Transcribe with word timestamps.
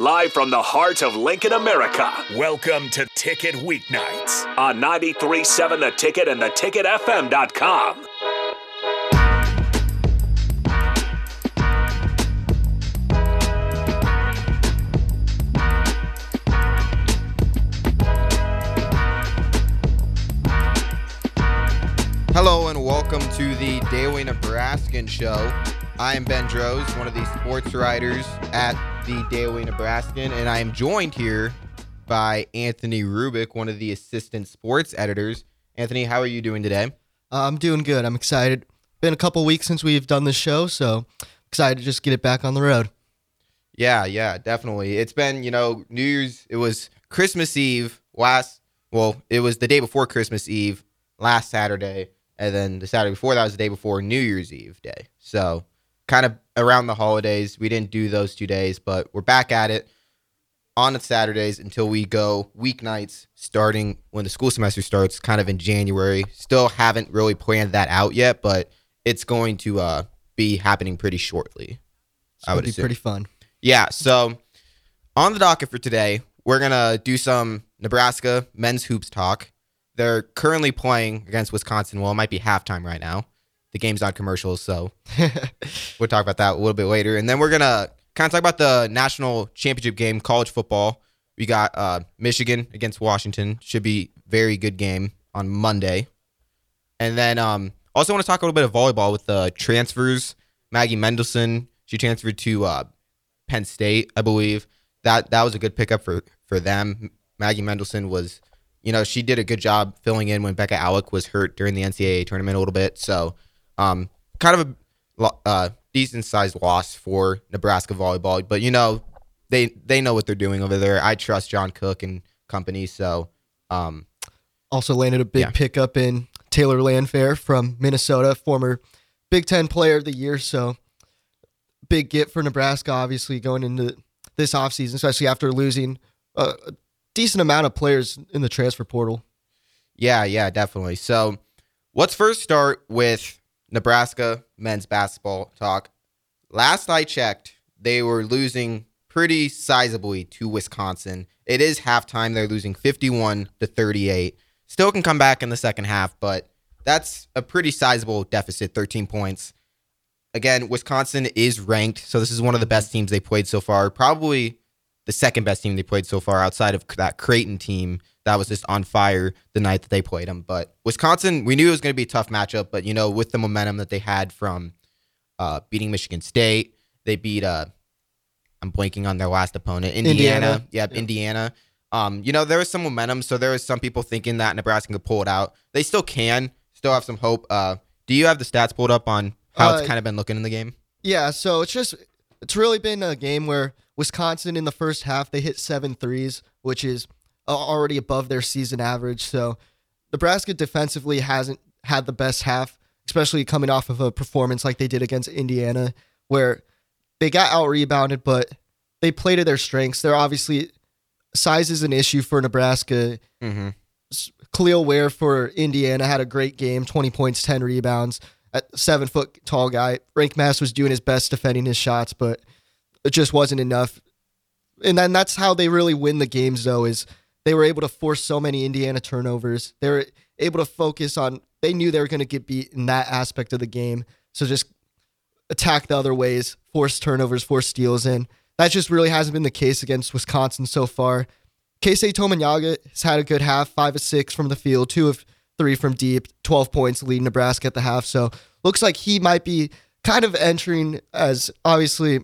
live 0.00 0.32
from 0.32 0.48
the 0.48 0.62
heart 0.62 1.02
of 1.02 1.14
Lincoln, 1.14 1.52
America. 1.52 2.10
Welcome 2.34 2.88
to 2.88 3.06
Ticket 3.14 3.54
Weeknights 3.56 4.56
on 4.56 4.80
93.7 4.80 5.78
The 5.78 5.90
Ticket 5.90 6.26
and 6.26 6.40
theticketfm.com. 6.40 8.06
Hello 22.32 22.68
and 22.68 22.82
welcome 22.82 23.20
to 23.20 23.54
the 23.56 23.86
Daily 23.90 24.24
Nebraskan 24.24 25.06
Show. 25.06 25.52
I 25.98 26.16
am 26.16 26.24
Ben 26.24 26.46
Droz, 26.46 26.88
one 26.96 27.06
of 27.06 27.12
the 27.12 27.26
sports 27.38 27.74
writers 27.74 28.24
at 28.54 28.74
the 29.10 29.26
Daily 29.28 29.64
Nebraskan, 29.64 30.30
and 30.30 30.48
I 30.48 30.60
am 30.60 30.70
joined 30.70 31.16
here 31.16 31.52
by 32.06 32.46
Anthony 32.54 33.02
Rubik, 33.02 33.56
one 33.56 33.68
of 33.68 33.80
the 33.80 33.90
assistant 33.90 34.46
sports 34.46 34.94
editors. 34.96 35.44
Anthony, 35.74 36.04
how 36.04 36.20
are 36.20 36.28
you 36.28 36.40
doing 36.40 36.62
today? 36.62 36.92
Uh, 37.32 37.48
I'm 37.48 37.58
doing 37.58 37.82
good. 37.82 38.04
I'm 38.04 38.14
excited. 38.14 38.66
Been 39.00 39.12
a 39.12 39.16
couple 39.16 39.44
weeks 39.44 39.66
since 39.66 39.82
we've 39.82 40.06
done 40.06 40.22
this 40.22 40.36
show, 40.36 40.68
so 40.68 41.06
excited 41.48 41.78
to 41.78 41.84
just 41.84 42.04
get 42.04 42.12
it 42.12 42.22
back 42.22 42.44
on 42.44 42.54
the 42.54 42.62
road. 42.62 42.88
Yeah, 43.76 44.04
yeah, 44.04 44.38
definitely. 44.38 44.98
It's 44.98 45.12
been, 45.12 45.42
you 45.42 45.50
know, 45.50 45.84
New 45.88 46.04
Year's, 46.04 46.46
it 46.48 46.56
was 46.56 46.88
Christmas 47.08 47.56
Eve 47.56 48.00
last, 48.14 48.60
well, 48.92 49.20
it 49.28 49.40
was 49.40 49.58
the 49.58 49.66
day 49.66 49.80
before 49.80 50.06
Christmas 50.06 50.48
Eve 50.48 50.84
last 51.18 51.50
Saturday, 51.50 52.10
and 52.38 52.54
then 52.54 52.78
the 52.78 52.86
Saturday 52.86 53.14
before 53.14 53.34
that 53.34 53.42
was 53.42 53.54
the 53.54 53.58
day 53.58 53.68
before 53.68 54.02
New 54.02 54.20
Year's 54.20 54.52
Eve 54.52 54.80
day. 54.82 55.08
So 55.18 55.64
kind 56.10 56.26
of 56.26 56.36
around 56.56 56.88
the 56.88 56.94
holidays. 56.94 57.58
We 57.58 57.68
didn't 57.68 57.92
do 57.92 58.08
those 58.08 58.34
two 58.34 58.46
days, 58.48 58.80
but 58.80 59.08
we're 59.14 59.22
back 59.22 59.52
at 59.52 59.70
it 59.70 59.88
on 60.76 60.92
the 60.92 61.00
Saturdays 61.00 61.60
until 61.60 61.88
we 61.88 62.04
go 62.04 62.50
weeknights 62.58 63.28
starting 63.36 63.96
when 64.10 64.24
the 64.24 64.30
school 64.30 64.50
semester 64.50 64.82
starts, 64.82 65.20
kind 65.20 65.40
of 65.40 65.48
in 65.48 65.56
January. 65.56 66.24
Still 66.32 66.68
haven't 66.68 67.10
really 67.10 67.36
planned 67.36 67.72
that 67.72 67.88
out 67.88 68.14
yet, 68.14 68.42
but 68.42 68.70
it's 69.04 69.22
going 69.22 69.56
to 69.58 69.78
uh, 69.80 70.02
be 70.36 70.56
happening 70.56 70.96
pretty 70.96 71.16
shortly. 71.16 71.78
I 72.46 72.56
would 72.56 72.64
be 72.64 72.70
assume. 72.70 72.82
pretty 72.82 72.96
fun. 72.96 73.26
Yeah. 73.62 73.88
So 73.90 74.36
on 75.14 75.32
the 75.32 75.38
docket 75.38 75.70
for 75.70 75.78
today, 75.78 76.22
we're 76.44 76.58
gonna 76.58 76.98
do 76.98 77.18
some 77.18 77.62
Nebraska 77.78 78.48
men's 78.52 78.84
hoops 78.84 79.10
talk. 79.10 79.52
They're 79.94 80.22
currently 80.22 80.72
playing 80.72 81.26
against 81.28 81.52
Wisconsin. 81.52 82.00
Well, 82.00 82.10
it 82.10 82.14
might 82.14 82.30
be 82.30 82.40
halftime 82.40 82.84
right 82.84 83.00
now 83.00 83.26
the 83.72 83.78
game's 83.78 84.00
not 84.00 84.14
commercials, 84.14 84.60
so 84.60 84.92
we'll 85.98 86.08
talk 86.08 86.22
about 86.22 86.38
that 86.38 86.54
a 86.54 86.56
little 86.56 86.74
bit 86.74 86.86
later. 86.86 87.16
And 87.16 87.28
then 87.28 87.38
we're 87.38 87.50
gonna 87.50 87.88
kind 88.14 88.26
of 88.26 88.32
talk 88.32 88.40
about 88.40 88.58
the 88.58 88.88
national 88.90 89.46
championship 89.54 89.96
game, 89.96 90.20
college 90.20 90.50
football. 90.50 91.02
We 91.38 91.46
got 91.46 91.70
uh, 91.74 92.00
Michigan 92.18 92.66
against 92.74 93.00
Washington. 93.00 93.58
Should 93.62 93.82
be 93.82 94.10
very 94.28 94.56
good 94.56 94.76
game 94.76 95.12
on 95.34 95.48
Monday. 95.48 96.08
And 96.98 97.16
then 97.16 97.38
um, 97.38 97.72
also 97.94 98.12
want 98.12 98.22
to 98.22 98.26
talk 98.26 98.42
a 98.42 98.44
little 98.44 98.54
bit 98.54 98.64
of 98.64 98.72
volleyball 98.72 99.12
with 99.12 99.26
the 99.26 99.50
transfers. 99.54 100.34
Maggie 100.70 100.96
Mendelson, 100.96 101.68
she 101.86 101.98
transferred 101.98 102.38
to 102.38 102.64
uh, 102.64 102.84
Penn 103.48 103.64
State, 103.64 104.12
I 104.16 104.22
believe. 104.22 104.66
That 105.02 105.30
that 105.30 105.42
was 105.42 105.54
a 105.54 105.58
good 105.58 105.74
pickup 105.74 106.02
for 106.02 106.22
for 106.46 106.60
them. 106.60 107.10
Maggie 107.38 107.62
Mendelson 107.62 108.10
was, 108.10 108.40
you 108.82 108.92
know, 108.92 109.02
she 109.02 109.22
did 109.22 109.38
a 109.38 109.44
good 109.44 109.60
job 109.60 109.96
filling 110.02 110.28
in 110.28 110.42
when 110.42 110.54
Bekka 110.54 110.76
Allick 110.76 111.10
was 111.10 111.28
hurt 111.28 111.56
during 111.56 111.74
the 111.74 111.82
NCAA 111.82 112.26
tournament 112.26 112.54
a 112.54 112.58
little 112.58 112.72
bit. 112.72 112.98
So 112.98 113.34
um, 113.80 114.10
kind 114.38 114.60
of 114.60 114.76
a 115.18 115.30
uh, 115.46 115.68
decent 115.94 116.24
sized 116.26 116.60
loss 116.60 116.94
for 116.94 117.40
Nebraska 117.50 117.94
volleyball, 117.94 118.46
but 118.46 118.60
you 118.60 118.70
know 118.70 119.02
they 119.48 119.66
they 119.86 120.00
know 120.00 120.12
what 120.12 120.26
they're 120.26 120.34
doing 120.34 120.62
over 120.62 120.76
there. 120.76 121.02
I 121.02 121.14
trust 121.14 121.50
John 121.50 121.70
Cook 121.70 122.02
and 122.02 122.20
company, 122.46 122.86
so 122.86 123.30
um, 123.70 124.06
also 124.70 124.94
landed 124.94 125.22
a 125.22 125.24
big 125.24 125.40
yeah. 125.40 125.50
pickup 125.50 125.96
in 125.96 126.28
Taylor 126.50 126.78
Landfair 126.78 127.38
from 127.38 127.76
Minnesota, 127.80 128.34
former 128.34 128.80
Big 129.30 129.46
Ten 129.46 129.66
Player 129.66 129.96
of 129.96 130.04
the 130.04 130.12
Year. 130.12 130.36
So 130.36 130.76
big 131.88 132.10
get 132.10 132.30
for 132.30 132.42
Nebraska, 132.42 132.92
obviously 132.92 133.40
going 133.40 133.62
into 133.62 133.96
this 134.36 134.52
offseason, 134.52 134.94
especially 134.94 135.26
after 135.26 135.50
losing 135.52 135.98
a 136.36 136.54
decent 137.14 137.40
amount 137.40 137.66
of 137.66 137.74
players 137.74 138.18
in 138.34 138.42
the 138.42 138.48
transfer 138.48 138.84
portal. 138.84 139.24
Yeah, 139.96 140.24
yeah, 140.24 140.50
definitely. 140.50 140.96
So 140.96 141.38
let's 141.94 142.14
first 142.14 142.42
start 142.42 142.84
with 142.88 143.39
Nebraska 143.70 144.44
men's 144.58 144.86
basketball 144.86 145.52
talk. 145.58 145.90
Last 146.50 146.90
I 146.90 147.04
checked, 147.04 147.54
they 147.80 148.02
were 148.02 148.24
losing 148.24 148.86
pretty 149.08 149.48
sizably 149.48 150.28
to 150.30 150.48
Wisconsin. 150.48 151.26
It 151.46 151.60
is 151.60 151.80
halftime. 151.80 152.34
They're 152.34 152.46
losing 152.46 152.74
51 152.74 153.48
to 153.60 153.66
38. 153.66 154.36
Still 154.66 154.92
can 154.92 155.02
come 155.02 155.18
back 155.18 155.42
in 155.42 155.48
the 155.48 155.56
second 155.56 155.84
half, 155.84 156.18
but 156.20 156.48
that's 156.84 157.28
a 157.34 157.42
pretty 157.42 157.70
sizable 157.70 158.24
deficit, 158.24 158.74
13 158.74 159.06
points. 159.06 159.52
Again, 160.32 160.68
Wisconsin 160.68 161.26
is 161.34 161.58
ranked, 161.58 161.98
so 161.98 162.20
this 162.20 162.30
is 162.30 162.40
one 162.40 162.54
of 162.54 162.60
the 162.60 162.66
best 162.66 162.92
teams 162.92 163.10
they 163.10 163.18
played 163.18 163.48
so 163.48 163.60
far. 163.60 163.90
Probably 163.90 164.59
the 165.10 165.14
second 165.14 165.42
best 165.42 165.60
team 165.60 165.74
they 165.74 165.82
played 165.82 166.06
so 166.06 166.20
far 166.20 166.40
outside 166.40 166.72
of 166.72 166.86
that 166.96 167.18
Creighton 167.18 167.58
team 167.58 167.98
that 168.24 168.36
was 168.36 168.46
just 168.46 168.64
on 168.68 168.84
fire 168.84 169.34
the 169.54 169.60
night 169.60 169.82
that 169.82 169.90
they 169.90 170.00
played 170.00 170.28
them. 170.28 170.42
But 170.42 170.76
Wisconsin, 170.84 171.44
we 171.44 171.56
knew 171.56 171.66
it 171.66 171.72
was 171.72 171.80
going 171.80 171.90
to 171.92 171.96
be 171.96 172.04
a 172.04 172.06
tough 172.06 172.28
matchup, 172.28 172.68
but 172.70 172.84
you 172.84 172.94
know, 172.94 173.10
with 173.10 173.32
the 173.32 173.38
momentum 173.38 173.78
that 173.78 173.88
they 173.88 173.98
had 173.98 174.32
from 174.32 174.72
uh, 175.40 175.62
beating 175.68 175.90
Michigan 175.90 176.20
State, 176.20 176.76
they 177.06 177.16
beat 177.16 177.42
uh, 177.42 177.64
I'm 178.62 178.70
blanking 178.70 179.08
on 179.08 179.18
their 179.18 179.26
last 179.26 179.56
opponent, 179.56 179.96
Indiana. 179.96 180.12
Indiana. 180.12 180.66
Yep, 180.70 180.92
yeah. 180.92 180.98
Indiana. 180.98 181.52
Um, 181.90 182.22
you 182.22 182.32
know, 182.32 182.44
there 182.44 182.58
was 182.58 182.68
some 182.68 182.84
momentum, 182.84 183.22
so 183.22 183.36
there 183.36 183.50
was 183.50 183.64
some 183.64 183.80
people 183.80 184.04
thinking 184.04 184.36
that 184.36 184.54
Nebraska 184.54 184.92
could 184.92 185.04
pull 185.04 185.22
it 185.22 185.28
out. 185.28 185.54
They 185.72 185.82
still 185.82 186.04
can, 186.04 186.52
still 186.72 186.94
have 186.94 187.02
some 187.02 187.16
hope. 187.16 187.46
Uh, 187.50 187.76
do 188.06 188.14
you 188.14 188.26
have 188.26 188.38
the 188.38 188.44
stats 188.44 188.76
pulled 188.76 188.92
up 188.92 189.08
on 189.08 189.34
how 189.56 189.70
uh, 189.70 189.78
it's 189.78 189.88
kind 189.88 189.98
of 189.98 190.04
been 190.04 190.14
looking 190.14 190.36
in 190.36 190.44
the 190.44 190.50
game? 190.50 190.76
Yeah, 191.02 191.30
so 191.30 191.62
it's 191.62 191.72
just 191.72 191.96
it's 192.40 192.54
really 192.54 192.78
been 192.78 193.02
a 193.02 193.16
game 193.16 193.48
where 193.48 193.74
Wisconsin 194.00 194.56
in 194.56 194.64
the 194.64 194.72
first 194.72 195.02
half 195.02 195.30
they 195.30 195.42
hit 195.42 195.58
seven 195.58 195.94
threes, 195.94 196.42
which 196.62 196.84
is 196.84 197.06
already 197.46 197.98
above 197.98 198.30
their 198.30 198.40
season 198.40 198.80
average. 198.80 199.22
So 199.22 199.58
Nebraska 200.10 200.54
defensively 200.54 201.20
hasn't 201.20 201.60
had 201.84 202.06
the 202.06 202.12
best 202.12 202.44
half, 202.44 202.78
especially 203.06 203.44
coming 203.44 203.68
off 203.68 203.90
of 203.90 204.00
a 204.00 204.10
performance 204.10 204.64
like 204.64 204.78
they 204.78 204.88
did 204.88 205.02
against 205.02 205.28
Indiana, 205.28 205.92
where 206.28 206.62
they 207.18 207.28
got 207.28 207.52
out 207.52 207.66
rebounded, 207.66 208.24
but 208.24 208.50
they 209.02 209.12
played 209.12 209.36
to 209.36 209.44
their 209.44 209.58
strengths. 209.58 210.00
They're 210.00 210.16
obviously 210.16 210.70
size 211.34 211.70
is 211.70 211.82
an 211.82 211.92
issue 211.92 212.22
for 212.22 212.40
Nebraska. 212.40 213.18
Mm-hmm. 213.42 213.68
Kel'el 214.54 214.86
Ware 214.86 215.10
for 215.10 215.48
Indiana 215.48 216.06
had 216.06 216.22
a 216.22 216.24
great 216.24 216.56
game, 216.56 216.86
20 216.86 217.10
points, 217.10 217.42
10 217.42 217.62
rebounds. 217.62 218.18
At 218.54 218.78
seven 218.78 219.08
foot 219.08 219.44
tall 219.44 219.68
guy, 219.68 219.98
Rienk 220.16 220.38
Mast 220.38 220.62
was 220.62 220.72
doing 220.72 220.90
his 220.90 221.00
best 221.00 221.30
defending 221.30 221.66
his 221.66 221.76
shots, 221.76 222.14
but 222.14 222.40
it 223.04 223.10
just 223.10 223.32
wasn't 223.32 223.60
enough. 223.60 224.00
And 224.82 224.96
then 224.96 225.12
that's 225.12 225.36
how 225.36 225.54
they 225.54 225.68
really 225.68 225.94
win 225.94 226.18
the 226.18 226.26
games, 226.26 226.64
though, 226.64 226.84
is 226.84 227.06
they 227.44 227.54
were 227.54 227.64
able 227.64 227.82
to 227.82 227.88
force 227.88 228.22
so 228.22 228.40
many 228.40 228.64
Indiana 228.64 229.00
turnovers. 229.00 229.74
They 229.80 229.90
were 229.90 230.06
able 230.38 230.58
to 230.58 230.64
focus 230.64 231.16
on, 231.16 231.40
they 231.62 231.74
knew 231.74 231.90
they 231.90 232.00
were 232.00 232.08
going 232.08 232.20
to 232.20 232.26
get 232.26 232.46
beat 232.46 232.72
in 232.72 232.86
that 232.86 233.08
aspect 233.08 233.52
of 233.52 233.58
the 233.58 233.66
game. 233.66 234.04
So 234.32 234.46
just 234.46 234.66
attack 235.50 235.86
the 235.86 235.96
other 235.96 236.14
ways, 236.14 236.56
force 236.72 236.98
turnovers, 236.98 237.42
force 237.42 237.66
steals. 237.66 238.06
in. 238.06 238.28
that 238.58 238.70
just 238.70 238.90
really 238.90 239.10
hasn't 239.10 239.34
been 239.34 239.42
the 239.42 239.50
case 239.50 239.82
against 239.82 240.14
Wisconsin 240.14 240.66
so 240.66 240.86
far. 240.86 241.26
Keisei 241.82 242.12
Tominaga 242.12 242.76
has 242.90 243.02
had 243.02 243.18
a 243.18 243.24
good 243.24 243.40
half, 243.40 243.70
five 243.70 243.94
of 243.94 244.02
six 244.02 244.34
from 244.34 244.48
the 244.48 244.56
field, 244.56 244.90
two 244.90 245.08
of 245.08 245.24
three 245.58 245.74
from 245.74 245.94
deep, 245.94 246.28
12 246.42 246.70
points 246.70 247.02
leading 247.02 247.24
Nebraska 247.24 247.66
at 247.66 247.74
the 247.74 247.80
half. 247.80 248.04
So 248.04 248.30
looks 248.62 248.82
like 248.82 248.96
he 248.96 249.18
might 249.18 249.44
be 249.44 249.70
kind 250.04 250.24
of 250.24 250.34
entering 250.34 251.00
as 251.12 251.50
obviously 251.64 252.20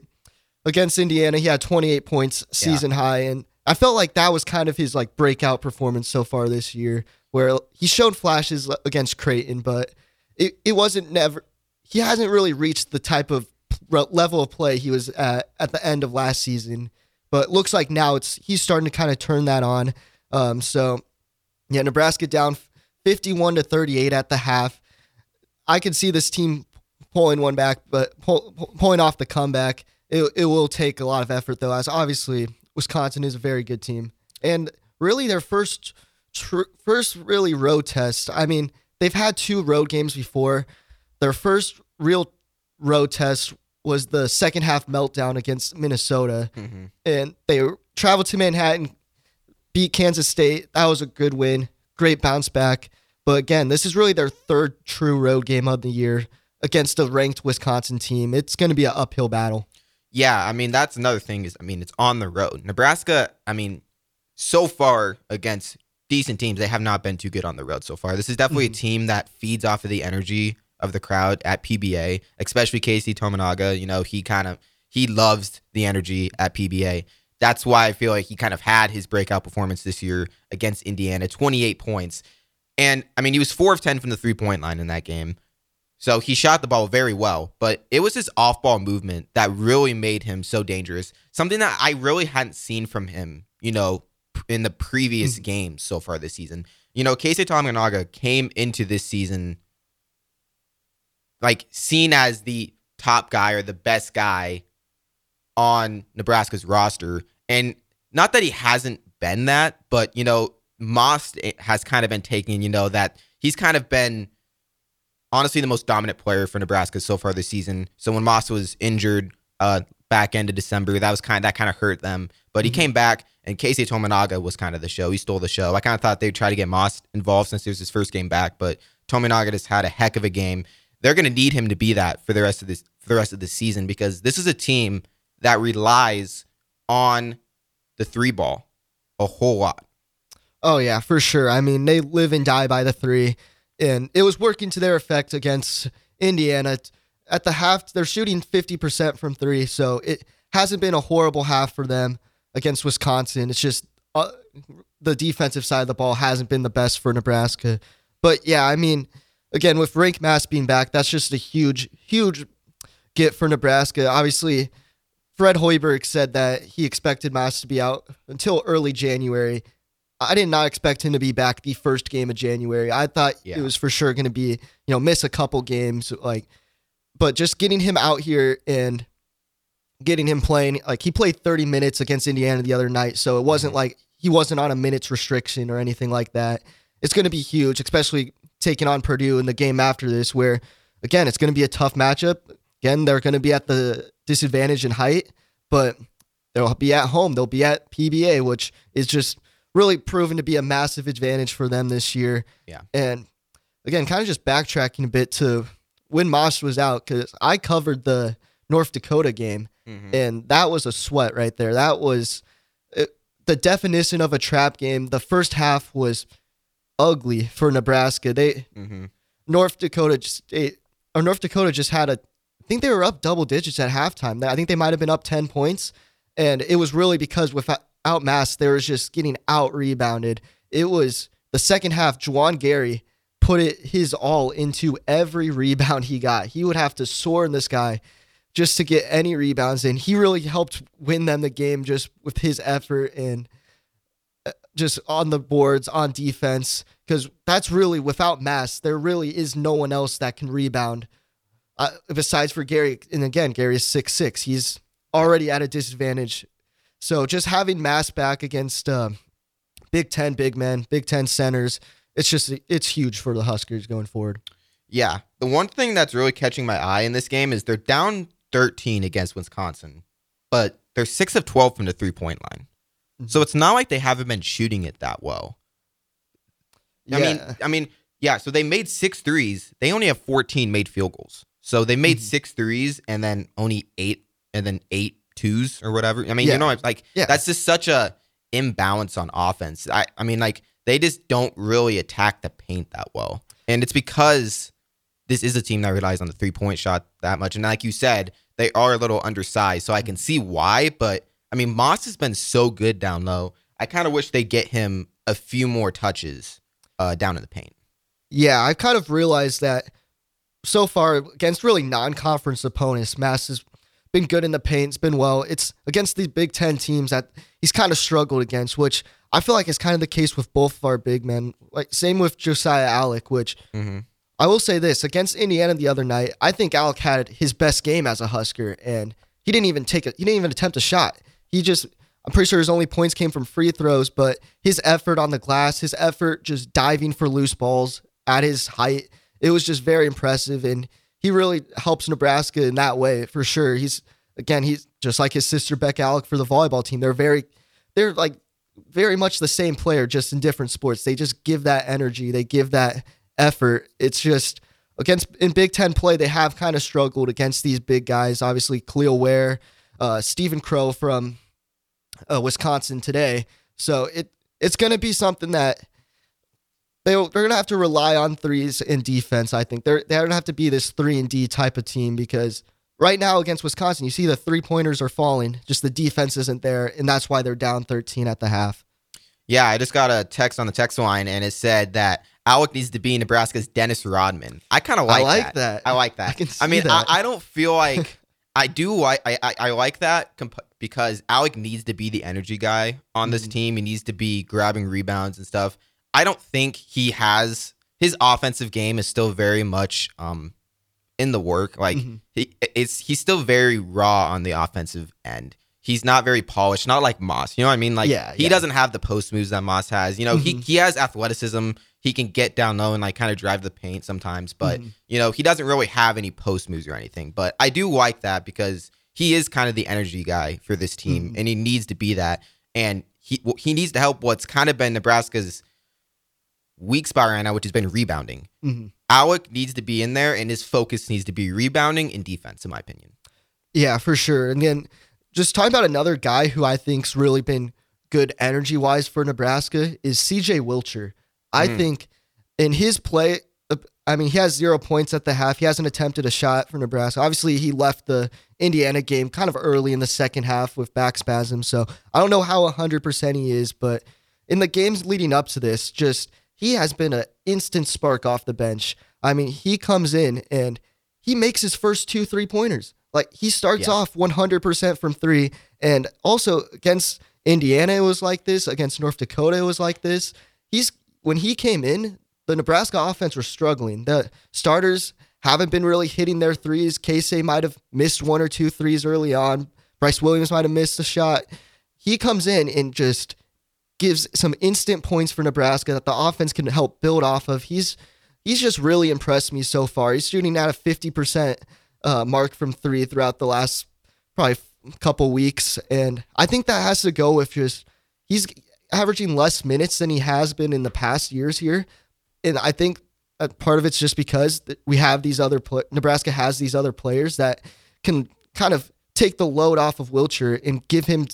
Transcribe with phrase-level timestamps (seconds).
[0.67, 1.39] against Indiana.
[1.39, 2.97] He had 28 points season yeah.
[2.97, 3.19] high.
[3.21, 6.75] And I felt like that was kind of his like breakout performance so far this
[6.75, 9.95] year, where he showed flashes against Creighton, but
[10.37, 11.45] it, it wasn't never.
[11.83, 13.47] He hasn't really reached the type of
[13.91, 16.91] level of play he was at at the end of last season.
[17.31, 19.95] But looks like now it's he's starting to kind of turn that on.
[20.33, 21.01] Um, so
[21.71, 22.57] yeah, Nebraska down
[23.05, 24.81] 51 to 38 at the half.
[25.67, 26.67] I could see this team
[27.13, 29.85] pulling one back, but pull, pulling off the comeback.
[30.09, 33.65] It, it will take a lot of effort though, as obviously Wisconsin is a very
[33.65, 34.13] good team,
[34.43, 34.71] and
[35.01, 35.93] really their first
[36.33, 38.31] tr- first really road test.
[38.33, 38.71] I mean,
[39.01, 40.67] they've had two road games before.
[41.21, 42.31] Their first real
[42.79, 43.55] road test
[43.85, 46.91] was the second half meltdown against Minnesota, Mhm.
[47.05, 47.63] and they
[47.95, 48.91] traveled to Manhattan,
[49.73, 50.69] beat Kansas State.
[50.75, 52.91] That was a good win, great bounce back.
[53.25, 56.27] But again, this is really their third true road game of the year
[56.63, 58.35] against a ranked Wisconsin team.
[58.35, 59.69] It's going to be an uphill battle.
[60.17, 62.63] Yeah, I mean that's another thing is I mean it's on the road.
[62.65, 63.83] Nebraska, I mean,
[64.35, 65.77] so far against
[66.09, 68.17] decent teams, they have not been too good on the road so far.
[68.17, 68.73] This is definitely a hmm.
[68.73, 73.79] team that feeds off of the energy of the crowd at PBA, especially Casey Tominaga.
[73.79, 74.57] You know, he kind of
[74.89, 77.05] he loves the energy at PBA.
[77.39, 80.83] That's why I feel like he kind of had his breakout performance this year against
[80.85, 82.23] Indiana, 28 points.
[82.79, 85.37] And I mean, he was 4 of 10 from the three-point line in that game.
[85.99, 89.51] So he shot the ball very well, but it was his off ball movement that
[89.51, 91.13] really made him so dangerous.
[91.33, 94.05] Something that I really hadn't seen from him, you know,
[94.49, 95.43] in the previous mm.
[95.43, 96.67] games so far this season.
[96.95, 99.59] You know, Casey Tominaga came into this season
[101.41, 104.65] like seen as the top guy or the best guy
[105.57, 107.23] on Nebraska's roster.
[107.49, 107.75] And
[108.13, 112.23] not that he hasn't been that, but you know, Moss eh, has kind of been
[112.23, 114.29] taking, you know, that he's kind of been
[115.37, 117.89] honestly the most dominant player for Nebraska so far this season.
[117.97, 121.57] So when Moss was injured uh back end of December, that was kind of, that
[121.57, 122.31] kind of hurt them.
[122.53, 125.11] But he came back and Casey Tominaga was kind of the show.
[125.11, 125.75] He stole the show.
[125.75, 128.13] I kind of thought they'd try to get Moss involved since it was his first
[128.13, 128.79] game back, but
[129.09, 130.65] Tominaga just had a heck of a game.
[131.01, 133.15] They're going to need him to be that for the rest of this for the
[133.15, 135.03] rest of the season because this is a team
[135.41, 136.45] that relies
[136.89, 137.39] on
[137.99, 138.69] the three ball
[139.19, 139.85] a whole lot.
[140.63, 141.49] Oh yeah, for sure.
[141.49, 143.37] I mean, they live and die by the three,
[143.79, 146.79] and it was working to their effect against Indiana.
[147.29, 151.45] At the half, they're shooting fifty percent from three, so it hasn't been a horrible
[151.45, 152.19] half for them
[152.55, 153.51] against Wisconsin.
[153.51, 153.85] It's just
[154.15, 154.31] uh,
[155.01, 157.81] the defensive side of the ball hasn't been the best for Nebraska.
[158.23, 159.09] But yeah, I mean,
[159.53, 162.47] again, with Rienk Mast being back, that's just a huge, huge
[163.15, 164.09] get for Nebraska.
[164.09, 164.71] Obviously,
[165.37, 169.63] Fred Hoiberg said that he expected Mast to be out until early January.
[170.21, 172.91] I did not expect him to be back the first game of January.
[172.91, 173.59] I thought Yeah.
[173.59, 174.59] it was for sure going to be, you
[174.89, 176.47] know, miss a couple games like
[177.19, 179.07] but just getting him out here and
[180.05, 183.43] getting him playing like he played 30 minutes against Indiana the other night, so it
[183.43, 183.77] wasn't mm-hmm.
[183.77, 186.63] like he wasn't on a minutes restriction or anything like that.
[187.03, 190.61] It's going to be huge, especially taking on Purdue in the game after this where
[191.03, 192.39] again, it's going to be a tough matchup.
[192.83, 195.31] Again, they're going to be at the disadvantage in height,
[195.71, 195.97] but
[196.55, 197.35] they'll be at home.
[197.35, 199.39] They'll be at PBA, which is just
[199.77, 202.45] really proven to be a massive advantage for them this year.
[202.67, 202.81] Yeah.
[202.95, 203.27] And
[203.85, 205.67] again, kind of just backtracking a bit to
[206.09, 208.37] when Moss was out, because I covered the
[208.71, 209.69] North Dakota game,
[210.13, 211.75] and that was a sweat right there.
[211.75, 212.43] That was
[212.93, 213.11] it,
[213.45, 215.09] the definition of a trap game.
[215.09, 216.27] The first half was
[216.99, 218.33] ugly for Nebraska.
[218.33, 219.05] They Mm-hmm.
[219.47, 220.79] North Dakota just it,
[221.15, 224.43] or North Dakota just had a I think they were up double digits at halftime.
[224.43, 225.93] I think they might have been up 10 points
[226.37, 227.85] and it was really because without
[228.23, 230.41] Mast they was just getting out rebounded.
[230.71, 233.03] It was the second half Juwan Gary
[233.41, 236.47] put it his all into every rebound he got.
[236.49, 238.01] He would have to soar in this guy
[238.55, 239.97] just to get any rebounds in.
[239.97, 243.49] He really helped win them the game just with his effort and
[244.45, 249.55] uh, just on the boards, on defense, because that's really without Mast, there really is
[249.55, 251.07] no one else that can rebound
[251.79, 252.99] uh, besides for Gary.
[253.13, 254.43] And again, Gary is six six.
[254.43, 254.81] He's
[255.15, 256.47] already at a disadvantage.
[257.07, 259.11] So just having Mast back against uh,
[259.93, 261.79] Big Ten big men, Big Ten centers,
[262.17, 264.41] it's just it's huge for the Huskers going forward.
[264.89, 265.21] Yeah.
[265.39, 269.05] The one thing that's really catching my eye in this game is they're down 13
[269.05, 270.03] against Wisconsin,
[270.51, 272.67] but they're 6 of 12 from the three point line.
[273.27, 275.59] So it's not like they haven't been shooting it that well.
[277.13, 277.55] I mean, Yeah.
[277.63, 277.87] I mean,
[278.21, 279.73] yeah, so they made six threes.
[279.81, 281.47] They only have 14 made field goals.
[281.61, 282.23] So they made Mhm.
[282.23, 286.27] six threes and then only eight and then eight twos or whatever.
[286.29, 286.55] I mean, Yeah.
[286.55, 287.27] you know, like Yeah.
[287.27, 288.17] that's just such a
[288.53, 289.89] imbalance on offense.
[289.89, 293.43] I, I mean, like they just don't really attack the paint that well.
[293.69, 294.73] And it's because
[295.29, 297.55] this is a team that relies on the three point shot that much.
[297.57, 299.85] And like you said, they are a little undersized.
[299.85, 300.91] So I can see why.
[300.91, 303.55] But I mean, Moss has been so good down low.
[303.79, 306.61] I kind of wish they get him a few more touches
[306.99, 307.75] uh, down in the paint.
[308.31, 309.91] Yeah, I've kind of realized that
[310.65, 313.65] so far against really non-conference opponents, Mast has
[314.17, 314.89] been good in the paint.
[314.89, 315.43] It's been well.
[315.43, 317.31] It's against these Big Ten teams that
[317.61, 320.51] he's kind of struggled against, which I feel like is kind of the case with
[320.55, 321.53] both of our big men.
[321.71, 323.99] Like same with Josiah Allick, which Mm-hmm.
[324.39, 326.35] I will say this against Indiana the other night.
[326.43, 330.07] I think Allick had his best game as a Husker, and he didn't even take
[330.07, 330.15] it.
[330.19, 331.19] He didn't even attempt a shot.
[331.47, 331.87] He just.
[332.25, 335.39] I'm pretty sure his only points came from free throws, but his effort on the
[335.39, 339.09] glass, his effort just diving for loose balls at his height,
[339.41, 340.65] it was just very impressive.
[340.65, 343.75] And he really helps Nebraska in that way for sure.
[343.75, 344.03] He's
[344.37, 347.01] again, he's just like his sister Beck Allick for the volleyball team.
[347.01, 347.45] They're very,
[347.95, 348.35] they're like
[348.91, 351.05] very much the same player, just in different sports.
[351.05, 353.05] They just give that energy, they give that
[353.39, 353.89] effort.
[353.99, 354.61] It's just
[354.99, 358.43] against in Big Ten play, they have kind of struggled against these big guys.
[358.43, 359.61] Obviously, Kel'el Ware,
[360.01, 361.39] uh, Steven Crowl from
[362.31, 363.47] uh, Wisconsin today.
[363.77, 364.31] So it
[364.61, 365.81] it's going to be something that
[367.07, 369.55] they they're going to have to rely on threes in defense.
[369.55, 371.87] I think they're they're going to have to be this three and D type of
[371.87, 372.63] team because
[372.99, 376.61] right now against Wisconsin, you see the three pointers are falling, just the defense isn't
[376.63, 378.85] there, and that's why they're down 13 at the half.
[379.49, 382.75] Yeah, I just got a text on the text line and it said that Allick
[382.75, 384.61] needs to be Nebraska's Dennis Rodman.
[384.73, 385.25] I kind of like, that.
[385.25, 385.55] I like that.
[385.55, 385.83] that.
[385.87, 386.29] I like that.
[386.31, 386.83] I can see mean.
[386.91, 388.19] I, I don't feel like
[388.57, 389.05] I do.
[389.05, 393.31] I, I I like that comp- because Allick needs to be the energy guy on
[393.31, 393.51] this Mhm.
[393.53, 393.77] team.
[393.77, 395.79] He needs to be grabbing rebounds and stuff.
[396.17, 400.55] I don't think he has his offensive game is still very much um
[401.19, 401.77] in the work.
[401.79, 402.21] Like Mhm.
[402.35, 405.57] he it's he's still very raw on the offensive end.
[405.81, 407.57] He's not very polished, not like Moss.
[407.57, 407.95] You know what I mean?
[407.95, 408.49] Like Yeah, he yeah.
[408.49, 410.19] doesn't have the post moves that Moss has.
[410.19, 410.65] You know, he Mhm.
[410.65, 411.71] he has athleticism.
[412.01, 414.93] He can get down low and like kind of drive the paint sometimes, but Mhm.
[415.09, 417.31] you know, he doesn't really have any post moves or anything.
[417.31, 420.95] But I do like that because he is kind of the energy guy for this
[420.97, 421.39] team, Mhm.
[421.39, 422.43] and he needs to be that.
[422.75, 425.63] And he he needs to help what's kind of been Nebraska's
[426.79, 428.49] weak spot right now, which has been rebounding.
[428.65, 428.93] Mhm.
[429.11, 432.65] Allick needs to be in there, and his focus needs to be rebounding and defense,
[432.65, 433.13] in my opinion.
[433.73, 434.51] Yeah, for sure.
[434.51, 434.89] And then
[435.33, 437.73] just talking about another guy who I think's really been
[438.11, 441.13] good energy wise for Nebraska is CJ Wilcher.
[441.53, 441.77] I Mm.
[441.77, 442.09] think
[442.59, 443.41] in his play,
[443.71, 445.59] uh, I mean, he has zero points at the half.
[445.59, 447.21] He hasn't attempted a shot for Nebraska.
[447.21, 451.19] Obviously, he left the Indiana game kind of early in the second half with back
[451.19, 451.69] spasms.
[451.69, 454.05] So I don't know how 100% he is, but
[454.49, 458.45] in the games leading up to this, just he has been an instant spark off
[458.45, 458.97] the bench.
[459.23, 460.81] I mean, he comes in and
[461.21, 462.95] he makes his first two three pointers.
[463.13, 463.95] Like he starts Yeah.
[463.95, 465.53] off 100% from three.
[465.81, 468.67] And also against Indiana, it was like this.
[468.67, 470.33] Against North Dakota, it was like this.
[470.71, 470.91] He's
[471.23, 474.05] when he came in, the Nebraska offense was struggling.
[474.05, 476.99] The starters haven't been really hitting their threes.
[476.99, 479.69] Casey might have missed one or two threes early on.
[480.01, 481.45] Brice Williams might have missed a shot.
[481.97, 483.35] He comes in and just
[483.99, 487.65] gives some instant points for Nebraska that the offense can help build off of.
[487.65, 487.97] He's
[488.45, 490.13] he's just really impressed me so far.
[490.13, 491.57] He's shooting at a 50%
[492.05, 493.87] uh, mark from three throughout the last
[494.35, 494.57] probably
[495.01, 495.79] couple weeks.
[495.91, 497.87] And I think that has to go with just
[498.25, 498.47] he's
[498.93, 501.87] averaging less minutes than he has been in the past years here.
[502.45, 503.01] And I think
[503.59, 507.37] part of it's just because we have these other pla Nebraska has these other players
[507.37, 507.61] that
[508.03, 511.27] can kind of take the load off of Wilcher and give him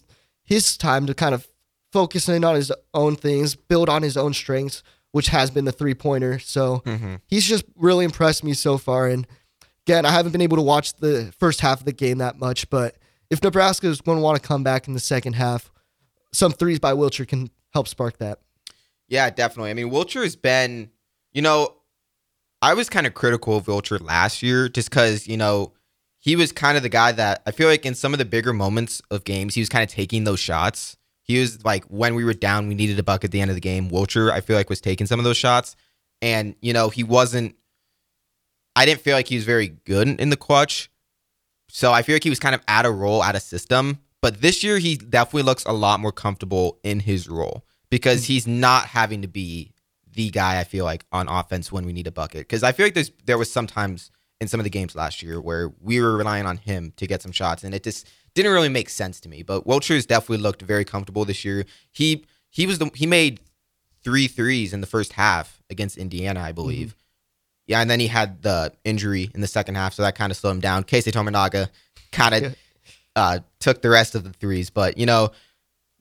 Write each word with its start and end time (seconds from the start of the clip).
his 0.42 0.76
time 0.76 1.07
to 1.07 1.14
kind 1.14 1.35
of 1.35 1.47
focus 1.93 2.29
in 2.29 2.45
on 2.45 2.55
his 2.55 2.73
own 2.95 3.17
things, 3.17 3.55
build 3.55 3.89
on 3.89 4.03
his 4.03 4.17
own 4.17 4.33
strengths, 4.35 4.83
which 5.13 5.29
has 5.29 5.51
been 5.51 5.65
the 5.67 5.73
three 5.73 5.95
pointer. 5.95 6.39
So 6.39 6.83
Mm-hmm. 6.87 7.17
he's 7.27 7.47
just 7.47 7.65
really 7.77 8.05
impressed 8.05 8.43
me 8.43 8.55
so 8.55 8.79
far. 8.79 9.07
And 9.09 9.27
again, 9.87 10.07
I 10.07 10.11
haven't 10.11 10.33
been 10.33 10.41
able 10.41 10.57
to 10.57 10.63
watch 10.63 10.95
the 10.95 11.33
first 11.39 11.61
half 11.61 11.81
of 11.81 11.85
the 11.85 11.93
game 11.93 12.19
that 12.19 12.39
much, 12.39 12.69
but 12.71 12.97
if 13.31 13.43
Nebraska 13.43 13.87
is 13.89 14.01
going 14.01 14.19
to 14.19 14.23
want 14.23 14.41
to 14.41 14.47
come 14.47 14.63
back 14.63 14.89
in 14.89 14.95
the 14.95 15.01
second 15.01 15.35
half, 15.35 15.71
some 16.33 16.53
threes 16.53 16.79
by 16.79 16.93
Wilcher 16.93 17.27
can 17.29 17.51
help 17.73 17.89
spark 17.89 18.19
that. 18.19 18.41
Yeah, 19.09 19.29
definitely. 19.31 19.71
I 19.71 19.75
mean, 19.75 19.91
Wilcher 19.91 20.23
has 20.23 20.37
been, 20.37 20.91
you 21.33 21.43
know, 21.43 21.75
I 22.63 22.75
was 22.75 22.89
kind 22.89 23.07
of 23.07 23.13
critical 23.15 23.57
of 23.57 23.67
Wilcher 23.67 24.01
last 24.01 24.43
year 24.43 24.69
just 24.69 24.89
because, 24.89 25.27
you 25.27 25.37
know, 25.37 25.73
he 26.21 26.37
was 26.37 26.53
kind 26.53 26.77
of 26.77 26.83
the 26.83 26.89
guy 26.89 27.11
that 27.13 27.43
I 27.45 27.51
feel 27.51 27.69
like 27.69 27.85
in 27.85 27.95
some 27.95 28.13
of 28.15 28.19
the 28.19 28.25
bigger 28.25 28.53
moments 28.53 29.03
of 29.11 29.25
games, 29.25 29.55
he 29.55 29.61
was 29.61 29.69
kind 29.69 29.83
of 29.83 29.91
taking 29.91 30.25
those 30.25 30.39
shots. 30.41 30.97
He 31.33 31.41
was 31.41 31.65
like, 31.65 31.85
when 31.85 32.15
we 32.15 32.25
were 32.25 32.35
down, 32.35 32.69
we 32.69 32.75
needed 32.75 32.99
a 32.99 33.03
buck 33.03 33.25
at 33.25 33.31
the 33.31 33.41
end 33.41 33.51
of 33.51 33.55
the 33.55 33.61
game. 33.61 33.91
Wilcher, 33.91 34.31
I 34.31 34.43
feel 34.43 34.55
like, 34.55 34.69
was 34.69 34.83
taking 34.83 35.07
some 35.07 35.19
of 35.19 35.25
those 35.25 35.39
shots. 35.39 35.77
And, 36.21 36.55
you 36.61 36.75
know, 36.75 36.91
he 36.91 37.03
wasn't, 37.03 37.57
I 38.77 38.85
didn't 38.85 39.01
feel 39.01 39.17
like 39.17 39.29
he 39.29 39.37
was 39.37 39.45
very 39.45 39.69
good 39.69 40.09
in 40.09 40.29
the 40.29 40.37
clutch. 40.37 40.91
So 41.69 41.91
I 41.91 42.03
feel 42.03 42.15
like 42.15 42.23
he 42.23 42.29
was 42.29 42.39
kind 42.39 42.55
of 42.55 42.61
out 42.69 42.85
of 42.85 42.99
role, 42.99 43.23
out 43.23 43.35
of 43.35 43.41
system. 43.41 44.01
But 44.21 44.43
this 44.43 44.62
year, 44.62 44.77
he 44.77 44.97
definitely 44.97 45.45
looks 45.45 45.65
a 45.65 45.73
lot 45.73 46.01
more 46.01 46.12
comfortable 46.12 46.79
in 46.85 47.01
his 47.01 47.29
role 47.29 47.65
because 47.89 48.27
hmm. 48.27 48.33
he's 48.33 48.47
not 48.47 48.87
having 48.87 49.23
to 49.23 49.29
be 49.29 49.73
the 50.12 50.29
guy 50.29 50.61
I 50.61 50.65
feel 50.65 50.85
like 50.85 51.07
on 51.12 51.29
offense 51.29 51.73
when 51.73 51.87
we 51.87 51.95
need 51.95 52.07
a 52.07 52.12
bucket. 52.12 52.43
Because 52.43 52.62
I 52.62 52.73
feel 52.73 52.85
like 52.85 52.95
there's 52.95 53.11
there 53.25 53.39
was 53.39 53.51
sometimes 53.51 54.11
in 54.41 54.49
some 54.49 54.61
of 54.61 54.65
the 54.65 54.71
games 54.71 54.95
last 54.95 55.23
year 55.23 55.41
where 55.41 55.73
we 55.81 56.01
were 56.01 56.17
relying 56.17 56.47
on 56.47 56.59
him 56.59 56.93
to 56.97 57.07
get 57.07 57.23
some 57.23 57.33
shots, 57.33 57.65
and 57.65 57.75
it 57.75 57.85
just 57.85 58.07
didn't 58.35 58.53
really 58.53 58.69
make 58.69 58.89
sense 58.89 59.21
to 59.21 59.29
me. 59.29 59.43
But 59.43 59.67
Wilcher's 59.67 60.07
definitely 60.07 60.39
looked 60.43 60.62
very 60.62 60.85
comfortable 60.85 61.25
this 61.25 61.45
year. 61.45 61.65
He 61.91 62.25
he 62.51 62.67
was 62.67 62.79
the 62.79 62.91
he 62.95 63.07
made 63.07 63.41
three 64.03 64.27
threes 64.27 64.73
in 64.73 64.81
the 64.81 64.87
first 64.87 65.12
half 65.15 65.62
against 65.71 65.97
Indiana, 65.97 66.41
I 66.41 66.53
believe. 66.53 66.97
Yeah, 67.67 67.81
and 67.81 67.89
then 67.91 68.01
he 68.01 68.09
had 68.09 68.43
the 68.43 68.73
injury 68.85 69.31
in 69.35 69.41
the 69.41 69.47
second 69.47 69.77
half, 69.77 69.95
so 69.95 70.03
that 70.03 70.15
kind 70.17 70.31
of 70.33 70.37
slowed 70.37 70.57
him 70.57 70.61
down. 70.61 70.83
Casey 70.83 71.12
Tominaga 71.12 71.69
kind 72.11 72.35
of 72.35 72.43
Yeah. 72.43 72.51
uh, 73.15 73.39
took 73.61 73.81
the 73.83 73.91
rest 73.91 74.15
of 74.15 74.25
the 74.25 74.33
threes, 74.33 74.69
but 74.71 74.99
you 74.99 75.07
know, 75.07 75.31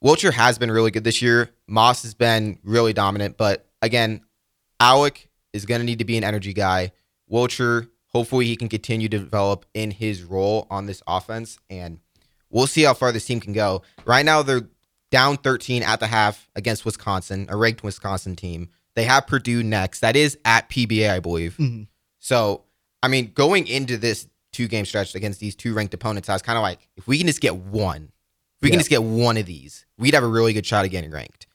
Wilcher 0.03 0.33
has 0.33 0.57
been 0.57 0.71
really 0.71 0.89
good 0.91 1.03
this 1.03 1.21
year. 1.21 1.51
Moss 1.67 2.01
has 2.01 2.13
been 2.15 2.57
really 2.63 2.93
dominant, 2.93 3.37
but 3.37 3.67
again, 3.81 4.21
Allick 4.81 5.27
is 5.53 5.65
going 5.65 5.79
to 5.79 5.85
need 5.85 5.99
to 5.99 6.05
be 6.05 6.17
an 6.17 6.23
energy 6.23 6.53
guy. 6.53 6.91
Wilcher, 7.31 7.89
hopefully, 8.07 8.45
he 8.47 8.55
can 8.55 8.67
continue 8.67 9.07
to 9.07 9.19
develop 9.19 9.65
in 9.75 9.91
his 9.91 10.23
role 10.23 10.65
on 10.71 10.87
this 10.87 11.03
offense, 11.05 11.59
and 11.69 11.99
we'll 12.51 12.67
see 12.67 12.83
how 12.83 12.93
far 12.93 13.11
this 13.11 13.25
team 13.25 13.39
can 13.39 13.53
go. 13.53 13.81
Right 14.05 14.25
now, 14.25 14.41
they're 14.41 14.67
down 15.09 15.37
13 15.37 15.83
at 15.83 15.99
the 15.99 16.07
half 16.07 16.49
against 16.55 16.85
Wisconsin, 16.85 17.47
a 17.49 17.57
ranked 17.57 17.83
Wisconsin 17.83 18.35
team. 18.35 18.69
They 18.95 19.03
have 19.05 19.27
Purdue 19.27 19.63
next. 19.63 19.99
That 20.01 20.15
is 20.15 20.37
at 20.45 20.69
PBA, 20.69 21.09
I 21.11 21.19
believe. 21.19 21.55
Mhm. 21.57 21.87
So, 22.19 22.63
I 23.03 23.07
mean, 23.07 23.31
going 23.33 23.67
into 23.67 23.97
this 23.97 24.27
two 24.53 24.67
game 24.67 24.85
stretch 24.85 25.15
against 25.15 25.39
these 25.39 25.55
two 25.55 25.73
ranked 25.73 25.93
opponents, 25.93 26.29
I 26.29 26.33
was 26.33 26.41
kind 26.41 26.57
of 26.57 26.61
like, 26.61 26.87
if 26.97 27.07
we 27.07 27.17
can 27.17 27.27
just 27.27 27.41
get 27.41 27.55
one, 27.55 28.11
if 28.57 28.61
we 28.63 28.69
can 28.69 28.79
just 28.79 28.89
get 28.89 29.01
one 29.03 29.37
of 29.37 29.45
these, 29.45 29.85
we'd 29.97 30.13
have 30.13 30.23
a 30.23 30.27
really 30.27 30.53
good 30.53 30.65
shot 30.65 30.85
at 30.85 30.91
getting 30.91 31.11
ranked. 31.11 31.47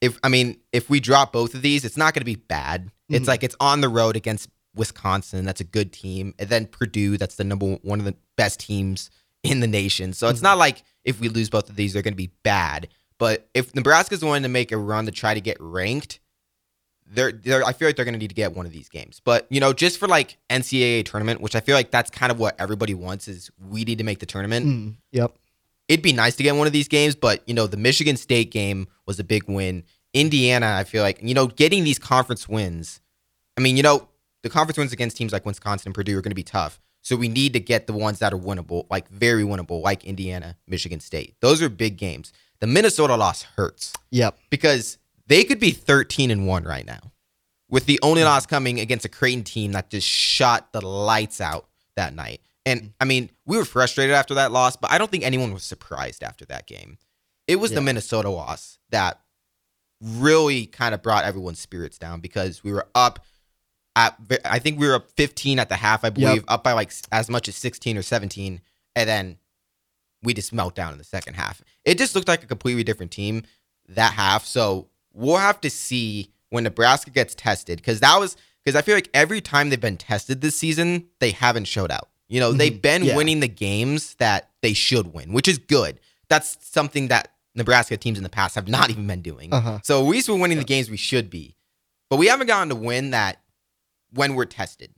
If 0.00 0.18
I 0.22 0.28
mean, 0.28 0.58
if 0.72 0.90
we 0.90 1.00
drop 1.00 1.32
both 1.32 1.54
of 1.54 1.62
these, 1.62 1.84
it's 1.84 1.96
not 1.96 2.12
going 2.14 2.20
to 2.20 2.24
be 2.26 2.36
bad. 2.36 2.90
It's 3.08 3.24
Mhm. 3.24 3.28
like 3.28 3.42
it's 3.44 3.56
on 3.60 3.80
the 3.80 3.88
road 3.88 4.16
against 4.16 4.48
Wisconsin, 4.74 5.44
that's 5.46 5.60
a 5.60 5.64
good 5.64 5.92
team, 5.92 6.34
and 6.38 6.48
then 6.50 6.66
Purdue, 6.66 7.16
that's 7.16 7.36
the 7.36 7.44
number 7.44 7.76
one 7.82 7.98
of 7.98 8.04
the 8.04 8.14
best 8.36 8.60
teams 8.60 9.08
in 9.46 9.60
the 9.60 9.66
nation. 9.66 10.12
So 10.12 10.28
it's 10.28 10.40
Mhm. 10.40 10.44
not 10.44 10.58
like 10.58 10.82
if 11.04 11.20
we 11.20 11.28
lose 11.28 11.48
both 11.50 11.68
of 11.70 11.76
these, 11.76 11.92
they're 11.92 12.02
going 12.02 12.14
to 12.14 12.16
be 12.16 12.32
bad. 12.42 12.88
But 13.18 13.48
if 13.54 13.74
Nebraska's 13.74 14.22
wanting 14.24 14.42
to 14.42 14.48
make 14.48 14.72
a 14.72 14.76
run 14.76 15.06
to 15.06 15.12
try 15.12 15.32
to 15.34 15.40
get 15.40 15.56
ranked, 15.60 16.20
they're, 17.06 17.32
they're 17.32 17.64
I 17.64 17.72
feel 17.72 17.88
like 17.88 17.96
they're 17.96 18.04
going 18.04 18.14
to 18.14 18.18
need 18.18 18.28
to 18.30 18.34
get 18.34 18.54
one 18.54 18.66
of 18.66 18.72
these 18.72 18.88
games. 18.88 19.20
But, 19.24 19.46
you 19.48 19.60
know, 19.60 19.72
just 19.72 19.98
for 19.98 20.08
like 20.08 20.36
NCAA 20.50 21.04
tournament, 21.04 21.40
which 21.40 21.54
I 21.54 21.60
feel 21.60 21.74
like 21.76 21.90
that's 21.90 22.10
kind 22.10 22.32
of 22.32 22.38
what 22.38 22.56
everybody 22.60 22.94
wants 22.94 23.28
is 23.28 23.50
we 23.58 23.84
need 23.84 23.98
to 23.98 24.04
make 24.04 24.18
the 24.18 24.26
tournament. 24.26 24.66
Mm, 24.66 24.96
yep. 25.12 25.36
It'd 25.88 26.02
be 26.02 26.12
nice 26.12 26.34
to 26.36 26.42
get 26.42 26.56
one 26.56 26.66
of 26.66 26.72
these 26.72 26.88
games, 26.88 27.14
but, 27.14 27.42
you 27.46 27.54
know, 27.54 27.68
the 27.68 27.76
Michigan 27.76 28.16
State 28.16 28.50
game 28.50 28.88
was 29.06 29.20
a 29.20 29.24
big 29.24 29.44
win. 29.48 29.84
Indiana, 30.12 30.74
I 30.78 30.82
feel 30.84 31.02
like, 31.02 31.20
you 31.22 31.32
know, 31.34 31.46
getting 31.46 31.84
these 31.84 31.98
conference 31.98 32.48
wins. 32.48 33.00
I 33.56 33.60
mean, 33.60 33.76
you 33.76 33.82
know, 33.84 34.08
the 34.42 34.50
conference 34.50 34.78
wins 34.78 34.92
against 34.92 35.16
teams 35.16 35.32
like 35.32 35.46
Wisconsin 35.46 35.88
and 35.88 35.94
Purdue 35.94 36.18
are 36.18 36.22
going 36.22 36.32
to 36.32 36.34
be 36.36 36.42
tough. 36.42 36.80
So 37.06 37.14
we 37.14 37.28
need 37.28 37.52
to 37.52 37.60
get 37.60 37.86
the 37.86 37.92
ones 37.92 38.18
that 38.18 38.32
are 38.32 38.36
winnable, 38.36 38.84
like 38.90 39.08
very 39.08 39.44
winnable, 39.44 39.80
like 39.80 40.04
Indiana, 40.04 40.56
Michigan 40.66 40.98
State. 40.98 41.36
Those 41.40 41.62
are 41.62 41.68
big 41.68 41.98
games. 41.98 42.32
The 42.58 42.66
Minnesota 42.66 43.14
loss 43.14 43.42
hurts 43.42 43.92
Yep. 44.10 44.36
because 44.50 44.98
they 45.28 45.44
could 45.44 45.60
be 45.60 45.70
13 45.70 46.32
and 46.32 46.48
1 46.48 46.64
right 46.64 46.84
now. 46.84 47.12
With 47.68 47.86
the 47.86 48.00
only 48.02 48.22
mm-hmm. 48.22 48.30
loss 48.30 48.46
coming 48.46 48.80
against 48.80 49.04
a 49.04 49.08
Creighton 49.08 49.44
team 49.44 49.70
that 49.70 49.88
just 49.88 50.08
shot 50.08 50.72
the 50.72 50.84
lights 50.84 51.40
out 51.40 51.68
that 51.94 52.12
night. 52.12 52.40
And 52.64 52.80
mm-hmm. 52.80 52.90
I 53.00 53.04
mean, 53.04 53.30
we 53.44 53.56
were 53.56 53.64
frustrated 53.64 54.16
after 54.16 54.34
that 54.34 54.50
loss, 54.50 54.74
but 54.74 54.90
I 54.90 54.98
don't 54.98 55.08
think 55.08 55.22
anyone 55.22 55.52
was 55.52 55.62
surprised 55.62 56.24
after 56.24 56.44
that 56.46 56.66
game. 56.66 56.98
It 57.46 57.60
was 57.60 57.70
the 57.70 57.82
Minnesota 57.82 58.30
loss 58.30 58.80
that 58.90 59.20
really 60.02 60.66
kind 60.66 60.92
of 60.92 61.04
brought 61.04 61.24
everyone's 61.24 61.60
spirits 61.60 61.98
down 61.98 62.18
because 62.18 62.64
we 62.64 62.72
were 62.72 62.88
up 62.96 63.24
at 63.96 64.16
I 64.44 64.60
think 64.60 64.78
we 64.78 64.86
were 64.86 64.94
up 64.94 65.10
15 65.12 65.58
at 65.58 65.68
the 65.68 65.74
half, 65.76 66.04
I 66.04 66.10
believe, 66.10 66.44
up 66.46 66.62
by 66.62 66.72
like 66.72 66.92
as 67.10 67.28
much 67.28 67.48
as 67.48 67.56
16 67.56 67.96
or 67.98 68.02
17, 68.02 68.60
and 68.94 69.08
then 69.08 69.38
we 70.22 70.34
just 70.34 70.52
melt 70.52 70.74
down 70.74 70.92
in 70.92 70.98
the 70.98 71.04
second 71.04 71.34
half. 71.34 71.62
It 71.84 71.98
just 71.98 72.14
looked 72.14 72.28
like 72.28 72.42
a 72.42 72.46
completely 72.46 72.84
different 72.84 73.10
team 73.10 73.42
that 73.88 74.12
half. 74.12 74.44
So 74.44 74.88
we'll 75.12 75.36
have 75.38 75.60
to 75.62 75.70
see 75.70 76.30
when 76.50 76.64
Nebraska 76.64 77.10
gets 77.10 77.34
tested 77.34 77.78
because 77.78 78.00
that 78.00 78.18
was 78.20 78.36
because 78.64 78.76
I 78.76 78.82
feel 78.82 78.94
like 78.94 79.08
every 79.14 79.40
time 79.40 79.70
they've 79.70 79.80
been 79.80 79.96
tested 79.96 80.40
this 80.40 80.56
season, 80.56 81.06
they 81.20 81.30
haven't 81.30 81.64
showed 81.66 81.90
out. 81.90 82.08
You 82.28 82.40
know, 82.40 82.52
they've 82.52 82.80
been 82.82 83.04
Yeah. 83.04 83.16
winning 83.16 83.40
the 83.40 83.48
games 83.48 84.14
that 84.16 84.50
they 84.60 84.72
should 84.72 85.14
win, 85.14 85.32
which 85.32 85.46
is 85.48 85.58
good. 85.58 86.00
That's 86.28 86.58
something 86.60 87.08
that 87.08 87.32
Nebraska 87.54 87.96
teams 87.96 88.18
in 88.18 88.24
the 88.24 88.28
past 88.28 88.56
have 88.56 88.66
not 88.68 88.90
even 88.90 89.06
been 89.06 89.22
doing. 89.22 89.52
Uh-huh. 89.54 89.78
So 89.84 90.00
at 90.04 90.08
least 90.08 90.28
we're 90.28 90.36
winning 90.38 90.58
the 90.58 90.64
games 90.64 90.90
we 90.90 90.96
should 90.96 91.30
be. 91.30 91.54
But 92.10 92.16
we 92.16 92.26
haven't 92.26 92.48
gotten 92.48 92.68
to 92.70 92.74
win 92.74 93.10
that 93.12 93.40
when 94.12 94.34
we're 94.34 94.44
tested. 94.46 94.92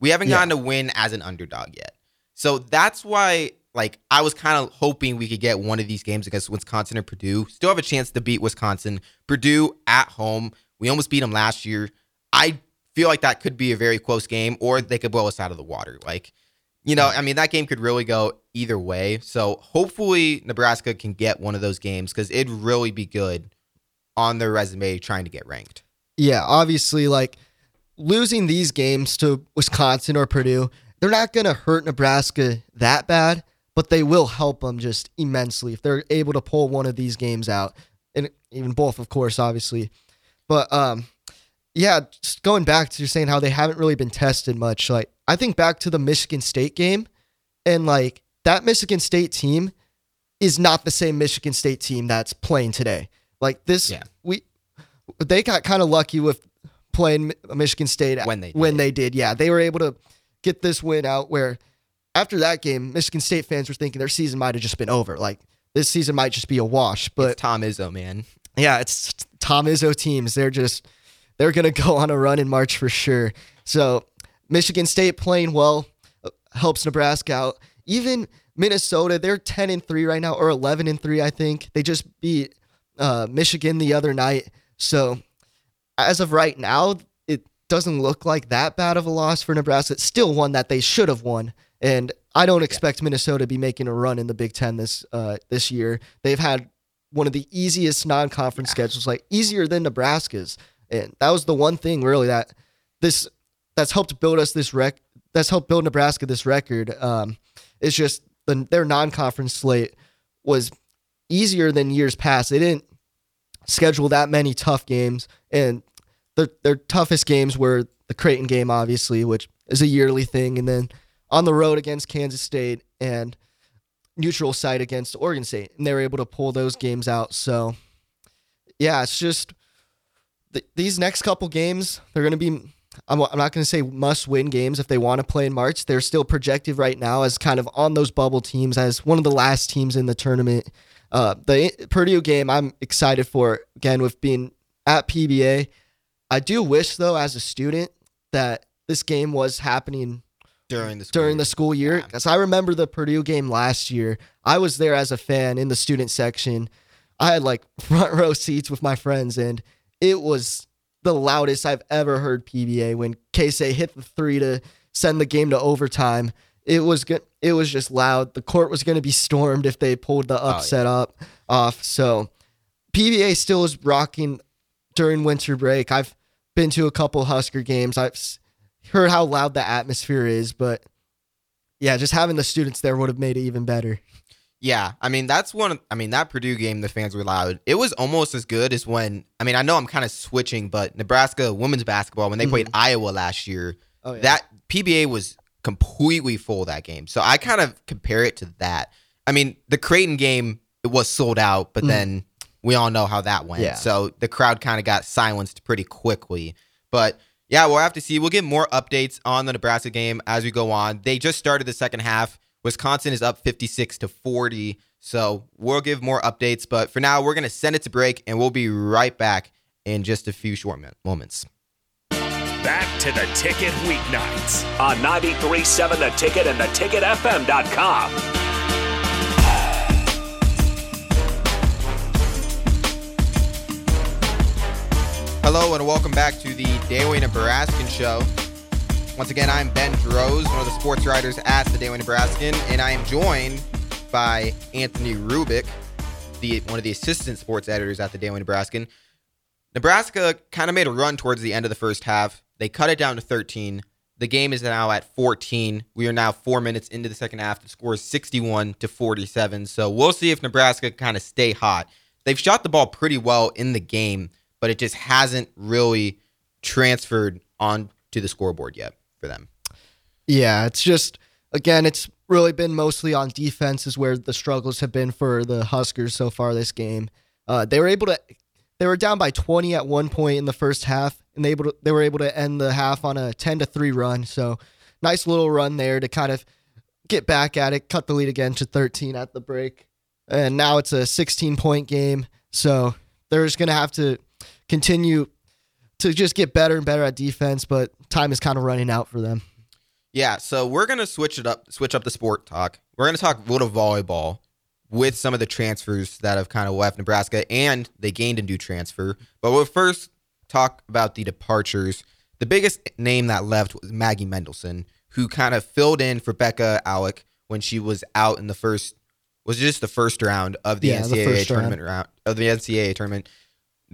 We 0.00 0.10
haven't 0.10 0.28
Yeah. 0.28 0.36
gotten 0.36 0.50
to 0.50 0.56
win 0.56 0.90
as 0.94 1.12
an 1.12 1.22
underdog 1.22 1.76
yet. 1.76 1.94
So 2.34 2.58
that's 2.58 3.04
why 3.04 3.52
like 3.74 3.98
I 4.10 4.22
was 4.22 4.34
kind 4.34 4.56
of 4.56 4.72
hoping 4.72 5.16
we 5.16 5.28
could 5.28 5.40
get 5.40 5.58
one 5.58 5.80
of 5.80 5.88
these 5.88 6.02
games 6.04 6.26
against 6.26 6.48
Wisconsin 6.48 6.96
or 6.98 7.02
Purdue. 7.02 7.46
Still 7.48 7.70
have 7.70 7.78
a 7.78 7.82
chance 7.82 8.10
to 8.12 8.20
beat 8.20 8.40
Wisconsin. 8.40 9.00
Purdue 9.26 9.76
at 9.86 10.08
home. 10.08 10.52
We 10.78 10.88
almost 10.88 11.10
beat 11.10 11.20
them 11.20 11.32
last 11.32 11.64
year. 11.64 11.90
I 12.32 12.58
feel 12.94 13.08
like 13.08 13.22
that 13.22 13.40
could 13.40 13.56
be 13.56 13.72
a 13.72 13.76
very 13.76 13.98
close 13.98 14.26
game 14.28 14.56
or 14.60 14.80
they 14.80 14.98
could 14.98 15.10
blow 15.10 15.26
us 15.26 15.40
out 15.40 15.50
of 15.50 15.56
the 15.56 15.62
water. 15.64 15.98
Like 16.06 16.32
you 16.86 16.94
know, 16.94 17.06
I 17.06 17.22
mean, 17.22 17.36
that 17.36 17.50
game 17.50 17.66
could 17.66 17.80
really 17.80 18.04
go 18.04 18.34
either 18.52 18.78
way. 18.78 19.18
So 19.22 19.58
hopefully 19.62 20.42
Nebraska 20.44 20.92
can 20.92 21.14
get 21.14 21.40
one 21.40 21.54
of 21.54 21.62
those 21.62 21.78
games 21.78 22.12
because 22.12 22.30
it'd 22.30 22.50
really 22.50 22.90
be 22.90 23.06
good 23.06 23.48
on 24.18 24.36
their 24.38 24.52
resume 24.52 24.98
trying 24.98 25.24
to 25.24 25.30
get 25.30 25.46
ranked. 25.46 25.82
Yeah, 26.18 26.42
obviously, 26.44 27.08
like 27.08 27.36
losing 27.96 28.46
these 28.46 28.70
games 28.72 29.16
to 29.18 29.44
Wisconsin 29.54 30.16
or 30.16 30.26
Purdue, 30.26 30.70
they're 31.00 31.10
not 31.10 31.32
going 31.32 31.44
to 31.46 31.54
hurt 31.54 31.84
Nebraska 31.84 32.62
that 32.74 33.06
bad, 33.06 33.44
but 33.74 33.90
they 33.90 34.02
will 34.02 34.26
help 34.26 34.60
them 34.60 34.78
just 34.78 35.10
immensely 35.16 35.72
if 35.72 35.82
they're 35.82 36.04
able 36.10 36.32
to 36.32 36.40
pull 36.40 36.68
one 36.68 36.86
of 36.86 36.96
these 36.96 37.16
games 37.16 37.48
out, 37.48 37.74
and 38.14 38.30
even 38.50 38.72
both, 38.72 38.98
of 38.98 39.08
course, 39.08 39.38
obviously. 39.38 39.90
But 40.48 40.72
um, 40.72 41.06
yeah, 41.74 42.00
just 42.22 42.42
going 42.42 42.64
back 42.64 42.88
to 42.90 43.06
saying 43.08 43.28
how 43.28 43.40
they 43.40 43.50
haven't 43.50 43.78
really 43.78 43.94
been 43.96 44.10
tested 44.10 44.56
much. 44.56 44.88
Like 44.90 45.10
I 45.26 45.36
think 45.36 45.56
back 45.56 45.78
to 45.80 45.90
the 45.90 45.98
Michigan 45.98 46.40
State 46.40 46.76
game, 46.76 47.06
and 47.66 47.86
like 47.86 48.22
that 48.44 48.64
Michigan 48.64 49.00
State 49.00 49.32
team 49.32 49.72
is 50.40 50.58
not 50.58 50.84
the 50.84 50.90
same 50.90 51.18
Michigan 51.18 51.52
State 51.52 51.80
team 51.80 52.06
that's 52.06 52.32
playing 52.32 52.72
today. 52.72 53.08
Like 53.40 53.64
this, 53.64 53.90
Yeah. 53.90 54.02
we 54.22 54.42
they 55.18 55.42
got 55.42 55.64
kind 55.64 55.82
of 55.82 55.88
lucky 55.88 56.20
with 56.20 56.46
playing 56.94 57.32
Michigan 57.54 57.86
State 57.86 58.18
When 58.24 58.40
they 58.40 58.52
when 58.52 58.72
did. 58.72 58.78
they 58.78 58.90
did. 58.90 59.14
Yeah, 59.14 59.34
they 59.34 59.50
were 59.50 59.60
able 59.60 59.80
to 59.80 59.94
get 60.42 60.62
this 60.62 60.82
win 60.82 61.04
out. 61.04 61.30
Where 61.30 61.58
after 62.14 62.38
that 62.38 62.62
game, 62.62 62.92
Michigan 62.92 63.20
State 63.20 63.44
fans 63.46 63.68
were 63.68 63.74
thinking 63.74 63.98
their 63.98 64.08
season 64.08 64.38
might 64.38 64.54
have 64.54 64.62
just 64.62 64.78
been 64.78 64.88
over. 64.90 65.18
Like 65.18 65.40
this 65.74 65.88
season 65.90 66.14
might 66.14 66.32
just 66.32 66.48
be 66.48 66.58
a 66.58 66.64
wash. 66.64 67.08
But 67.10 67.32
It's 67.32 67.40
Tom 67.42 67.60
Izzo, 67.62 67.92
man. 67.92 68.24
yeah, 68.56 68.78
it's 68.78 69.12
Tom 69.40 69.66
Izzo 69.66 69.94
teams. 69.94 70.34
They're 70.34 70.50
just 70.50 70.86
they're 71.36 71.52
gonna 71.52 71.70
go 71.72 71.96
on 71.96 72.10
a 72.10 72.16
run 72.18 72.38
in 72.38 72.48
March 72.48 72.78
for 72.78 72.88
sure. 72.88 73.32
So 73.64 74.06
Michigan 74.48 74.86
State 74.86 75.16
playing 75.16 75.52
well 75.52 75.86
uh, 76.24 76.30
helps 76.54 76.84
Nebraska 76.84 77.32
out. 77.32 77.58
Even 77.86 78.28
Minnesota, 78.56 79.18
they're 79.18 79.36
ten 79.38 79.68
and 79.70 79.84
three 79.84 80.06
right 80.06 80.22
now, 80.22 80.34
or 80.34 80.48
eleven 80.48 80.86
and 80.86 81.00
three, 81.00 81.20
I 81.20 81.30
think. 81.30 81.70
They 81.74 81.82
just 81.82 82.04
beat 82.20 82.54
uh, 82.98 83.26
Michigan 83.28 83.78
the 83.78 83.92
other 83.94 84.14
night. 84.14 84.48
So 84.76 85.18
as 85.98 86.20
of 86.20 86.32
right 86.32 86.58
now, 86.58 86.98
it 87.26 87.46
doesn't 87.68 88.00
look 88.00 88.24
like 88.24 88.48
that 88.48 88.76
bad 88.76 88.96
of 88.96 89.06
a 89.06 89.10
loss 89.10 89.42
for 89.42 89.54
Nebraska. 89.54 89.94
It's 89.94 90.04
still 90.04 90.34
one 90.34 90.52
that 90.52 90.68
they 90.68 90.80
should 90.80 91.08
have 91.08 91.22
won. 91.22 91.52
And 91.80 92.12
I 92.34 92.46
don't 92.46 92.62
expect 92.62 93.02
Minnesota 93.02 93.44
to 93.44 93.46
be 93.46 93.58
making 93.58 93.88
a 93.88 93.92
run 93.92 94.18
in 94.18 94.26
the 94.26 94.34
Big 94.34 94.52
Ten 94.52 94.76
this 94.76 95.04
uh, 95.12 95.36
this 95.50 95.70
year. 95.70 96.00
They've 96.22 96.38
had 96.38 96.70
one 97.12 97.26
of 97.26 97.32
the 97.32 97.46
easiest 97.50 98.06
non-conference 98.06 98.70
schedules, 98.70 99.06
like 99.06 99.24
easier 99.30 99.68
than 99.68 99.84
Nebraska's, 99.84 100.58
and 100.90 101.14
that 101.20 101.30
was 101.30 101.44
the 101.44 101.54
one 101.54 101.76
thing 101.76 102.02
really 102.02 102.26
that 102.26 102.52
this 103.00 103.28
that's 103.76 103.92
helped 103.92 104.18
build 104.18 104.38
us 104.38 104.52
this 104.52 104.74
rec 104.74 104.96
that's 105.32 105.50
helped 105.50 105.68
build 105.68 105.84
Nebraska 105.84 106.26
this 106.26 106.46
record. 106.46 106.94
Um, 107.00 107.36
it's 107.80 107.96
just 107.96 108.22
the, 108.46 108.66
their 108.70 108.84
non-conference 108.84 109.52
slate 109.52 109.94
was 110.42 110.70
easier 111.28 111.70
than 111.70 111.90
years 111.90 112.14
past. 112.14 112.50
They 112.50 112.58
didn't 112.58 112.84
schedule 113.66 114.08
that 114.10 114.28
many 114.28 114.54
tough 114.54 114.86
games, 114.86 115.28
and 115.50 115.82
their 116.36 116.48
their 116.62 116.76
toughest 116.76 117.26
games 117.26 117.56
were 117.56 117.86
the 118.08 118.14
Creighton 118.14 118.46
game, 118.46 118.70
obviously, 118.70 119.24
which 119.24 119.48
is 119.68 119.82
a 119.82 119.86
yearly 119.86 120.24
thing, 120.24 120.58
and 120.58 120.68
then 120.68 120.88
on 121.30 121.44
the 121.44 121.54
road 121.54 121.78
against 121.78 122.08
Kansas 122.08 122.40
State 122.40 122.82
and 123.00 123.36
neutral 124.16 124.52
site 124.52 124.80
against 124.80 125.16
Oregon 125.18 125.44
State, 125.44 125.72
and 125.76 125.86
they 125.86 125.92
were 125.92 126.00
able 126.00 126.18
to 126.18 126.26
pull 126.26 126.52
those 126.52 126.76
games 126.76 127.08
out. 127.08 127.34
So, 127.34 127.74
yeah, 128.78 129.02
it's 129.02 129.18
just 129.18 129.52
th- 130.52 130.66
these 130.76 130.98
next 130.98 131.22
couple 131.22 131.48
games 131.48 132.00
they're 132.12 132.22
going 132.22 132.32
to 132.32 132.36
be. 132.36 132.70
I'm, 133.08 133.20
I'm 133.20 133.38
not 133.38 133.50
going 133.50 133.62
to 133.62 133.64
say 133.64 133.82
must 133.82 134.28
win 134.28 134.50
games 134.50 134.78
if 134.78 134.86
they 134.86 134.98
want 134.98 135.20
to 135.20 135.26
play 135.26 135.46
in 135.46 135.52
March. 135.52 135.86
They're 135.86 136.00
still 136.00 136.24
projected 136.24 136.78
right 136.78 136.96
now 136.98 137.22
as 137.22 137.38
kind 137.38 137.58
of 137.58 137.68
on 137.74 137.94
those 137.94 138.12
bubble 138.12 138.40
teams 138.40 138.78
as 138.78 139.04
one 139.04 139.18
of 139.18 139.24
the 139.24 139.32
last 139.32 139.68
teams 139.68 139.96
in 139.96 140.06
the 140.06 140.14
tournament. 140.14 140.70
Uh, 141.12 141.34
the 141.46 141.70
Purdue 141.90 142.20
game 142.20 142.50
I'm 142.50 142.72
excited 142.80 143.24
for 143.26 143.60
again 143.76 144.02
with 144.02 144.20
being 144.20 144.52
at 144.86 145.08
PBA. 145.08 145.68
I 146.30 146.40
do 146.40 146.62
wish 146.62 146.96
though, 146.96 147.16
as 147.16 147.36
a 147.36 147.40
student, 147.40 147.90
that 148.32 148.66
this 148.88 149.02
game 149.02 149.32
was 149.32 149.60
happening 149.60 150.22
During 150.68 150.98
the 150.98 151.04
school 151.04 151.20
during 151.22 151.34
year. 151.34 151.38
the 151.38 151.44
school 151.44 151.74
year 151.74 151.98
Yeah. 151.98 152.06
because 152.06 152.26
I 152.26 152.34
remember 152.36 152.74
the 152.74 152.86
Purdue 152.86 153.22
game 153.22 153.48
last 153.48 153.90
year. 153.90 154.18
I 154.44 154.58
was 154.58 154.78
there 154.78 154.94
as 154.94 155.12
a 155.12 155.16
fan 155.16 155.56
in 155.58 155.68
the 155.68 155.76
student 155.76 156.10
section. 156.10 156.68
I 157.20 157.32
had 157.34 157.42
like 157.42 157.62
front 157.80 158.12
row 158.14 158.32
seats 158.32 158.70
with 158.70 158.82
my 158.82 158.96
friends, 158.96 159.38
and 159.38 159.62
it 160.00 160.20
was 160.20 160.66
the 161.02 161.14
loudest 161.14 161.64
I've 161.66 161.82
ever 161.90 162.18
heard 162.18 162.46
PBA 162.46 162.94
when 162.96 163.14
Casey 163.32 163.72
hit 163.72 163.94
the 163.94 164.02
three 164.02 164.38
to 164.40 164.60
send 164.92 165.20
the 165.20 165.26
game 165.26 165.50
to 165.50 165.60
overtime. 165.60 166.32
It 166.64 166.80
was 166.80 167.04
good. 167.04 167.22
It 167.42 167.52
was 167.52 167.70
just 167.70 167.90
loud. 167.90 168.34
The 168.34 168.42
court 168.42 168.70
was 168.70 168.82
going 168.82 168.96
to 168.96 169.02
be 169.02 169.10
stormed 169.10 169.66
if 169.66 169.78
they 169.78 169.96
pulled 169.96 170.28
the 170.28 170.40
Oh, 170.42 170.48
yeah. 170.48 170.56
upset 170.56 170.86
up 170.86 171.16
off. 171.48 171.82
So 171.84 172.30
PBA 172.94 173.36
still 173.36 173.64
is 173.64 173.82
rocking 173.84 174.40
during 174.94 175.24
winter 175.24 175.56
break. 175.56 175.92
I've 175.92 176.14
been 176.56 176.70
to 176.70 176.86
a 176.86 176.90
couple 176.90 177.24
Husker 177.26 177.62
games. 177.62 177.98
I've 177.98 178.18
heard 178.92 179.10
how 179.10 179.24
loud 179.24 179.54
the 179.54 179.66
atmosphere 179.66 180.26
is, 180.26 180.52
but 180.52 180.84
yeah, 181.80 181.96
just 181.96 182.12
having 182.12 182.36
the 182.36 182.44
students 182.44 182.80
there 182.80 182.96
would 182.96 183.08
have 183.08 183.18
made 183.18 183.36
it 183.36 183.40
even 183.40 183.64
better. 183.64 184.00
Yeah, 184.60 184.92
I 185.02 185.10
mean 185.10 185.26
that's 185.26 185.52
one. 185.52 185.72
of- 185.72 185.80
I 185.90 185.94
mean 185.94 186.10
that 186.10 186.30
Purdue 186.30 186.54
game, 186.54 186.80
the 186.80 186.88
fans 186.88 187.14
were 187.14 187.24
loud. 187.24 187.60
It 187.66 187.74
was 187.74 187.92
almost 187.94 188.34
as 188.34 188.46
good 188.46 188.72
as 188.72 188.86
when. 188.86 189.24
I 189.38 189.44
mean, 189.44 189.56
I 189.56 189.60
know 189.62 189.76
I'm 189.76 189.86
kind 189.86 190.04
of 190.06 190.10
switching, 190.10 190.70
but 190.70 190.96
Nebraska 190.96 191.52
women's 191.52 191.84
basketball 191.84 192.30
when 192.30 192.38
they 192.38 192.44
mm-hmm. 192.46 192.52
played 192.52 192.68
Iowa 192.72 193.10
last 193.10 193.46
year, 193.46 193.76
Oh, 194.02 194.14
yeah. 194.14 194.20
that 194.22 194.46
PBA 194.70 195.06
was 195.06 195.36
completely 195.64 196.36
full 196.36 196.64
that 196.66 196.84
game. 196.84 197.08
So 197.08 197.20
I 197.20 197.36
kind 197.38 197.60
of 197.60 197.84
compare 197.86 198.22
it 198.22 198.36
to 198.36 198.46
that. 198.58 198.92
I 199.26 199.32
mean, 199.32 199.56
the 199.68 199.78
Creighton 199.78 200.16
game 200.16 200.60
it 200.84 200.88
was 200.88 201.08
sold 201.08 201.38
out, 201.38 201.72
but 201.72 201.82
Mm. 201.82 201.88
then 201.88 202.24
we 202.62 202.74
all 202.74 202.90
know 202.90 203.06
how 203.06 203.22
that 203.22 203.46
went. 203.46 203.62
Yeah. 203.62 203.74
So 203.74 204.10
the 204.20 204.28
crowd 204.28 204.60
kind 204.60 204.78
of 204.78 204.84
got 204.84 205.04
silenced 205.04 205.64
pretty 205.64 205.82
quickly. 205.84 206.54
But 206.92 207.18
yeah, 207.48 207.66
we'll 207.66 207.78
have 207.78 207.94
to 207.94 208.00
see. 208.00 208.18
We'll 208.18 208.28
get 208.30 208.44
more 208.44 208.68
updates 208.72 209.18
on 209.24 209.46
the 209.46 209.52
Nebraska 209.54 209.90
game 209.90 210.20
as 210.26 210.44
we 210.44 210.50
go 210.50 210.70
on. 210.70 211.00
They 211.02 211.18
just 211.18 211.38
started 211.38 211.64
the 211.66 211.72
second 211.72 212.00
half. 212.00 212.38
Wisconsin 212.62 213.12
is 213.12 213.22
up 213.22 213.38
56 213.38 213.98
to 213.98 214.08
40. 214.08 214.78
So 215.00 215.44
we'll 215.58 215.80
give 215.82 216.02
more 216.02 216.20
updates. 216.22 216.66
But 216.68 216.90
for 216.90 217.00
now, 217.00 217.20
we're 217.22 217.34
going 217.34 217.44
to 217.44 217.50
send 217.50 217.76
it 217.76 217.82
to 217.82 217.90
break 217.90 218.22
and 218.26 218.38
we'll 218.38 218.50
be 218.50 218.68
right 218.68 219.16
back 219.16 219.52
in 219.84 220.02
just 220.02 220.28
a 220.28 220.32
few 220.32 220.54
short 220.54 220.80
moments. 221.04 221.44
Back 222.64 222.88
to 222.98 223.12
the 223.12 223.28
ticket 223.34 223.72
weeknights. 223.84 224.64
on 224.80 224.96
93.7 224.96 225.98
The 225.98 226.08
Ticket 226.16 226.46
and 226.46 226.58
the 226.58 226.64
theticketfm.com. 226.64 228.10
Hello 235.42 235.74
and 235.74 235.86
welcome 235.86 236.10
back 236.12 236.38
to 236.40 236.54
the 236.54 236.64
Daily 236.88 237.20
Nebraskan 237.20 237.86
Show. 237.86 238.22
Once 239.18 239.30
again, 239.30 239.50
I'm 239.50 239.68
Ben 239.68 239.92
Droz, 239.98 240.44
one 240.46 240.58
of 240.58 240.64
the 240.64 240.72
sports 240.80 241.04
writers 241.04 241.38
at 241.44 241.64
the 241.64 241.76
Daily 241.76 241.98
Nebraskan, 241.98 242.54
and 242.70 242.80
I 242.80 242.92
am 242.92 243.04
joined 243.04 243.60
by 244.10 244.54
Anthony 244.72 245.14
Rubik, 245.14 245.66
the 246.40 246.60
one 246.60 246.78
of 246.78 246.82
the 246.82 246.90
assistant 246.90 247.38
sports 247.38 247.68
editors 247.68 248.00
at 248.00 248.10
the 248.10 248.18
Daily 248.18 248.40
Nebraskan. 248.40 248.88
Nebraska 249.74 250.36
kind 250.50 250.70
of 250.70 250.74
made 250.74 250.86
a 250.86 250.90
run 250.90 251.16
towards 251.16 251.42
the 251.42 251.52
end 251.52 251.66
of 251.66 251.68
the 251.68 251.76
first 251.76 252.04
half. 252.04 252.43
They 252.58 252.68
cut 252.68 252.90
it 252.90 252.98
down 252.98 253.16
to 253.16 253.22
13. 253.22 253.82
The 254.18 254.28
game 254.28 254.52
is 254.52 254.62
now 254.62 254.90
at 254.90 255.12
14. 255.14 255.84
We 255.94 256.06
are 256.06 256.12
now 256.12 256.32
four 256.32 256.60
minutes 256.60 256.88
into 256.88 257.08
the 257.08 257.14
second 257.14 257.40
half. 257.40 257.62
The 257.62 257.68
score 257.68 257.94
is 257.94 258.00
61 258.02 258.74
to 258.74 258.88
47. 258.88 259.66
So 259.66 259.90
we'll 259.90 260.12
see 260.12 260.30
if 260.30 260.42
Nebraska 260.42 260.90
kind 260.90 261.16
of 261.16 261.22
stay 261.22 261.52
hot. 261.52 261.88
They've 262.24 262.38
shot 262.38 262.62
the 262.62 262.68
ball 262.68 262.86
pretty 262.86 263.18
well 263.18 263.50
in 263.50 263.72
the 263.72 263.80
game, 263.80 264.30
but 264.60 264.70
it 264.70 264.78
just 264.78 264.94
hasn't 264.94 265.48
really 265.56 266.18
transferred 266.62 267.40
on 267.60 267.90
to 268.12 268.20
the 268.20 268.28
scoreboard 268.28 268.76
yet 268.76 268.94
for 269.20 269.28
them. 269.28 269.48
Yeah, 270.26 270.66
it's 270.66 270.82
just 270.82 271.18
again, 271.52 271.84
it's 271.84 272.08
really 272.28 272.52
been 272.52 272.74
mostly 272.74 273.12
on 273.14 273.28
defense 273.28 273.86
is 273.86 273.98
where 273.98 274.16
the 274.16 274.32
struggles 274.32 274.80
have 274.80 274.92
been 274.92 275.10
for 275.10 275.44
the 275.44 275.64
Huskers 275.64 276.14
so 276.14 276.30
far 276.30 276.54
this 276.54 276.72
game. 276.72 277.10
Uh, 277.46 277.64
they 277.64 277.80
were 277.80 277.88
able 277.88 278.06
to 278.06 278.18
they 278.78 278.86
were 278.86 278.96
down 278.96 279.18
by 279.18 279.30
20 279.30 279.74
at 279.74 279.86
one 279.86 280.08
point 280.08 280.38
in 280.38 280.46
the 280.46 280.52
first 280.52 280.84
half, 280.84 281.22
and 281.36 281.44
they 281.44 281.50
able 281.50 281.64
to, 281.64 281.74
they 281.82 281.92
were 281.92 282.02
able 282.02 282.18
to 282.18 282.36
end 282.36 282.60
the 282.60 282.72
half 282.72 283.04
on 283.04 283.16
a 283.16 283.32
10 283.32 283.60
to 283.60 283.66
three 283.66 283.92
run. 283.92 284.24
So 284.24 284.58
nice 285.02 285.26
little 285.26 285.50
run 285.50 285.76
there 285.76 286.00
to 286.00 286.08
kind 286.08 286.32
of 286.32 286.44
get 287.08 287.26
back 287.26 287.56
at 287.56 287.72
it, 287.72 287.88
cut 287.88 288.06
the 288.06 288.14
lead 288.14 288.28
again 288.28 288.54
to 288.54 288.64
13 288.64 289.16
at 289.16 289.32
the 289.32 289.40
break, 289.40 289.86
and 290.28 290.56
now 290.56 290.78
it's 290.78 290.92
a 290.92 291.06
16 291.06 291.56
point 291.56 291.88
game. 291.88 292.26
So 292.50 292.94
they're 293.30 293.44
just 293.44 293.58
gonna 293.58 293.72
have 293.72 293.92
to 293.92 294.18
continue 294.68 295.26
to 295.98 296.12
just 296.12 296.34
get 296.34 296.52
better 296.52 296.76
and 296.76 296.86
better 296.86 297.02
at 297.02 297.16
defense, 297.16 297.64
but 297.64 297.92
time 298.10 298.32
is 298.32 298.40
kind 298.40 298.58
of 298.58 298.64
running 298.64 298.90
out 298.90 299.08
for 299.08 299.20
them. 299.20 299.42
Yeah, 300.12 300.38
so 300.38 300.66
we're 300.66 300.86
gonna 300.86 301.06
switch 301.06 301.38
it 301.38 301.46
up, 301.46 301.70
switch 301.72 301.94
up 301.94 302.04
the 302.04 302.10
sport 302.10 302.46
talk. 302.46 302.78
We're 302.96 303.06
gonna 303.06 303.18
talk 303.18 303.46
a 303.46 303.52
little 303.52 303.68
volleyball 303.68 304.38
with 304.90 305.16
some 305.16 305.34
of 305.34 305.40
the 305.40 305.46
transfers 305.46 306.18
that 306.18 306.38
have 306.38 306.48
kind 306.48 306.68
of 306.68 306.74
left 306.74 306.98
Nebraska, 306.98 307.50
and 307.50 307.90
they 307.98 308.12
gained 308.12 308.38
a 308.38 308.42
new 308.42 308.56
transfer. 308.56 309.18
But 309.42 309.52
we'll 309.52 309.64
first 309.64 310.10
talk 310.54 310.82
about 310.88 311.14
the 311.14 311.24
departures. 311.24 312.04
The 312.38 312.46
biggest 312.46 312.80
name 312.98 313.26
that 313.26 313.44
left 313.44 313.74
was 313.74 313.92
Maggie 313.92 314.26
Mendelson, 314.26 314.84
who 315.10 315.28
kind 315.28 315.54
of 315.54 315.64
filled 315.64 316.00
in 316.00 316.20
for 316.20 316.32
Bekka 316.32 316.82
Allick 316.84 317.24
when 317.48 317.60
she 317.60 317.78
was 317.78 318.04
out 318.14 318.38
in 318.38 318.46
the 318.46 318.54
first 318.54 318.94
was 319.44 319.58
just 319.58 319.80
the 319.80 319.88
first 319.88 320.22
round 320.22 320.56
of 320.64 320.80
the 320.80 320.88
Yeah, 320.88 321.02
NCAA 321.02 321.24
first 321.24 321.48
tournament 321.48 321.82
round 321.82 322.08
of 322.24 322.36
the 322.36 322.46
NCAA 322.46 322.94
tournament. 322.94 323.28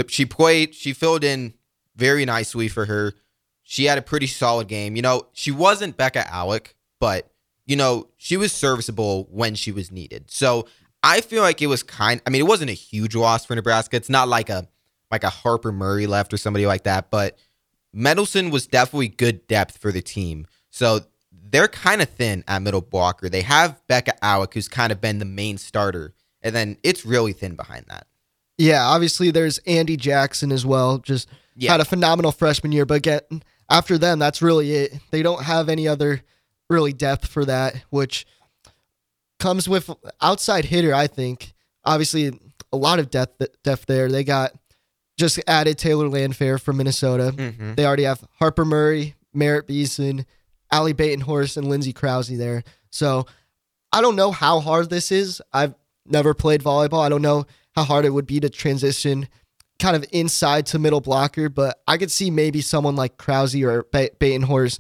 She 0.09 0.25
played, 0.25 0.75
she 0.75 0.93
filled 0.93 1.25
in 1.25 1.55
very 1.97 2.25
nicely 2.25 2.69
for 2.69 2.87
her. 2.87 3.15
She 3.63 3.85
had 3.87 3.99
a 3.99 4.03
pretty 4.03 4.27
solid 4.29 4.69
game. 4.69 4.97
You 4.97 5.03
know, 5.03 5.27
she 5.33 5.51
wasn't 5.51 5.97
Bekka 5.97 6.25
Allick, 6.27 6.75
but 7.01 7.31
you 7.67 7.77
know, 7.77 8.09
she 8.17 8.37
was 8.37 8.53
serviceable 8.53 9.29
when 9.31 9.55
she 9.55 9.73
was 9.73 9.91
needed. 9.91 10.31
So 10.31 10.67
I 11.03 11.21
feel 11.21 11.43
like 11.43 11.61
it 11.63 11.67
was 11.67 11.83
kind 11.83 12.21
I 12.27 12.31
mean, 12.31 12.41
it 12.41 12.47
wasn't 12.47 12.71
a 12.71 12.75
huge 12.75 13.15
loss 13.15 13.45
for 13.45 13.55
Nebraska. 13.55 13.97
It's 13.97 14.09
not 14.09 14.29
like 14.29 14.51
a 14.51 14.69
like 15.11 15.25
a 15.25 15.31
Harper 15.31 15.73
Murray 15.73 16.07
left 16.07 16.33
or 16.33 16.37
somebody 16.37 16.67
like 16.67 16.85
that, 16.85 17.11
but 17.11 17.37
Mendelson 17.95 18.51
was 18.51 18.67
definitely 18.67 19.09
good 19.09 19.47
depth 19.49 19.79
for 19.79 19.91
the 19.93 20.03
team. 20.03 20.47
So 20.71 21.01
they're 21.33 21.69
kind 21.69 22.01
of 22.01 22.09
thin 22.09 22.45
at 22.47 22.63
middle 22.63 22.81
blocker. 22.81 23.29
They 23.29 23.43
have 23.43 23.81
Bekka 23.89 24.19
Allick, 24.21 24.55
who's 24.55 24.69
kind 24.69 24.93
of 24.93 25.01
been 25.01 25.19
the 25.19 25.25
main 25.25 25.59
starter, 25.59 26.15
and 26.43 26.55
then 26.55 26.77
it's 26.83 27.05
really 27.05 27.33
thin 27.33 27.57
behind 27.57 27.87
that. 27.89 28.07
Yeah, 28.59 28.85
obviously 28.85 29.31
there's 29.31 29.59
Andi 29.61 29.97
Jackson 29.97 30.53
as 30.53 30.65
well. 30.65 30.99
Just 30.99 31.29
Yeah. 31.57 31.73
had 31.73 31.81
a 31.81 31.85
phenomenal 31.85 32.31
freshman 32.31 32.73
year, 32.73 32.87
but 32.87 32.95
again, 32.95 33.43
after 33.69 33.99
them, 33.99 34.19
that's 34.19 34.41
really 34.43 34.73
it. 34.73 34.95
They 35.11 35.23
don't 35.23 35.43
have 35.45 35.69
any 35.69 35.89
other 35.89 36.23
really 36.69 36.93
depth 36.93 37.27
for 37.27 37.45
that, 37.47 37.75
which 37.91 38.27
comes 39.39 39.69
with 39.69 39.91
outside 40.21 40.67
hitter. 40.67 40.95
I 40.95 41.07
think 41.07 41.55
obviously 41.85 42.39
a 42.73 42.77
lot 42.77 42.99
of 42.99 43.11
depth 43.11 43.43
depth 43.65 43.87
there. 43.87 44.09
They 44.09 44.23
got 44.25 44.53
just 45.21 45.41
added 45.47 45.79
Taylor 45.79 46.07
Landfair 46.07 46.61
from 46.61 46.79
Minnesota. 46.79 47.33
Mm-hmm. 47.37 47.75
They 47.75 47.87
already 47.87 48.05
have 48.05 48.25
Harper 48.39 48.65
Murray, 48.65 49.15
Merritt 49.33 49.67
Beason, 49.67 50.27
Ally 50.73 50.93
Batenhorst, 50.93 51.57
and 51.57 51.69
Lindsay 51.69 51.93
Krause 51.93 52.37
there. 52.37 52.65
So 52.91 53.27
I 53.93 54.01
don't 54.01 54.17
know 54.17 54.33
how 54.33 54.61
hard 54.61 54.91
this 54.91 55.13
is. 55.13 55.41
I've 55.53 55.75
never 56.07 56.35
played 56.35 56.63
volleyball. 56.63 57.05
I 57.05 57.09
don't 57.09 57.23
know 57.23 57.47
how 57.77 57.85
hard 57.85 58.05
it 58.05 58.11
would 58.11 58.27
be 58.27 58.41
to 58.41 58.51
transition 58.51 59.29
kind 59.79 59.97
of 59.97 60.05
inside 60.13 60.67
to 60.67 60.79
middle 60.79 61.01
blocker, 61.01 61.49
but 61.49 61.81
I 61.89 61.97
could 61.97 62.11
see 62.11 62.31
maybe 62.31 62.61
someone 62.61 62.97
like 62.97 63.17
Krause 63.17 63.57
or 63.57 63.87
ba- 63.91 64.11
Batenhorst 64.21 64.79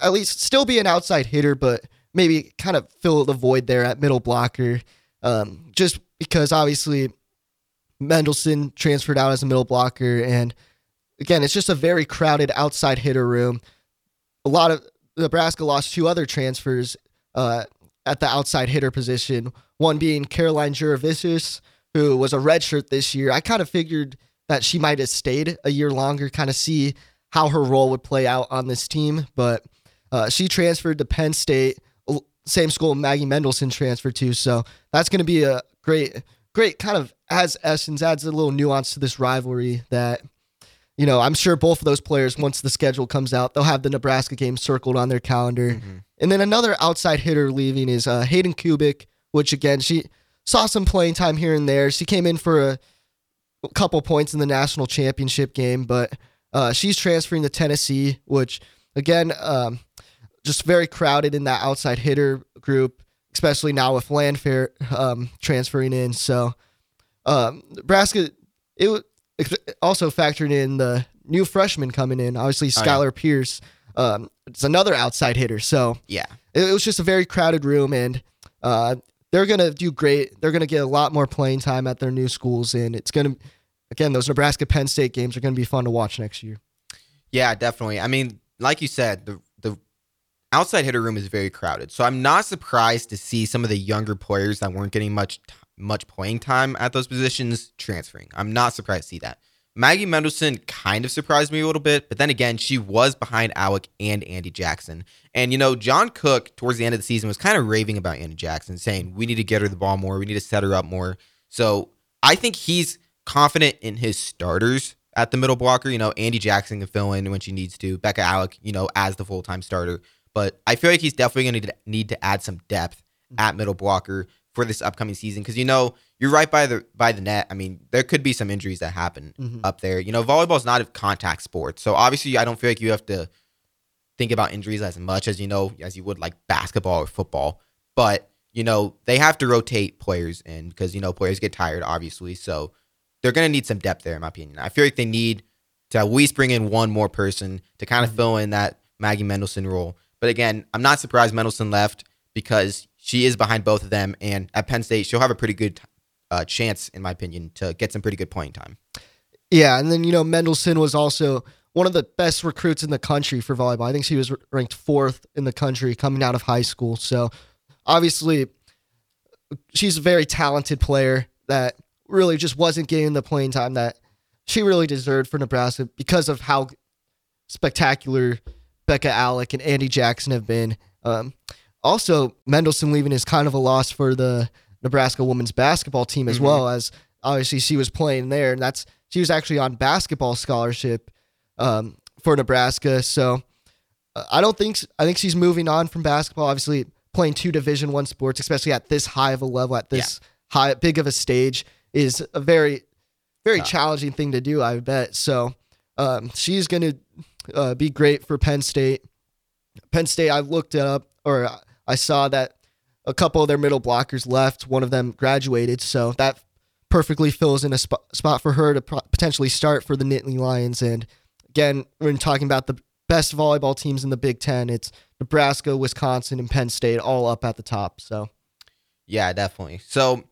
at 0.00 0.12
least 0.12 0.42
still 0.42 0.64
be 0.64 0.78
an 0.78 0.86
outside 0.86 1.26
hitter, 1.26 1.54
but 1.54 1.82
maybe 2.14 2.52
kind 2.58 2.76
of 2.76 2.88
fill 3.00 3.24
the 3.24 3.32
void 3.32 3.66
there 3.66 3.84
at 3.84 4.00
middle 4.00 4.20
blocker. 4.20 4.80
Um, 5.22 5.66
just 5.74 6.00
because 6.18 6.50
obviously 6.52 7.12
Mendelson 8.08 8.74
transferred 8.74 9.18
out 9.18 9.32
as 9.32 9.42
a 9.42 9.46
middle 9.46 9.64
blocker, 9.64 10.22
and 10.22 10.54
again, 11.20 11.42
it's 11.42 11.54
just 11.54 11.68
a 11.68 11.74
very 11.74 12.04
crowded 12.04 12.50
outside 12.54 12.98
hitter 12.98 13.26
room. 13.26 13.60
A 14.44 14.48
lot 14.48 14.70
of 14.70 14.84
Nebraska 15.16 15.64
lost 15.64 15.94
two 15.94 16.08
other 16.08 16.26
transfers 16.26 16.96
uh, 17.34 17.64
at 18.06 18.20
the 18.20 18.26
outside 18.26 18.68
hitter 18.68 18.90
position. 18.90 19.52
One 19.78 19.98
being 19.98 20.24
Caroline 20.24 20.74
Jurevicius, 20.74 21.60
who 21.94 22.16
was 22.16 22.32
a 22.32 22.38
redshirt 22.38 22.88
this 22.88 23.14
year. 23.14 23.30
I 23.30 23.40
kind 23.40 23.62
of 23.62 23.68
figured 23.68 24.16
that 24.48 24.64
she 24.64 24.78
might 24.78 24.98
have 24.98 25.08
stayed 25.08 25.56
a 25.64 25.70
year 25.70 25.90
longer, 25.90 26.28
kind 26.28 26.50
of 26.50 26.56
see 26.56 26.94
how 27.30 27.48
her 27.48 27.62
role 27.62 27.90
would 27.90 28.02
play 28.02 28.26
out 28.26 28.46
on 28.50 28.66
this 28.66 28.88
team. 28.88 29.26
But 29.34 29.64
uh, 30.10 30.28
she 30.28 30.48
transferred 30.48 30.98
to 30.98 31.04
Penn 31.04 31.32
State, 31.32 31.78
same 32.46 32.70
school 32.70 32.94
Maggie 32.94 33.24
Mendelson 33.24 33.70
transferred 33.70 34.16
to. 34.16 34.32
So 34.32 34.64
that's 34.92 35.08
going 35.08 35.20
to 35.20 35.24
be 35.24 35.44
a 35.44 35.60
great, 35.82 36.22
great 36.54 36.78
kind 36.78 36.96
of 36.96 37.12
adds 37.30 37.56
essence, 37.62 38.02
adds 38.02 38.24
a 38.24 38.30
little 38.30 38.52
nuance 38.52 38.94
to 38.94 39.00
this 39.00 39.18
rivalry 39.18 39.82
that. 39.90 40.22
You 40.98 41.06
know, 41.06 41.20
I'm 41.20 41.32
sure 41.32 41.56
both 41.56 41.80
of 41.80 41.86
those 41.86 42.02
players, 42.02 42.36
once 42.36 42.60
the 42.60 42.68
schedule 42.68 43.06
comes 43.06 43.32
out, 43.32 43.54
they'll 43.54 43.62
have 43.62 43.82
the 43.82 43.88
Nebraska 43.88 44.36
game 44.36 44.58
circled 44.58 44.94
on 44.94 45.08
their 45.08 45.20
calendar. 45.20 45.80
And 46.20 46.30
then 46.30 46.42
another 46.42 46.76
outside 46.80 47.20
hitter 47.20 47.50
leaving 47.50 47.88
is 47.88 48.06
uh, 48.06 48.20
Hayden 48.20 48.52
Kubik, 48.52 49.06
which 49.32 49.54
again, 49.54 49.80
she 49.80 50.04
saw 50.44 50.66
some 50.66 50.84
playing 50.84 51.14
time 51.14 51.38
here 51.38 51.54
and 51.54 51.66
there. 51.66 51.90
She 51.90 52.04
came 52.04 52.26
in 52.26 52.36
for 52.36 52.72
a 52.72 52.78
couple 53.74 54.00
points 54.02 54.34
in 54.34 54.38
the 54.38 54.46
national 54.46 54.86
championship 54.86 55.54
game, 55.54 55.84
but 55.84 56.12
uh, 56.52 56.72
she's 56.72 56.96
transferring 56.96 57.42
to 57.42 57.48
Tennessee, 57.48 58.18
which 58.26 58.60
again, 58.94 59.32
um, 59.40 59.80
just 60.44 60.64
very 60.64 60.86
crowded 60.86 61.34
in 61.34 61.44
that 61.44 61.62
outside 61.62 61.98
hitter 61.98 62.42
group, 62.60 63.01
especially 63.34 63.72
now 63.72 63.94
with 63.94 64.08
Landfair 64.08 64.68
um, 64.96 65.30
transferring 65.40 65.92
in. 65.92 66.12
So 66.12 66.54
um, 67.26 67.62
Nebraska, 67.70 68.30
it 68.76 68.88
was 68.88 69.02
also 69.80 70.10
factored 70.10 70.50
in 70.50 70.76
the 70.76 71.06
new 71.24 71.44
freshman 71.44 71.90
coming 71.90 72.20
in. 72.20 72.36
Obviously, 72.36 72.68
Oh, 72.68 72.72
yeah. 72.76 72.86
Skyler 72.86 73.14
Pierce. 73.14 73.60
Um, 73.96 74.30
it's 74.46 74.64
another 74.64 74.94
outside 74.94 75.36
hitter. 75.36 75.58
So 75.58 75.98
Yeah. 76.08 76.26
it, 76.54 76.62
it 76.68 76.72
was 76.72 76.84
just 76.84 76.98
a 77.00 77.02
very 77.04 77.24
crowded 77.26 77.64
room, 77.64 77.92
and 77.92 78.22
uh, 78.62 78.96
they're 79.30 79.46
gonna 79.46 79.70
do 79.70 79.92
great. 79.92 80.40
They're 80.40 80.52
gonna 80.52 80.66
get 80.66 80.82
a 80.82 80.86
lot 80.86 81.12
more 81.12 81.26
playing 81.26 81.60
time 81.60 81.86
at 81.86 81.98
their 81.98 82.10
new 82.10 82.28
schools, 82.28 82.74
and 82.74 82.94
it's 82.96 83.10
gonna 83.10 83.34
again 83.90 84.12
those 84.12 84.28
Nebraska 84.28 84.66
Penn 84.66 84.86
State 84.86 85.12
games 85.12 85.36
are 85.36 85.40
gonna 85.40 85.54
be 85.54 85.64
fun 85.64 85.84
to 85.84 85.90
watch 85.90 86.18
next 86.18 86.42
year. 86.42 86.56
Yeah, 87.30 87.54
definitely. 87.54 87.98
I 88.00 88.08
mean, 88.08 88.40
like 88.58 88.82
you 88.82 88.88
said, 88.88 89.26
the 89.26 89.40
outside 90.52 90.84
hitter 90.84 91.02
room 91.02 91.16
is 91.16 91.28
very 91.28 91.50
crowded. 91.50 91.90
So 91.90 92.04
I'm 92.04 92.22
not 92.22 92.44
surprised 92.44 93.10
to 93.10 93.16
see 93.16 93.46
some 93.46 93.64
of 93.64 93.70
the 93.70 93.78
younger 93.78 94.14
players 94.14 94.60
that 94.60 94.72
weren't 94.72 94.92
getting 94.92 95.12
much 95.12 95.40
much 95.78 96.06
playing 96.06 96.38
time 96.38 96.76
at 96.78 96.92
those 96.92 97.06
positions 97.06 97.72
transferring. 97.78 98.28
I'm 98.34 98.52
not 98.52 98.74
surprised 98.74 99.04
to 99.04 99.08
see 99.08 99.18
that. 99.20 99.38
Maggie 99.74 100.04
Mendelson 100.04 100.64
kind 100.66 101.04
of 101.06 101.10
surprised 101.10 101.50
me 101.50 101.60
a 101.60 101.66
little 101.66 101.80
bit, 101.80 102.10
but 102.10 102.18
then 102.18 102.28
again, 102.28 102.58
she 102.58 102.76
was 102.76 103.14
behind 103.14 103.54
Allick 103.54 103.86
and 103.98 104.22
Andi 104.22 104.52
Jackson. 104.52 105.04
And 105.34 105.50
you 105.50 105.56
know, 105.56 105.74
John 105.74 106.10
Cook 106.10 106.54
towards 106.56 106.78
the 106.78 106.84
end 106.84 106.94
of 106.94 106.98
the 106.98 107.04
season 107.04 107.28
was 107.28 107.38
kind 107.38 107.56
of 107.56 107.66
raving 107.66 107.96
about 107.96 108.18
Andi 108.18 108.36
Jackson, 108.36 108.76
saying 108.76 109.14
we 109.14 109.24
need 109.24 109.36
to 109.36 109.44
get 109.44 109.62
her 109.62 109.68
the 109.68 109.76
ball 109.76 109.96
more, 109.96 110.18
we 110.18 110.26
need 110.26 110.34
to 110.34 110.40
set 110.40 110.62
her 110.62 110.74
up 110.74 110.84
more. 110.84 111.16
So 111.48 111.88
I 112.22 112.34
think 112.34 112.56
he's 112.56 112.98
confident 113.24 113.76
in 113.80 113.96
his 113.96 114.18
starters 114.18 114.94
at 115.16 115.30
the 115.30 115.38
middle 115.38 115.56
blocker. 115.56 115.88
You 115.88 115.98
know, 115.98 116.10
Andi 116.12 116.38
Jackson 116.38 116.80
can 116.80 116.88
fill 116.88 117.14
in 117.14 117.30
when 117.30 117.40
she 117.40 117.52
needs 117.52 117.78
to. 117.78 117.96
Bekka 117.98 118.22
Allick, 118.22 118.58
you 118.60 118.72
know, 118.72 118.88
as 118.94 119.16
the 119.16 119.24
full 119.24 119.42
time 119.42 119.62
starter. 119.62 120.02
But 120.34 120.60
I 120.66 120.76
feel 120.76 120.90
like 120.90 121.00
he's 121.00 121.12
definitely 121.12 121.50
going 121.50 121.62
to 121.62 121.74
need 121.86 122.08
to 122.10 122.24
add 122.24 122.42
some 122.42 122.58
depth 122.68 123.02
at 123.38 123.56
middle 123.56 123.74
blocker. 123.74 124.26
for 124.54 124.66
this 124.66 124.82
upcoming 124.82 125.14
season 125.14 125.42
because 125.42 125.56
you 125.56 125.64
know 125.64 125.94
you're 126.20 126.30
right 126.30 126.50
by 126.50 126.66
the 126.66 126.84
by 126.94 127.10
the 127.10 127.22
net. 127.22 127.46
I 127.50 127.54
mean, 127.54 127.80
there 127.90 128.02
could 128.02 128.22
be 128.22 128.34
some 128.34 128.50
injuries 128.50 128.80
that 128.80 128.92
happen 128.92 129.32
Mhm. 129.40 129.60
up 129.64 129.80
there. 129.80 129.98
You 129.98 130.12
know, 130.12 130.22
volleyball 130.22 130.58
is 130.58 130.66
not 130.66 130.82
a 130.82 130.84
contact 130.84 131.40
sport, 131.42 131.78
so 131.80 131.94
obviously 131.94 132.36
I 132.36 132.44
don't 132.44 132.60
feel 132.60 132.68
like 132.68 132.78
you 132.82 132.90
have 132.90 133.06
to 133.06 133.30
think 134.18 134.30
about 134.30 134.52
injuries 134.52 134.82
as 134.82 134.98
much 134.98 135.26
as 135.26 135.40
you 135.40 135.46
know 135.48 135.72
as 135.80 135.96
you 135.96 136.04
would 136.04 136.18
like 136.18 136.34
basketball 136.48 137.00
or 137.00 137.06
football. 137.06 137.62
But 137.96 138.30
you 138.52 138.62
know 138.62 138.96
they 139.06 139.16
have 139.16 139.38
to 139.38 139.46
rotate 139.46 139.98
players 139.98 140.42
in 140.42 140.68
because 140.68 140.94
you 140.94 141.00
know 141.00 141.14
players 141.14 141.40
get 141.40 141.54
tired, 141.54 141.82
obviously. 141.82 142.34
So 142.34 142.72
they're 143.22 143.32
gonna 143.32 143.48
need 143.48 143.64
some 143.64 143.78
depth 143.78 144.04
there, 144.04 144.16
in 144.16 144.20
my 144.20 144.28
opinion. 144.28 144.58
I 144.58 144.68
feel 144.68 144.84
like 144.84 144.96
they 144.96 145.06
need 145.06 145.44
to 145.92 145.98
at 145.98 146.10
least 146.10 146.34
bring 146.34 146.50
in 146.50 146.68
one 146.68 146.90
more 146.90 147.08
person 147.08 147.62
to 147.78 147.86
kind 147.86 148.04
of 148.04 148.10
Mhm. 148.12 148.16
fill 148.16 148.36
in 148.36 148.50
that 148.50 148.80
Maggie 148.98 149.24
Mendelson 149.24 149.66
role. 149.66 149.96
But 150.22 150.30
again, 150.30 150.66
I'm 150.72 150.82
not 150.82 151.00
surprised 151.00 151.34
Mendelson 151.34 151.72
left 151.72 152.04
because 152.32 152.86
she 152.96 153.26
is 153.26 153.34
behind 153.34 153.64
both 153.64 153.82
of 153.82 153.90
them, 153.90 154.14
and 154.20 154.48
at 154.54 154.68
Penn 154.68 154.84
State 154.84 155.04
she'll 155.04 155.18
have 155.18 155.32
a 155.32 155.34
pretty 155.34 155.52
good 155.52 155.80
uh, 156.30 156.44
chance, 156.44 156.88
in 156.90 157.02
my 157.02 157.10
opinion, 157.10 157.50
to 157.56 157.74
get 157.74 157.90
some 157.92 158.02
pretty 158.02 158.16
good 158.16 158.30
playing 158.30 158.52
time. 158.52 158.78
Yeah, 159.50 159.80
and 159.80 159.90
then 159.90 160.04
you 160.04 160.12
know 160.12 160.22
Mendelson 160.22 160.76
was 160.76 160.94
also 160.94 161.44
one 161.72 161.88
of 161.88 161.92
the 161.92 162.04
best 162.04 162.44
recruits 162.44 162.84
in 162.84 162.90
the 162.90 163.00
country 163.00 163.40
for 163.40 163.56
volleyball. 163.56 163.88
I 163.88 163.92
think 163.92 164.04
she 164.04 164.14
was 164.14 164.32
ranked 164.52 164.74
fourth 164.74 165.26
in 165.34 165.42
the 165.42 165.52
country 165.52 165.96
coming 165.96 166.22
out 166.22 166.36
of 166.36 166.42
high 166.42 166.62
school. 166.62 166.94
So 166.94 167.30
obviously, 167.84 168.46
she's 169.74 169.98
a 169.98 170.00
very 170.00 170.24
talented 170.24 170.78
player 170.78 171.26
that 171.48 171.74
really 172.06 172.36
just 172.36 172.56
wasn't 172.56 172.86
getting 172.86 173.12
the 173.14 173.22
playing 173.22 173.50
time 173.50 173.74
that 173.74 173.98
she 174.46 174.62
really 174.62 174.86
deserved 174.86 175.28
for 175.28 175.38
Nebraska 175.38 175.86
because 175.96 176.28
of 176.28 176.42
how 176.42 176.68
spectacular 177.48 178.38
Bekka 178.92 179.10
Allick 179.10 179.52
and 179.54 179.62
Andi 179.62 179.88
Jackson 179.88 180.32
have 180.32 180.46
been. 180.46 180.76
Um, 181.02 181.32
also, 181.82 182.36
Mendelson 182.48 182.92
leaving 182.92 183.12
is 183.12 183.24
kind 183.24 183.46
of 183.48 183.54
a 183.54 183.58
loss 183.58 183.90
for 183.90 184.14
the 184.14 184.50
Nebraska 184.82 185.24
women's 185.24 185.52
basketball 185.52 186.04
team 186.04 186.28
as 186.28 186.38
Mhm. 186.38 186.42
well 186.42 186.68
as 186.68 186.92
obviously 187.22 187.58
she 187.60 187.76
was 187.76 187.90
playing 187.90 188.28
there, 188.28 188.52
and 188.52 188.60
that's 188.60 188.84
she 189.08 189.20
was 189.20 189.30
actually 189.30 189.58
on 189.58 189.74
basketball 189.74 190.34
scholarship 190.34 191.10
um, 191.58 191.96
for 192.22 192.36
Nebraska. 192.36 193.02
So 193.02 193.42
uh, 194.16 194.24
I 194.30 194.40
don't 194.40 194.56
think 194.56 194.78
I 194.98 195.04
think 195.04 195.18
she's 195.18 195.36
moving 195.36 195.68
on 195.68 195.88
from 195.88 196.02
basketball. 196.02 196.46
Obviously, 196.48 196.86
playing 197.14 197.34
two 197.34 197.52
Division 197.52 197.92
One 197.92 198.06
sports, 198.06 198.40
especially 198.40 198.72
at 198.72 198.88
this 198.88 199.06
high 199.06 199.32
of 199.32 199.42
a 199.42 199.46
level, 199.46 199.76
at 199.76 199.90
this 199.90 200.20
high 200.50 200.74
big 200.74 200.98
of 200.98 201.06
a 201.06 201.12
stage, 201.12 201.64
is 201.92 202.24
a 202.34 202.40
very 202.40 202.82
very 203.44 203.58
Yeah. 203.58 203.64
challenging 203.64 204.12
thing 204.12 204.32
to 204.32 204.40
do. 204.40 204.62
I 204.62 204.78
bet. 204.80 205.14
So 205.16 205.54
um, 205.98 206.30
she's 206.34 206.66
going 206.68 206.80
to 206.82 206.94
uh, 207.54 207.74
be 207.74 207.90
great 207.90 208.26
for 208.26 208.38
Penn 208.38 208.62
State. 208.62 209.02
Penn 209.90 210.06
State, 210.06 210.30
I 210.30 210.40
looked 210.40 210.74
it 210.74 210.80
up 210.80 211.08
or 211.24 211.48
I 211.86 211.94
saw 211.94 212.28
that 212.28 212.56
a 213.04 213.14
couple 213.14 213.42
of 213.42 213.48
their 213.48 213.58
middle 213.58 213.80
blockers 213.80 214.30
left. 214.30 214.68
One 214.68 214.82
of 214.82 214.90
them 214.90 215.12
graduated, 215.12 215.80
so 215.80 216.12
that 216.12 216.40
perfectly 216.88 217.30
fills 217.30 217.64
in 217.64 217.72
a 217.72 217.78
spot, 217.78 218.02
spot 218.14 218.42
for 218.42 218.52
her 218.52 218.74
to 218.74 218.80
pro- 218.82 219.00
potentially 219.10 219.48
start 219.48 219.84
for 219.84 219.96
the 219.96 220.04
Nittany 220.04 220.38
Lions. 220.38 220.82
And 220.82 221.06
again, 221.48 221.84
when 221.98 222.18
talking 222.18 222.46
about 222.46 222.66
the 222.66 222.78
best 223.08 223.36
volleyball 223.36 223.76
teams 223.76 224.04
in 224.04 224.10
the 224.10 224.16
Big 224.16 224.40
Ten, 224.40 224.70
it's 224.70 224.92
Nebraska, 225.18 225.76
Wisconsin, 225.76 226.38
and 226.38 226.50
Penn 226.50 226.68
State 226.68 226.98
all 226.98 227.26
up 227.26 227.44
at 227.44 227.56
the 227.56 227.62
top. 227.62 228.00
So 228.00 228.28
Yeah, 229.06 229.32
definitely. 229.32 229.78
So 229.78 230.24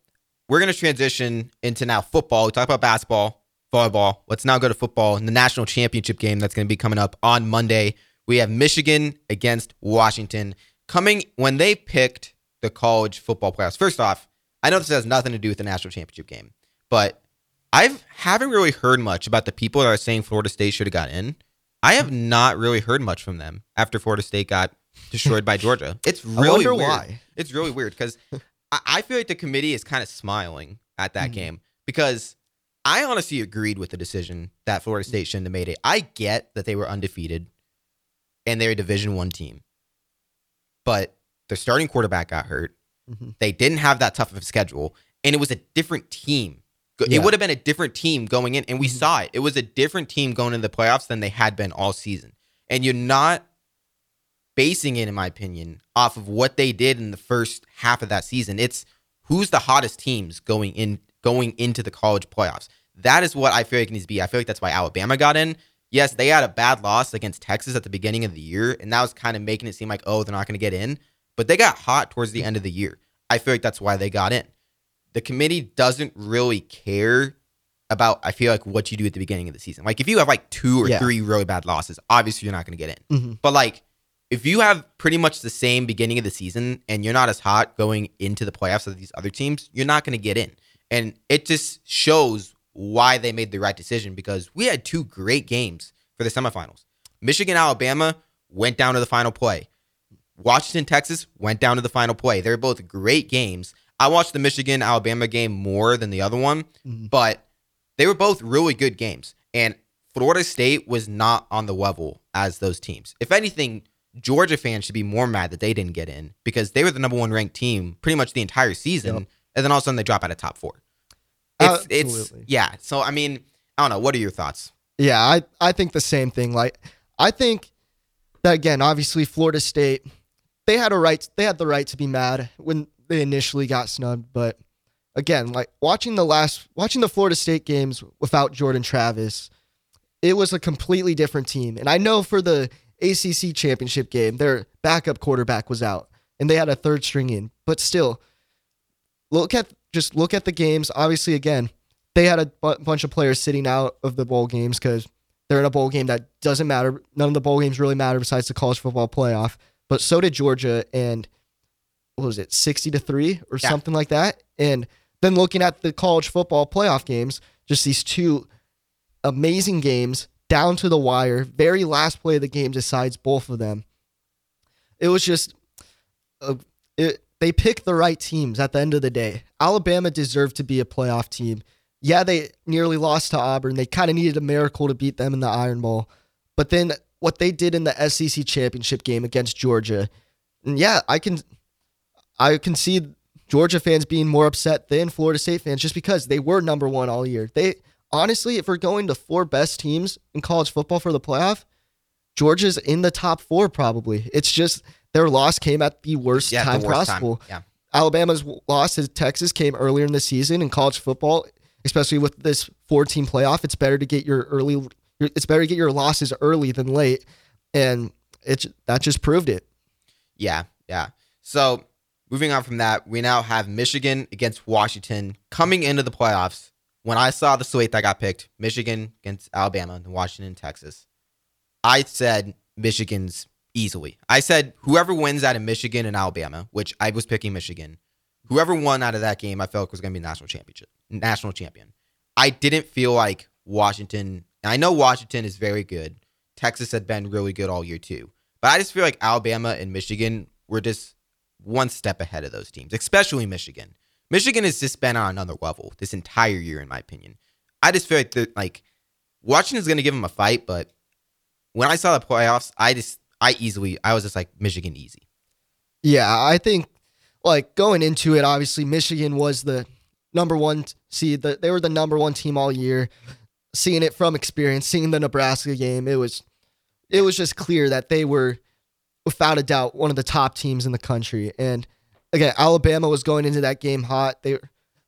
we're 0.49 0.61
gonna 0.61 0.73
transition 0.73 1.51
into 1.63 1.87
now 1.87 2.01
football. 2.01 2.47
We 2.47 2.53
talked 2.53 2.69
about 2.69 2.81
basketball, 2.81 3.40
volleyball. 3.73 4.19
Let's 4.29 4.45
now 4.45 4.59
go 4.59 4.69
to 4.69 4.75
football 4.75 5.17
in 5.17 5.27
the 5.27 5.33
national 5.33 5.67
championship 5.67 6.19
game 6.19 6.39
that's 6.39 6.55
gonna 6.55 6.67
be 6.67 6.77
coming 6.77 6.99
up 6.99 7.17
on 7.23 7.49
Monday. 7.49 7.95
We 8.27 8.37
have 8.39 8.51
Michigan 8.51 9.19
against 9.29 9.75
Washington 9.81 10.55
coming 10.89 11.25
when 11.37 11.57
they 11.57 11.75
picked 11.75 12.35
the 12.63 12.71
college 12.71 13.19
football 13.19 13.53
playoffs. 13.53 13.77
First 13.77 14.01
off, 14.01 14.29
I 14.63 14.71
know 14.71 14.79
this 14.79 14.89
has 14.89 15.07
nothing 15.07 15.33
to 15.33 15.39
do 15.39 15.49
with 15.49 15.59
the 15.59 15.65
national 15.65 15.91
championship 15.93 16.27
game, 16.27 16.53
but 16.91 17.23
I 17.73 17.97
haven't 18.17 18.51
really 18.51 18.73
heard 18.73 19.01
much 19.01 19.27
about 19.27 19.45
the 19.47 19.53
people 19.53 19.81
that 19.83 19.89
are 19.89 19.97
saying 19.97 20.23
Florida 20.23 20.49
State 20.49 20.73
should 20.75 20.87
have 20.87 20.93
got 20.93 21.11
in. 21.11 21.37
I 21.83 21.95
have 21.95 22.11
not 22.11 22.59
really 22.59 22.81
heard 22.81 23.01
much 23.01 23.23
from 23.23 23.39
them 23.39 23.63
after 23.77 23.99
Florida 23.99 24.23
State 24.23 24.49
got 24.49 24.73
destroyed 25.11 25.45
by 25.45 25.57
Georgia. 25.57 25.99
It's 26.05 26.27
I 26.27 26.29
really 26.43 26.49
wonder 26.67 26.75
weird. 26.75 26.89
why. 26.89 27.21
It's 27.37 27.53
really 27.53 27.71
weird 27.71 27.93
because 27.93 28.19
I, 28.73 28.81
I 28.87 29.03
feel 29.03 29.17
like 29.17 29.29
the 29.29 29.35
committee 29.35 29.73
is 29.73 29.83
kind 29.85 30.03
of 30.03 30.09
smiling 30.09 30.79
at 30.99 31.15
that 31.15 31.31
Mhm. 31.31 31.35
game 31.35 31.61
because 31.87 32.37
I 32.85 33.05
honestly 33.05 33.41
agreed 33.41 33.79
with 33.79 33.91
the 33.91 33.97
decision 33.97 34.51
that 34.67 34.83
Florida 34.83 35.07
State 35.07 35.27
shouldn't 35.27 35.47
have 35.47 35.53
made 35.53 35.69
it. 35.69 35.79
I 35.85 36.01
get 36.01 36.55
that 36.55 36.65
they 36.65 36.77
were 36.77 36.89
undefeated 36.89 37.47
and 38.47 38.61
they're 38.61 38.71
a 38.71 38.75
Division 38.75 39.15
One 39.17 39.31
team, 39.31 39.63
but 40.85 41.17
their 41.49 41.57
starting 41.57 41.89
quarterback 41.89 42.29
got 42.29 42.47
hurt. 42.47 42.77
Mhm. 43.11 43.35
They 43.39 43.53
didn't 43.53 43.79
have 43.79 43.99
that 43.99 44.15
tough 44.15 44.33
of 44.33 44.39
a 44.39 44.43
schedule, 44.43 44.95
and 45.25 45.35
it 45.35 45.39
was 45.39 45.51
a 45.51 45.57
different 45.57 46.11
team. 46.11 46.63
Go- 46.97 47.07
Yeah. 47.09 47.17
It 47.21 47.25
would 47.25 47.35
have 47.35 47.41
been 47.41 47.51
a 47.51 47.57
different 47.57 47.95
team 47.95 48.27
going 48.27 48.55
in, 48.55 48.65
and 48.65 48.79
we 48.81 48.87
Mhm. 48.89 48.99
saw 48.99 49.21
it. 49.21 49.31
It 49.33 49.41
was 49.41 49.57
a 49.57 49.63
different 49.63 50.09
team 50.09 50.33
going 50.33 50.55
into 50.55 50.67
the 50.67 50.75
playoffs 50.75 51.07
than 51.07 51.21
they 51.21 51.29
had 51.29 51.57
been 51.57 51.73
all 51.73 51.93
season. 51.93 52.35
And 52.69 52.85
you're 52.85 52.95
not 52.95 53.47
basing 54.57 54.97
it, 54.97 55.09
in 55.09 55.15
my 55.15 55.27
opinion, 55.27 55.81
off 55.97 56.17
of 56.17 56.29
what 56.29 56.57
they 56.57 56.73
did 56.73 56.99
in 56.99 57.11
the 57.11 57.17
first 57.17 57.65
half 57.77 58.03
of 58.03 58.09
that 58.11 58.25
season. 58.25 58.59
It's 58.59 58.85
who's 59.25 59.51
the 59.51 59.61
hottest 59.61 59.99
teams 59.99 60.41
going 60.41 60.73
in 60.75 61.01
going 61.23 61.53
into 61.59 61.83
the 61.83 61.91
college 61.91 62.29
playoffs. 62.31 62.69
That 62.97 63.23
is 63.23 63.35
what 63.37 63.53
I 63.53 63.65
feel 63.65 63.79
like 63.81 63.89
it 63.89 63.93
needs 63.93 64.05
to 64.05 64.09
be. 64.09 64.21
I 64.23 64.27
feel 64.27 64.41
like 64.41 64.47
that's 64.47 64.61
why 64.61 64.71
Alabama 64.71 65.17
got 65.17 65.37
in. 65.37 65.57
Yes, 65.91 66.15
they 66.15 66.29
had 66.29 66.45
a 66.45 66.49
bad 66.49 66.83
loss 66.83 67.15
against 67.15 67.43
Texas 67.43 67.75
at 67.75 67.83
the 67.83 67.91
beginning 67.91 68.25
of 68.25 68.35
the 68.35 68.41
year, 68.41 68.77
and 68.79 68.93
that 68.93 69.03
was 69.03 69.13
kind 69.13 69.37
of 69.37 69.43
making 69.43 69.69
it 69.69 69.75
seem 69.75 69.89
like, 69.89 70.03
oh, 70.07 70.23
they're 70.23 70.33
not 70.33 70.47
going 70.47 70.55
to 70.55 70.59
get 70.59 70.73
in. 70.75 70.99
But 71.37 71.49
they 71.49 71.57
got 71.57 71.77
hot 71.79 72.11
towards 72.11 72.33
the 72.33 72.45
end 72.45 72.57
of 72.57 72.63
the 72.63 72.71
year. 72.71 72.99
I 73.29 73.39
feel 73.39 73.55
like 73.55 73.63
that's 73.63 73.81
why 73.81 73.97
they 73.97 74.11
got 74.11 74.33
in. 74.33 74.45
The 75.15 75.21
committee 75.21 75.61
doesn't 75.63 76.13
really 76.15 76.61
care 76.61 77.37
about, 77.89 78.21
I 78.23 78.31
feel 78.31 78.53
like, 78.53 78.65
what 78.67 78.91
you 78.93 78.97
do 78.97 79.07
at 79.07 79.15
the 79.15 79.19
beginning 79.19 79.49
of 79.49 79.55
the 79.55 79.59
season. 79.61 79.85
Like, 79.85 80.01
if 80.01 80.07
you 80.07 80.19
have 80.19 80.29
like 80.29 80.49
two 80.51 80.83
or 80.85 80.89
Yeah. 80.89 80.99
three 81.01 81.21
really 81.21 81.45
bad 81.45 81.65
losses, 81.67 81.99
obviously 82.09 82.47
you're 82.47 82.53
not 82.53 82.67
going 82.67 82.79
to 82.79 82.85
get 82.87 83.01
in. 83.11 83.19
Mhm. 83.19 83.39
But 83.43 83.53
like, 83.53 83.83
if 84.31 84.47
you 84.47 84.61
have 84.61 84.85
pretty 84.97 85.17
much 85.17 85.41
the 85.41 85.51
same 85.51 85.87
beginning 85.87 86.19
of 86.19 86.23
the 86.25 86.31
season 86.31 86.85
and 86.89 87.05
you're 87.05 87.15
not 87.15 87.29
as 87.29 87.41
hot 87.41 87.77
going 87.77 88.11
into 88.21 88.45
the 88.45 88.53
playoffs 88.53 88.87
as 88.87 88.95
these 88.95 89.11
other 89.17 89.31
teams, 89.31 89.69
you're 89.73 89.87
not 89.87 90.05
going 90.05 90.17
to 90.17 90.23
get 90.23 90.37
in. 90.37 90.53
And 90.91 91.15
it 91.29 91.45
just 91.47 91.81
shows 91.89 92.55
why 92.73 93.19
they 93.19 93.33
made 93.33 93.53
the 93.53 93.59
right 93.59 93.77
decision 93.77 94.15
because 94.15 94.51
we 94.55 94.67
had 94.67 94.85
two 94.85 95.05
great 95.05 95.47
games 95.47 95.93
for 96.17 96.25
the 96.25 96.31
semifinals. 96.31 96.85
Michigan, 97.21 97.57
Alabama 97.57 98.17
went 98.49 98.77
down 98.77 98.95
to 98.95 99.01
the 99.01 99.07
final 99.07 99.33
play. 99.33 99.69
Washington, 100.37 100.85
Texas 100.85 101.27
went 101.39 101.61
down 101.61 101.77
to 101.77 101.83
the 101.83 101.89
final 101.89 102.15
play. 102.15 102.41
They're 102.41 102.57
both 102.57 102.89
great 102.89 103.29
games. 103.29 103.75
I 103.99 104.09
watched 104.09 104.33
the 104.33 104.39
Michigan 104.39 104.81
Alabama 104.83 105.27
game 105.29 105.53
more 105.53 105.97
than 105.97 106.11
the 106.11 106.23
other 106.23 106.37
one, 106.39 106.65
Mhm. 106.87 107.11
but 107.11 107.47
they 107.99 108.07
were 108.07 108.15
both 108.15 108.41
really 108.41 108.73
good 108.73 108.97
games. 108.97 109.35
And 109.53 109.75
Florida 110.15 110.43
State 110.43 110.89
was 110.89 111.07
not 111.09 111.47
on 111.51 111.67
the 111.67 111.75
level 111.75 112.23
as 112.33 112.59
those 112.59 112.81
teams. 112.81 113.15
If 113.21 113.31
anything, 113.31 113.83
Georgia 114.19 114.57
fans 114.57 114.85
should 114.87 114.95
be 114.95 115.03
more 115.03 115.27
mad 115.27 115.51
that 115.51 115.61
they 115.61 115.75
didn't 115.75 115.93
get 115.93 116.09
in 116.09 116.35
because 116.43 116.71
they 116.73 116.83
were 116.83 116.91
the 116.91 116.99
number 116.99 117.17
one 117.19 117.31
ranked 117.31 117.55
team 117.55 117.97
pretty 118.01 118.17
much 118.17 118.33
the 118.33 118.41
entire 118.41 118.75
season, 118.75 119.15
Yep. 119.19 119.29
And 119.55 119.65
then 119.65 119.73
all 119.73 119.79
of 119.79 119.83
a 119.83 119.85
sudden 119.85 119.97
they 119.97 120.03
drop 120.03 120.25
out 120.25 120.31
of 120.31 120.37
top 120.37 120.59
four. 120.59 120.83
It's, 121.61 121.87
it's 121.91 122.15
Absolutely. 122.15 122.45
yeah. 122.49 122.75
So 122.81 123.03
I 123.03 123.11
mean, 123.11 123.41
I 123.77 123.83
don't 123.83 123.91
know. 123.91 123.99
What 123.99 124.15
are 124.15 124.19
your 124.19 124.31
thoughts? 124.31 124.73
Yeah, 124.99 125.19
I, 125.19 125.43
I 125.61 125.73
think 125.73 125.93
the 125.93 126.01
same 126.01 126.31
thing. 126.31 126.53
Like 126.53 126.79
I 127.19 127.31
think 127.31 127.71
that 128.43 128.53
again, 128.53 128.83
obviously 128.83 129.25
Florida 129.25 129.61
State, 129.61 130.07
they 130.67 130.77
had 130.77 130.93
a 130.93 130.99
right 130.99 131.27
they 131.37 131.45
had 131.45 131.59
the 131.59 131.67
right 131.67 131.87
to 131.89 131.97
be 131.97 132.07
mad 132.07 132.51
when 132.57 132.87
they 133.09 133.23
initially 133.23 133.67
got 133.67 133.89
snubbed, 133.89 134.33
but 134.33 134.59
again, 135.15 135.53
like 135.53 135.69
watching 135.83 136.15
the 136.15 136.25
last 136.25 136.69
watching 136.75 137.01
the 137.01 137.09
Florida 137.09 137.37
State 137.37 137.65
games 137.65 138.03
without 138.21 138.53
Jordan 138.53 138.83
Travis, 138.83 139.51
it 140.23 140.35
was 140.35 140.53
a 140.53 140.61
completely 140.61 141.15
different 141.15 141.49
team. 141.49 141.77
And 141.77 141.89
I 141.89 141.99
know 141.99 142.23
for 142.23 142.41
the 142.43 142.71
ACC 143.03 143.55
championship 143.55 144.11
game, 144.11 144.37
their 144.37 144.67
backup 144.83 145.21
quarterback 145.21 145.71
was 145.71 145.83
out 145.83 146.09
and 146.39 146.49
they 146.49 146.57
had 146.57 146.69
a 146.69 146.77
third 146.77 147.05
string 147.05 147.31
in, 147.31 147.51
but 147.67 147.81
still 147.81 148.21
look 149.31 149.55
at 149.55 149.69
just 149.93 150.15
look 150.15 150.35
at 150.35 150.45
the 150.45 150.53
games. 150.53 150.91
Obviously 150.95 151.35
again, 151.35 151.71
they 152.15 152.27
had 152.27 152.39
a 152.39 152.47
bunch 152.79 153.05
of 153.05 153.11
players 153.11 153.41
sitting 153.41 153.67
out 153.67 153.97
of 154.03 154.17
the 154.17 154.25
bowl 154.27 154.47
games 154.47 154.79
because 154.79 155.07
they're 155.49 155.59
in 155.59 155.65
a 155.65 155.71
bowl 155.71 155.89
game 155.89 156.07
that 156.07 156.29
doesn't 156.41 156.67
matter. 156.67 157.03
None 157.17 157.29
of 157.29 157.35
the 157.35 157.41
bowl 157.41 157.61
games 157.61 157.81
really 157.81 157.95
matter 157.95 158.19
besides 158.19 158.49
the 158.49 158.55
college 158.55 158.79
football 158.79 159.09
playoff. 159.09 159.57
But 159.89 160.01
so 160.01 160.21
did 160.21 160.33
Georgia, 160.33 160.85
and 160.93 161.27
what 162.15 162.27
was 162.27 162.39
it, 162.39 162.53
sixty 162.53 162.91
to 162.93 162.99
three 163.01 163.41
or 163.51 163.59
Yeah. 163.61 163.69
something 163.71 163.93
like 163.95 164.09
that? 164.09 164.43
And 164.59 164.87
then 165.23 165.35
looking 165.35 165.63
at 165.63 165.83
the 165.83 165.93
college 165.93 166.29
football 166.29 166.67
playoff 166.67 167.05
games, 167.05 167.41
just 167.67 167.85
these 167.85 168.05
two 168.05 168.47
amazing 169.25 169.81
games 169.81 170.29
down 170.49 170.77
to 170.77 170.89
the 170.89 170.97
wire. 170.97 171.45
Very 171.45 171.85
last 171.85 172.21
play 172.23 172.37
of 172.37 172.41
the 172.43 172.49
game 172.49 172.71
decides 172.71 173.17
both 173.17 173.49
of 173.49 173.59
them. 173.59 173.85
It 174.99 175.09
was 175.09 175.25
just, 175.25 175.55
uh, 176.41 176.55
it, 176.97 177.23
they 177.41 177.53
picked 177.53 177.85
the 177.85 177.95
right 177.95 178.21
teams 178.21 178.61
at 178.61 178.73
the 178.73 178.81
end 178.81 178.95
of 178.95 179.03
the 179.03 179.11
day. 179.11 179.43
Alabama 179.59 180.11
deserved 180.11 180.57
to 180.57 180.65
be 180.65 180.79
a 180.79 180.85
playoff 180.85 181.29
team. 181.29 181.63
Yeah, 182.03 182.23
they 182.23 182.51
nearly 182.67 182.97
lost 182.97 183.31
to 183.33 183.39
Auburn. 183.39 183.77
They 183.77 183.87
kind 183.87 184.11
of 184.11 184.17
needed 184.17 184.37
a 184.37 184.43
miracle 184.43 184.89
to 184.89 184.95
beat 184.95 185.17
them 185.17 185.35
in 185.35 185.41
the 185.41 185.49
Iron 185.49 185.81
Bowl. 185.81 186.09
But 186.57 186.71
then 186.71 186.93
what 187.19 187.39
they 187.39 187.53
did 187.53 187.75
in 187.75 187.85
the 187.85 188.09
SEC 188.09 188.47
championship 188.47 189.03
game 189.03 189.25
against 189.25 189.57
Georgia, 189.57 190.09
and 190.65 190.79
yeah, 190.79 191.01
I 191.09 191.19
can, 191.19 191.39
I 192.39 192.59
can 192.59 192.75
see 192.75 193.15
Georgia 193.49 193.81
fans 193.81 194.05
being 194.05 194.29
more 194.29 194.47
upset 194.47 194.89
than 194.89 195.09
Florida 195.09 195.39
State 195.39 195.63
fans 195.63 195.83
just 195.83 195.95
because 195.95 196.27
they 196.27 196.39
were 196.39 196.61
number 196.61 196.89
one 196.89 197.09
all 197.09 197.27
year. 197.27 197.51
They 197.53 197.77
honestly, 198.13 198.57
if 198.57 198.69
we're 198.69 198.77
going 198.77 199.07
to 199.09 199.15
four 199.15 199.45
best 199.45 199.81
teams 199.81 200.19
in 200.35 200.41
college 200.41 200.71
football 200.73 201.01
for 201.01 201.13
the 201.13 201.21
playoff, 201.21 201.65
Georgia's 202.37 202.79
in 202.79 203.03
the 203.03 203.11
top 203.11 203.41
four 203.41 203.69
probably. 203.69 204.31
It's 204.33 204.53
just 204.53 204.83
their 205.15 205.29
loss 205.29 205.59
came 205.59 205.83
at 205.83 206.03
the 206.03 206.17
worst 206.17 206.53
Yeah, 206.53 206.65
the 206.65 206.71
time 206.73 206.83
worst 206.83 207.09
time. 207.11 207.21
possible. 207.21 207.43
Yeah. 207.49 207.63
Alabama's 207.93 208.45
loss 208.69 208.95
to 208.95 209.09
Texas 209.09 209.51
came 209.53 209.75
earlier 209.75 210.05
in 210.05 210.13
the 210.13 210.21
season 210.21 210.63
in 210.63 210.69
college 210.71 210.99
football, 211.01 211.47
especially 211.85 212.19
with 212.19 212.37
this 212.37 212.71
four-team 212.89 213.27
playoff. 213.27 213.65
It's 213.65 213.75
better 213.75 213.99
to 213.99 214.07
get 214.07 214.25
your 214.25 214.43
early. 214.45 214.87
It's 215.19 215.47
better 215.47 215.63
to 215.63 215.67
get 215.67 215.77
your 215.77 215.91
losses 215.93 216.33
early 216.41 216.73
than 216.73 216.87
late, 216.87 217.25
and 217.75 218.13
it 218.47 218.67
that 218.87 219.03
just 219.03 219.23
proved 219.23 219.49
it. 219.49 219.67
Yeah, 220.37 220.65
yeah. 220.89 221.09
So 221.43 221.85
moving 222.31 222.53
on 222.53 222.63
from 222.63 222.77
that, 222.79 223.09
we 223.09 223.21
now 223.21 223.43
have 223.43 223.69
Michigan 223.69 224.29
against 224.31 224.67
Washington 224.67 225.37
coming 225.51 225.83
into 225.83 226.03
the 226.05 226.11
playoffs. 226.13 226.71
When 227.03 227.19
I 227.19 227.31
saw 227.31 227.57
the 227.57 227.65
slate 227.65 227.93
that 227.93 228.03
got 228.03 228.21
picked, 228.21 228.49
Michigan 228.59 229.13
against 229.25 229.49
Alabama 229.53 229.95
and 229.95 230.07
Washington, 230.09 230.55
Texas, 230.55 231.07
I 231.83 232.03
said 232.05 232.55
Michigan's 232.77 233.49
easily. 233.75 234.19
I 234.29 234.41
said 234.41 234.75
whoever 234.79 235.15
wins 235.15 235.45
out 235.45 235.57
of 235.57 235.63
Michigan 235.63 236.07
and 236.07 236.17
Alabama, 236.17 236.69
which 236.71 236.95
I 237.01 237.11
was 237.11 237.27
picking 237.27 237.53
Michigan, 237.53 237.99
whoever 238.49 238.75
won 238.75 239.03
out 239.03 239.15
of 239.15 239.21
that 239.21 239.39
game, 239.39 239.61
I 239.61 239.67
felt 239.67 239.89
like 239.89 239.93
was 239.93 240.01
going 240.01 240.13
to 240.13 240.21
be 240.21 240.23
national 240.23 240.49
championship, 240.49 240.89
national 241.09 241.53
champion. 241.53 241.93
I 242.37 242.51
didn't 242.51 242.87
feel 242.87 243.13
like 243.13 243.49
Washington. 243.65 244.45
I 244.65 244.77
know 244.77 244.93
Washington 244.93 245.45
is 245.45 245.57
very 245.57 245.85
good. 245.85 246.17
Texas 246.57 246.93
had 246.93 247.07
been 247.07 247.31
really 247.31 247.53
good 247.53 247.71
all 247.71 247.85
year 247.85 247.99
too, 247.99 248.31
but 248.61 248.69
I 248.69 248.79
just 248.79 248.93
feel 248.93 249.05
like 249.05 249.19
Alabama 249.21 249.77
and 249.79 249.93
Michigan 249.93 250.49
were 250.69 250.81
just 250.81 251.15
one 251.63 251.89
step 251.89 252.21
ahead 252.21 252.45
of 252.45 252.53
those 252.53 252.71
teams, 252.71 252.93
especially 252.93 253.47
Michigan. 253.47 253.95
Michigan 254.31 254.65
has 254.65 254.81
just 254.81 255.01
been 255.01 255.17
on 255.17 255.31
another 255.31 255.55
level 255.61 255.93
this 255.99 256.13
entire 256.15 256.57
year, 256.57 256.81
in 256.81 256.89
my 256.89 256.99
opinion. 256.99 257.37
I 257.83 257.93
just 257.93 258.07
feel 258.07 258.19
like 258.19 258.33
the 258.33 258.51
like 258.57 258.83
Washington's 259.43 259.87
going 259.87 259.97
to 259.97 260.03
give 260.03 260.15
them 260.15 260.25
a 260.25 260.29
fight, 260.29 260.67
but 260.67 260.91
when 261.73 261.89
I 261.89 261.97
saw 261.97 262.19
the 262.19 262.27
playoffs, 262.27 262.73
I 262.77 262.95
just 262.95 263.20
I 263.41 263.57
easily 263.59 263.99
I 264.05 264.15
was 264.15 264.25
just 264.25 264.37
like 264.37 264.49
Michigan 264.59 264.97
easy. 264.97 265.29
Yeah, 266.03 266.27
I 266.29 266.59
think 266.59 266.87
like 267.45 267.75
going 267.75 268.03
into 268.03 268.37
it, 268.37 268.45
obviously 268.45 268.85
Michigan 268.85 269.37
was 269.37 269.63
the 269.63 269.87
number 270.33 270.57
one 270.57 270.85
seed. 271.11 271.43
The, 271.43 271.59
they 271.61 271.71
were 271.71 271.81
the 271.81 271.89
number 271.89 272.19
one 272.19 272.35
team 272.35 272.57
all 272.57 272.73
year. 272.73 273.09
Seeing 273.75 274.03
it 274.03 274.15
from 274.15 274.35
experience, 274.35 274.87
seeing 274.87 275.13
the 275.13 275.21
Nebraska 275.21 275.77
game, 275.77 276.09
it 276.09 276.17
was 276.17 276.43
it 277.09 277.23
was 277.23 277.37
just 277.37 277.57
clear 277.57 277.89
that 277.91 278.09
they 278.09 278.25
were 278.25 278.59
without 279.25 279.59
a 279.59 279.63
doubt 279.63 279.95
one 279.95 280.11
of 280.11 280.17
the 280.17 280.23
top 280.23 280.55
teams 280.55 280.87
in 280.87 280.93
the 280.93 280.99
country. 280.99 281.53
And 281.59 281.87
again, 282.33 282.53
Alabama 282.59 283.09
was 283.09 283.23
going 283.23 283.45
into 283.45 283.61
that 283.61 283.81
game 283.81 284.05
hot. 284.05 284.43
They 284.43 284.59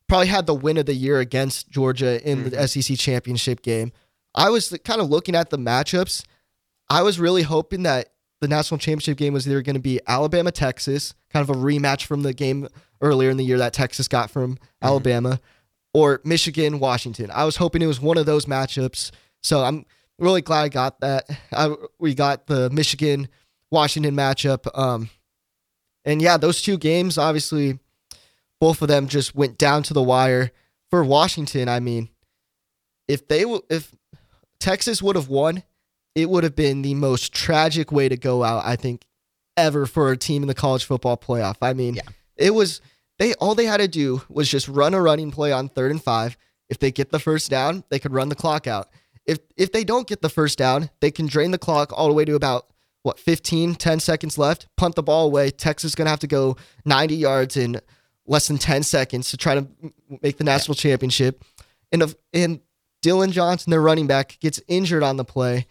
probably 0.07 0.27
had 0.27 0.45
the 0.45 0.53
win 0.53 0.77
of 0.77 0.85
the 0.85 0.93
year 0.93 1.19
against 1.19 1.69
Georgia 1.69 2.21
in 2.29 2.43
the 2.43 2.51
mm-hmm. 2.51 2.81
SEC 2.81 2.97
championship 2.97 3.61
game. 3.61 3.91
I 4.35 4.49
was 4.49 4.77
kind 4.83 5.01
of 5.01 5.09
looking 5.09 5.35
at 5.35 5.49
the 5.49 5.57
matchups. 5.57 6.23
I 6.89 7.01
was 7.01 7.19
really 7.19 7.43
hoping 7.43 7.83
that 7.83 8.12
the 8.43 8.47
national 8.49 8.77
championship 8.77 9.17
game 9.17 9.33
was 9.33 9.47
either 9.47 9.61
going 9.61 9.75
to 9.75 9.81
be 9.81 10.01
Alabama 10.05 10.51
Texas, 10.51 11.15
kind 11.31 11.49
of 11.49 11.55
a 11.55 11.57
rematch 11.57 12.05
from 12.05 12.23
the 12.23 12.33
game 12.33 12.67
earlier 13.01 13.29
in 13.29 13.37
the 13.37 13.45
year 13.45 13.57
that 13.57 13.71
Texas 13.71 14.09
got 14.09 14.29
from 14.29 14.57
Alabama, 14.81 15.39
or 15.93 16.19
Michigan 16.25 16.79
Washington. 16.79 17.31
I 17.31 17.45
was 17.45 17.55
hoping 17.55 17.81
it 17.81 17.87
was 17.87 18.01
one 18.01 18.17
of 18.17 18.25
those 18.25 18.45
matchups. 18.45 19.11
So 19.41 19.63
I'm 19.63 19.85
really 20.19 20.41
glad 20.41 20.63
I 20.63 20.69
got 20.69 20.99
that. 20.99 21.25
I, 21.53 21.73
we 21.99 22.13
got 22.13 22.47
the 22.47 22.69
Michigan 22.69 23.29
Washington 23.71 24.13
matchup. 24.13 24.67
Um, 24.77 25.09
and 26.03 26.21
yeah, 26.21 26.35
those 26.35 26.61
two 26.61 26.77
games, 26.77 27.17
obviously, 27.17 27.79
both 28.59 28.81
of 28.81 28.89
them 28.89 29.07
just 29.07 29.35
went 29.35 29.57
down 29.57 29.83
to 29.83 29.93
the 29.93 30.03
wire. 30.03 30.51
For 30.89 31.01
Washington, 31.03 31.69
I 31.69 31.79
mean, 31.79 32.09
if 33.07 33.25
they 33.27 33.43
w- 33.43 33.63
if 33.69 33.95
Texas 34.59 35.01
would 35.01 35.15
have 35.15 35.29
won, 35.29 35.63
it 36.15 36.29
would 36.29 36.43
have 36.43 36.55
been 36.55 36.81
the 36.81 36.93
most 36.93 37.33
tragic 37.33 37.91
way 37.91 38.07
to 38.09 38.17
go 38.17 38.43
out, 38.43 38.65
I 38.65 38.75
think, 38.75 39.05
ever 39.57 39.85
for 39.85 40.11
a 40.11 40.17
team 40.17 40.43
in 40.43 40.47
the 40.47 40.53
college 40.53 40.83
football 40.85 41.17
playoff. 41.17 41.55
I 41.61 41.73
mean, 41.73 41.95
Yeah. 41.95 42.01
it 42.37 42.51
was 42.53 42.81
they 43.19 43.33
all 43.35 43.55
they 43.55 43.65
had 43.65 43.77
to 43.77 43.87
do 43.87 44.21
was 44.29 44.49
just 44.49 44.67
run 44.67 44.93
a 44.93 45.01
running 45.01 45.31
play 45.31 45.51
on 45.51 45.69
third 45.69 45.91
and 45.91 46.03
five. 46.03 46.35
If 46.69 46.79
they 46.79 46.91
get 46.91 47.11
the 47.11 47.19
first 47.19 47.49
down, 47.51 47.83
they 47.89 47.99
could 47.99 48.11
run 48.13 48.29
the 48.29 48.35
clock 48.35 48.65
out. 48.67 48.89
If 49.25 49.39
if 49.55 49.71
they 49.71 49.83
don't 49.83 50.07
get 50.07 50.21
the 50.21 50.29
first 50.29 50.57
down, 50.57 50.89
they 50.99 51.11
can 51.11 51.27
drain 51.27 51.51
the 51.51 51.57
clock 51.57 51.91
all 51.95 52.07
the 52.07 52.13
way 52.13 52.25
to 52.25 52.35
about 52.35 52.67
what 53.03 53.19
15 53.19 53.75
10 53.75 53.99
seconds 53.99 54.37
left, 54.37 54.67
punt 54.77 54.95
the 54.95 55.03
ball 55.03 55.25
away. 55.27 55.51
Texas 55.51 55.91
is 55.91 55.95
going 55.95 56.05
to 56.05 56.09
have 56.09 56.19
to 56.21 56.27
go 56.27 56.55
90 56.85 57.15
yards 57.15 57.57
in 57.57 57.79
less 58.25 58.47
than 58.47 58.57
10 58.57 58.83
seconds 58.83 59.29
to 59.29 59.37
try 59.37 59.55
to 59.55 59.67
make 60.21 60.37
the 60.37 60.43
national 60.45 60.75
championship. 60.75 61.43
And 61.91 62.01
if, 62.01 62.15
and 62.33 62.61
Dillon 63.01 63.31
Johnson, 63.33 63.71
their 63.71 63.81
running 63.81 64.07
back, 64.07 64.37
gets 64.39 64.61
injured 64.69 65.03
on 65.03 65.17
the 65.17 65.25
play. 65.25 65.67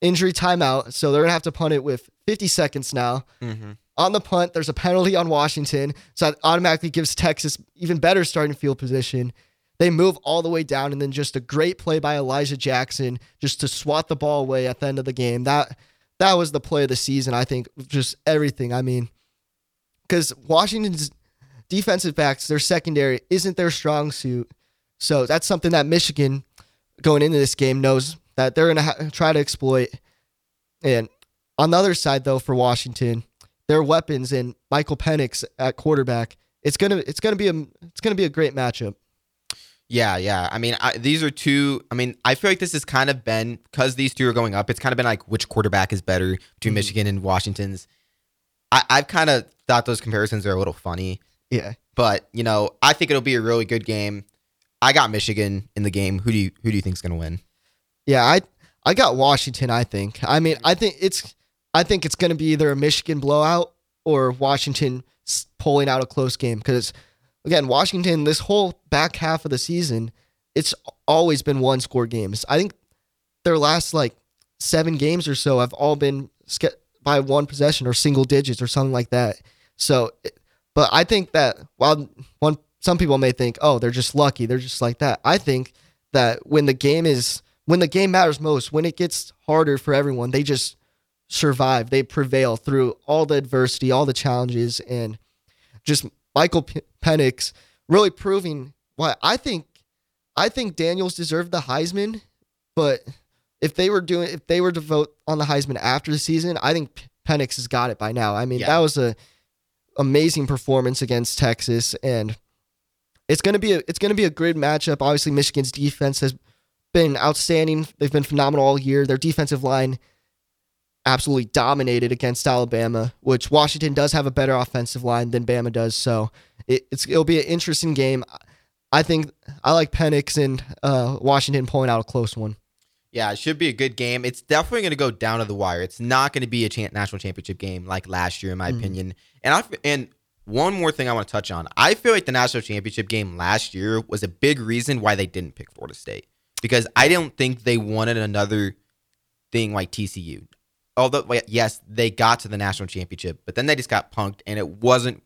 Injury 0.00 0.32
timeout, 0.32 0.92
so 0.92 1.12
they're 1.12 1.22
gonna 1.22 1.32
have 1.32 1.42
to 1.42 1.52
punt 1.52 1.74
it 1.74 1.84
with 1.84 2.08
50 2.26 2.46
seconds 2.46 2.94
now. 2.94 3.24
Mm-hmm. 3.42 3.72
On 3.98 4.12
the 4.12 4.20
punt, 4.20 4.54
there's 4.54 4.68
a 4.70 4.74
penalty 4.74 5.14
on 5.14 5.28
Washington, 5.28 5.92
so 6.14 6.30
that 6.30 6.38
automatically 6.42 6.90
gives 6.90 7.14
Texas 7.14 7.58
even 7.74 7.98
better 7.98 8.24
starting 8.24 8.54
field 8.54 8.78
position. 8.78 9.32
They 9.78 9.90
move 9.90 10.16
all 10.18 10.42
the 10.42 10.48
way 10.48 10.62
down, 10.62 10.92
and 10.92 11.02
then 11.02 11.12
just 11.12 11.36
a 11.36 11.40
great 11.40 11.76
play 11.76 11.98
by 11.98 12.16
Elijah 12.16 12.56
Jackson 12.56 13.18
just 13.40 13.60
to 13.60 13.68
swat 13.68 14.08
the 14.08 14.16
ball 14.16 14.42
away 14.42 14.66
at 14.66 14.80
the 14.80 14.86
end 14.86 14.98
of 14.98 15.04
the 15.04 15.12
game. 15.12 15.44
That 15.44 15.76
that 16.18 16.34
was 16.34 16.52
the 16.52 16.60
play 16.60 16.82
of 16.82 16.88
the 16.88 16.96
season. 16.96 17.34
I 17.34 17.44
think 17.44 17.68
just 17.88 18.14
everything. 18.26 18.72
I 18.72 18.82
mean, 18.82 19.08
because 20.02 20.34
Washington's 20.36 21.10
defensive 21.68 22.14
backs, 22.14 22.46
their 22.46 22.58
secondary 22.58 23.20
isn't 23.30 23.56
their 23.56 23.70
strong 23.70 24.12
suit. 24.12 24.50
So 24.98 25.24
that's 25.24 25.46
something 25.46 25.70
that 25.72 25.86
Michigan 25.86 26.44
going 27.00 27.22
into 27.22 27.38
this 27.38 27.54
game 27.54 27.80
knows 27.80 28.16
that 28.40 28.54
they're 28.54 28.66
going 28.72 28.76
to 28.76 28.82
ha- 28.82 29.08
try 29.12 29.32
to 29.32 29.38
exploit. 29.38 29.88
And 30.82 31.08
on 31.58 31.70
the 31.70 31.76
other 31.76 31.92
side, 31.94 32.24
though, 32.24 32.38
for 32.38 32.54
Washington, 32.54 33.24
their 33.68 33.82
weapons 33.82 34.32
and 34.32 34.54
Michael 34.70 34.96
Penix 34.96 35.44
at 35.58 35.76
quarterback, 35.76 36.36
it's 36.62 36.76
gonna 36.76 36.96
it's 37.06 37.20
gonna 37.20 37.36
be 37.36 37.48
a 37.48 37.54
it's 37.82 38.00
gonna 38.02 38.14
be 38.14 38.24
a 38.24 38.28
great 38.28 38.54
matchup. 38.54 38.94
Yeah, 39.88 40.16
yeah. 40.18 40.48
I 40.52 40.58
mean, 40.58 40.76
I, 40.80 40.96
these 40.98 41.22
are 41.22 41.30
two. 41.30 41.80
I 41.90 41.94
mean, 41.94 42.16
I 42.24 42.34
feel 42.34 42.50
like 42.50 42.58
this 42.60 42.72
has 42.72 42.84
kind 42.84 43.10
of 43.10 43.24
been 43.24 43.58
because 43.70 43.94
these 43.96 44.14
two 44.14 44.28
are 44.28 44.32
going 44.32 44.54
up. 44.54 44.70
It's 44.70 44.78
kind 44.80 44.92
of 44.92 44.96
been 44.96 45.06
like 45.06 45.26
which 45.28 45.48
quarterback 45.48 45.92
is 45.92 46.00
better 46.02 46.38
between 46.54 46.72
Mhm. 46.72 46.76
Michigan 46.76 47.06
and 47.06 47.22
Washington's. 47.22 47.86
I, 48.72 48.82
I've 48.90 49.06
kind 49.08 49.28
of 49.30 49.46
thought 49.66 49.86
those 49.86 50.00
comparisons 50.00 50.46
are 50.46 50.52
a 50.52 50.58
little 50.58 50.72
funny, 50.74 51.20
Yeah, 51.50 51.72
but 51.94 52.28
you 52.32 52.42
know, 52.44 52.70
I 52.82 52.92
think 52.92 53.10
it'll 53.10 53.20
be 53.20 53.34
a 53.34 53.40
really 53.40 53.64
good 53.64 53.84
game. 53.84 54.24
I 54.82 54.92
got 54.92 55.10
Michigan 55.10 55.68
in 55.76 55.82
the 55.82 55.90
game. 55.90 56.18
Who 56.20 56.30
do 56.32 56.38
you 56.38 56.50
who 56.62 56.70
do 56.70 56.76
you 56.76 56.82
think's 56.82 57.02
gonna 57.02 57.16
win? 57.16 57.40
Yeah. 58.10 58.24
I 58.24 58.40
I 58.84 58.94
got 58.94 59.16
Washington. 59.16 59.70
I 59.70 59.84
think. 59.84 60.18
I 60.22 60.40
mean, 60.40 60.56
I 60.64 60.74
think 60.74 60.96
it's 61.00 61.34
I 61.72 61.82
think 61.82 62.04
it's 62.04 62.16
gonna 62.16 62.34
be 62.34 62.46
either 62.46 62.70
a 62.70 62.76
Michigan 62.76 63.20
blowout 63.20 63.72
or 64.04 64.32
Washington 64.32 65.04
pulling 65.58 65.88
out 65.88 66.02
a 66.02 66.06
close 66.06 66.36
game 66.36 66.58
because 66.58 66.92
again, 67.44 67.68
Washington 67.68 68.24
this 68.24 68.40
whole 68.40 68.74
back 68.90 69.16
half 69.16 69.44
of 69.44 69.50
the 69.50 69.58
season, 69.58 70.10
it's 70.54 70.74
always 71.06 71.42
been 71.42 71.60
one 71.60 71.80
score 71.80 72.06
games. 72.06 72.44
I 72.48 72.58
think 72.58 72.72
their 73.44 73.58
last 73.58 73.94
like 73.94 74.16
seven 74.58 74.96
games 74.96 75.28
or 75.28 75.34
so 75.34 75.60
have 75.60 75.72
all 75.72 75.96
been 75.96 76.28
by 77.02 77.20
one 77.20 77.46
possession 77.46 77.86
or 77.86 77.94
single 77.94 78.24
digits 78.24 78.60
or 78.60 78.66
something 78.66 78.92
like 78.92 79.10
that. 79.10 79.40
So, 79.76 80.10
but 80.74 80.90
I 80.92 81.04
think 81.04 81.32
that 81.32 81.58
while 81.76 82.08
one 82.40 82.58
some 82.80 82.98
people 82.98 83.18
may 83.18 83.32
think, 83.32 83.58
oh, 83.60 83.78
they're 83.78 83.90
just 83.90 84.14
lucky, 84.14 84.46
they're 84.46 84.58
just 84.58 84.82
like 84.82 84.98
that. 84.98 85.20
I 85.24 85.38
think 85.38 85.74
that 86.12 86.46
when 86.46 86.66
the 86.66 86.74
game 86.74 87.06
is 87.06 87.42
when 87.70 87.78
the 87.78 87.86
game 87.86 88.10
matters 88.10 88.40
most, 88.40 88.72
when 88.72 88.84
it 88.84 88.96
gets 88.96 89.32
harder 89.46 89.78
for 89.78 89.94
everyone, 89.94 90.32
they 90.32 90.42
just 90.42 90.76
survive. 91.28 91.88
They 91.88 92.02
prevail 92.02 92.56
through 92.56 92.96
all 93.06 93.26
the 93.26 93.36
adversity, 93.36 93.92
all 93.92 94.04
the 94.04 94.12
challenges, 94.12 94.80
and 94.80 95.16
just 95.84 96.04
Michael 96.34 96.62
P- 96.62 96.80
Penix 97.00 97.52
really 97.88 98.10
proving 98.10 98.72
why 98.96 99.14
I 99.22 99.36
think 99.36 99.66
I 100.36 100.48
think 100.48 100.74
Daniels 100.74 101.14
deserved 101.14 101.52
the 101.52 101.60
Heisman, 101.60 102.22
but 102.74 103.04
if 103.60 103.76
they 103.76 103.88
were 103.88 104.00
doing 104.00 104.28
if 104.30 104.44
they 104.48 104.60
were 104.60 104.72
to 104.72 104.80
vote 104.80 105.14
on 105.28 105.38
the 105.38 105.44
Heisman 105.44 105.76
after 105.76 106.10
the 106.10 106.18
season, 106.18 106.58
I 106.64 106.72
think 106.72 107.06
Penix 107.24 107.54
has 107.54 107.68
got 107.68 107.90
it 107.90 107.98
by 107.98 108.10
now. 108.10 108.34
I 108.34 108.46
mean, 108.46 108.58
Yeah. 108.58 108.66
that 108.66 108.78
was 108.78 108.96
a 108.96 109.14
amazing 109.96 110.48
performance 110.48 111.02
against 111.02 111.38
Texas 111.38 111.94
and 112.02 112.36
it's 113.28 113.42
going 113.42 113.52
to 113.52 113.58
be 113.60 113.74
a 113.74 113.82
it's 113.86 114.00
going 114.00 114.10
to 114.10 114.16
be 114.16 114.24
a 114.24 114.30
great 114.30 114.56
matchup. 114.56 114.96
Obviously, 115.00 115.30
Michigan's 115.30 115.70
defense 115.70 116.18
has 116.18 116.34
been 116.92 117.16
outstanding. 117.16 117.86
They've 117.98 118.10
been 118.12 118.22
phenomenal 118.22 118.64
all 118.66 118.78
year. 118.78 119.06
Their 119.06 119.16
defensive 119.18 119.62
line 119.62 119.98
absolutely 121.06 121.46
dominated 121.46 122.12
against 122.12 122.46
Alabama, 122.46 123.14
which 123.20 123.50
Washington 123.50 123.94
does 123.94 124.12
have 124.12 124.26
a 124.26 124.30
better 124.30 124.54
offensive 124.54 125.02
line 125.02 125.30
than 125.30 125.46
Bama 125.46 125.72
does. 125.72 125.94
So 125.94 126.30
it, 126.66 126.86
it's 126.90 127.06
it'll 127.08 127.24
be 127.24 127.38
an 127.40 127.46
interesting 127.46 127.94
game. 127.94 128.24
I 128.92 129.02
think 129.02 129.30
I 129.64 129.72
like 129.72 129.92
Penix 129.92 130.42
and 130.42 130.62
uh, 130.82 131.16
Washington 131.20 131.66
pulling 131.66 131.90
out 131.90 132.00
a 132.00 132.04
close 132.04 132.36
one. 132.36 132.56
Yeah, 133.12 133.32
it 133.32 133.38
should 133.38 133.58
be 133.58 133.68
a 133.68 133.72
good 133.72 133.96
game. 133.96 134.24
It's 134.24 134.40
definitely 134.42 134.82
going 134.82 134.90
to 134.90 134.96
go 134.96 135.10
down 135.10 135.40
to 135.40 135.44
the 135.44 135.54
wire. 135.54 135.82
It's 135.82 135.98
not 136.00 136.32
going 136.32 136.42
to 136.42 136.48
be 136.48 136.64
a 136.64 136.68
cha- 136.68 136.88
national 136.92 137.18
championship 137.18 137.58
game 137.58 137.84
like 137.86 138.08
last 138.08 138.42
year, 138.42 138.52
in 138.52 138.58
my 138.58 138.70
Mhm. 138.70 138.78
opinion. 138.78 139.14
And 139.42 139.54
I 139.54 139.64
and 139.84 140.08
one 140.44 140.74
more 140.74 140.92
thing 140.92 141.08
I 141.08 141.12
want 141.12 141.26
to 141.28 141.32
touch 141.32 141.50
on. 141.50 141.66
I 141.76 141.94
feel 141.94 142.12
like 142.12 142.26
the 142.26 142.32
national 142.32 142.62
championship 142.62 143.08
game 143.08 143.36
last 143.36 143.74
year 143.74 144.00
was 144.06 144.22
a 144.22 144.28
big 144.28 144.58
reason 144.60 145.00
why 145.00 145.14
they 145.14 145.26
didn't 145.26 145.54
pick 145.54 145.72
Florida 145.72 145.94
State 145.94 146.26
because 146.62 146.86
I 146.96 147.08
don't 147.08 147.36
think 147.36 147.62
they 147.64 147.76
wanted 147.76 148.16
another 148.16 148.76
thing 149.52 149.72
like 149.72 149.90
TCU. 149.90 150.46
Although 150.96 151.24
yes, 151.46 151.80
they 151.88 152.10
got 152.10 152.40
to 152.40 152.48
the 152.48 152.58
national 152.58 152.86
championship, 152.88 153.42
but 153.46 153.54
then 153.54 153.66
they 153.66 153.74
just 153.76 153.88
got 153.88 154.12
punked, 154.12 154.40
and 154.46 154.58
it 154.58 154.68
wasn't. 154.68 155.22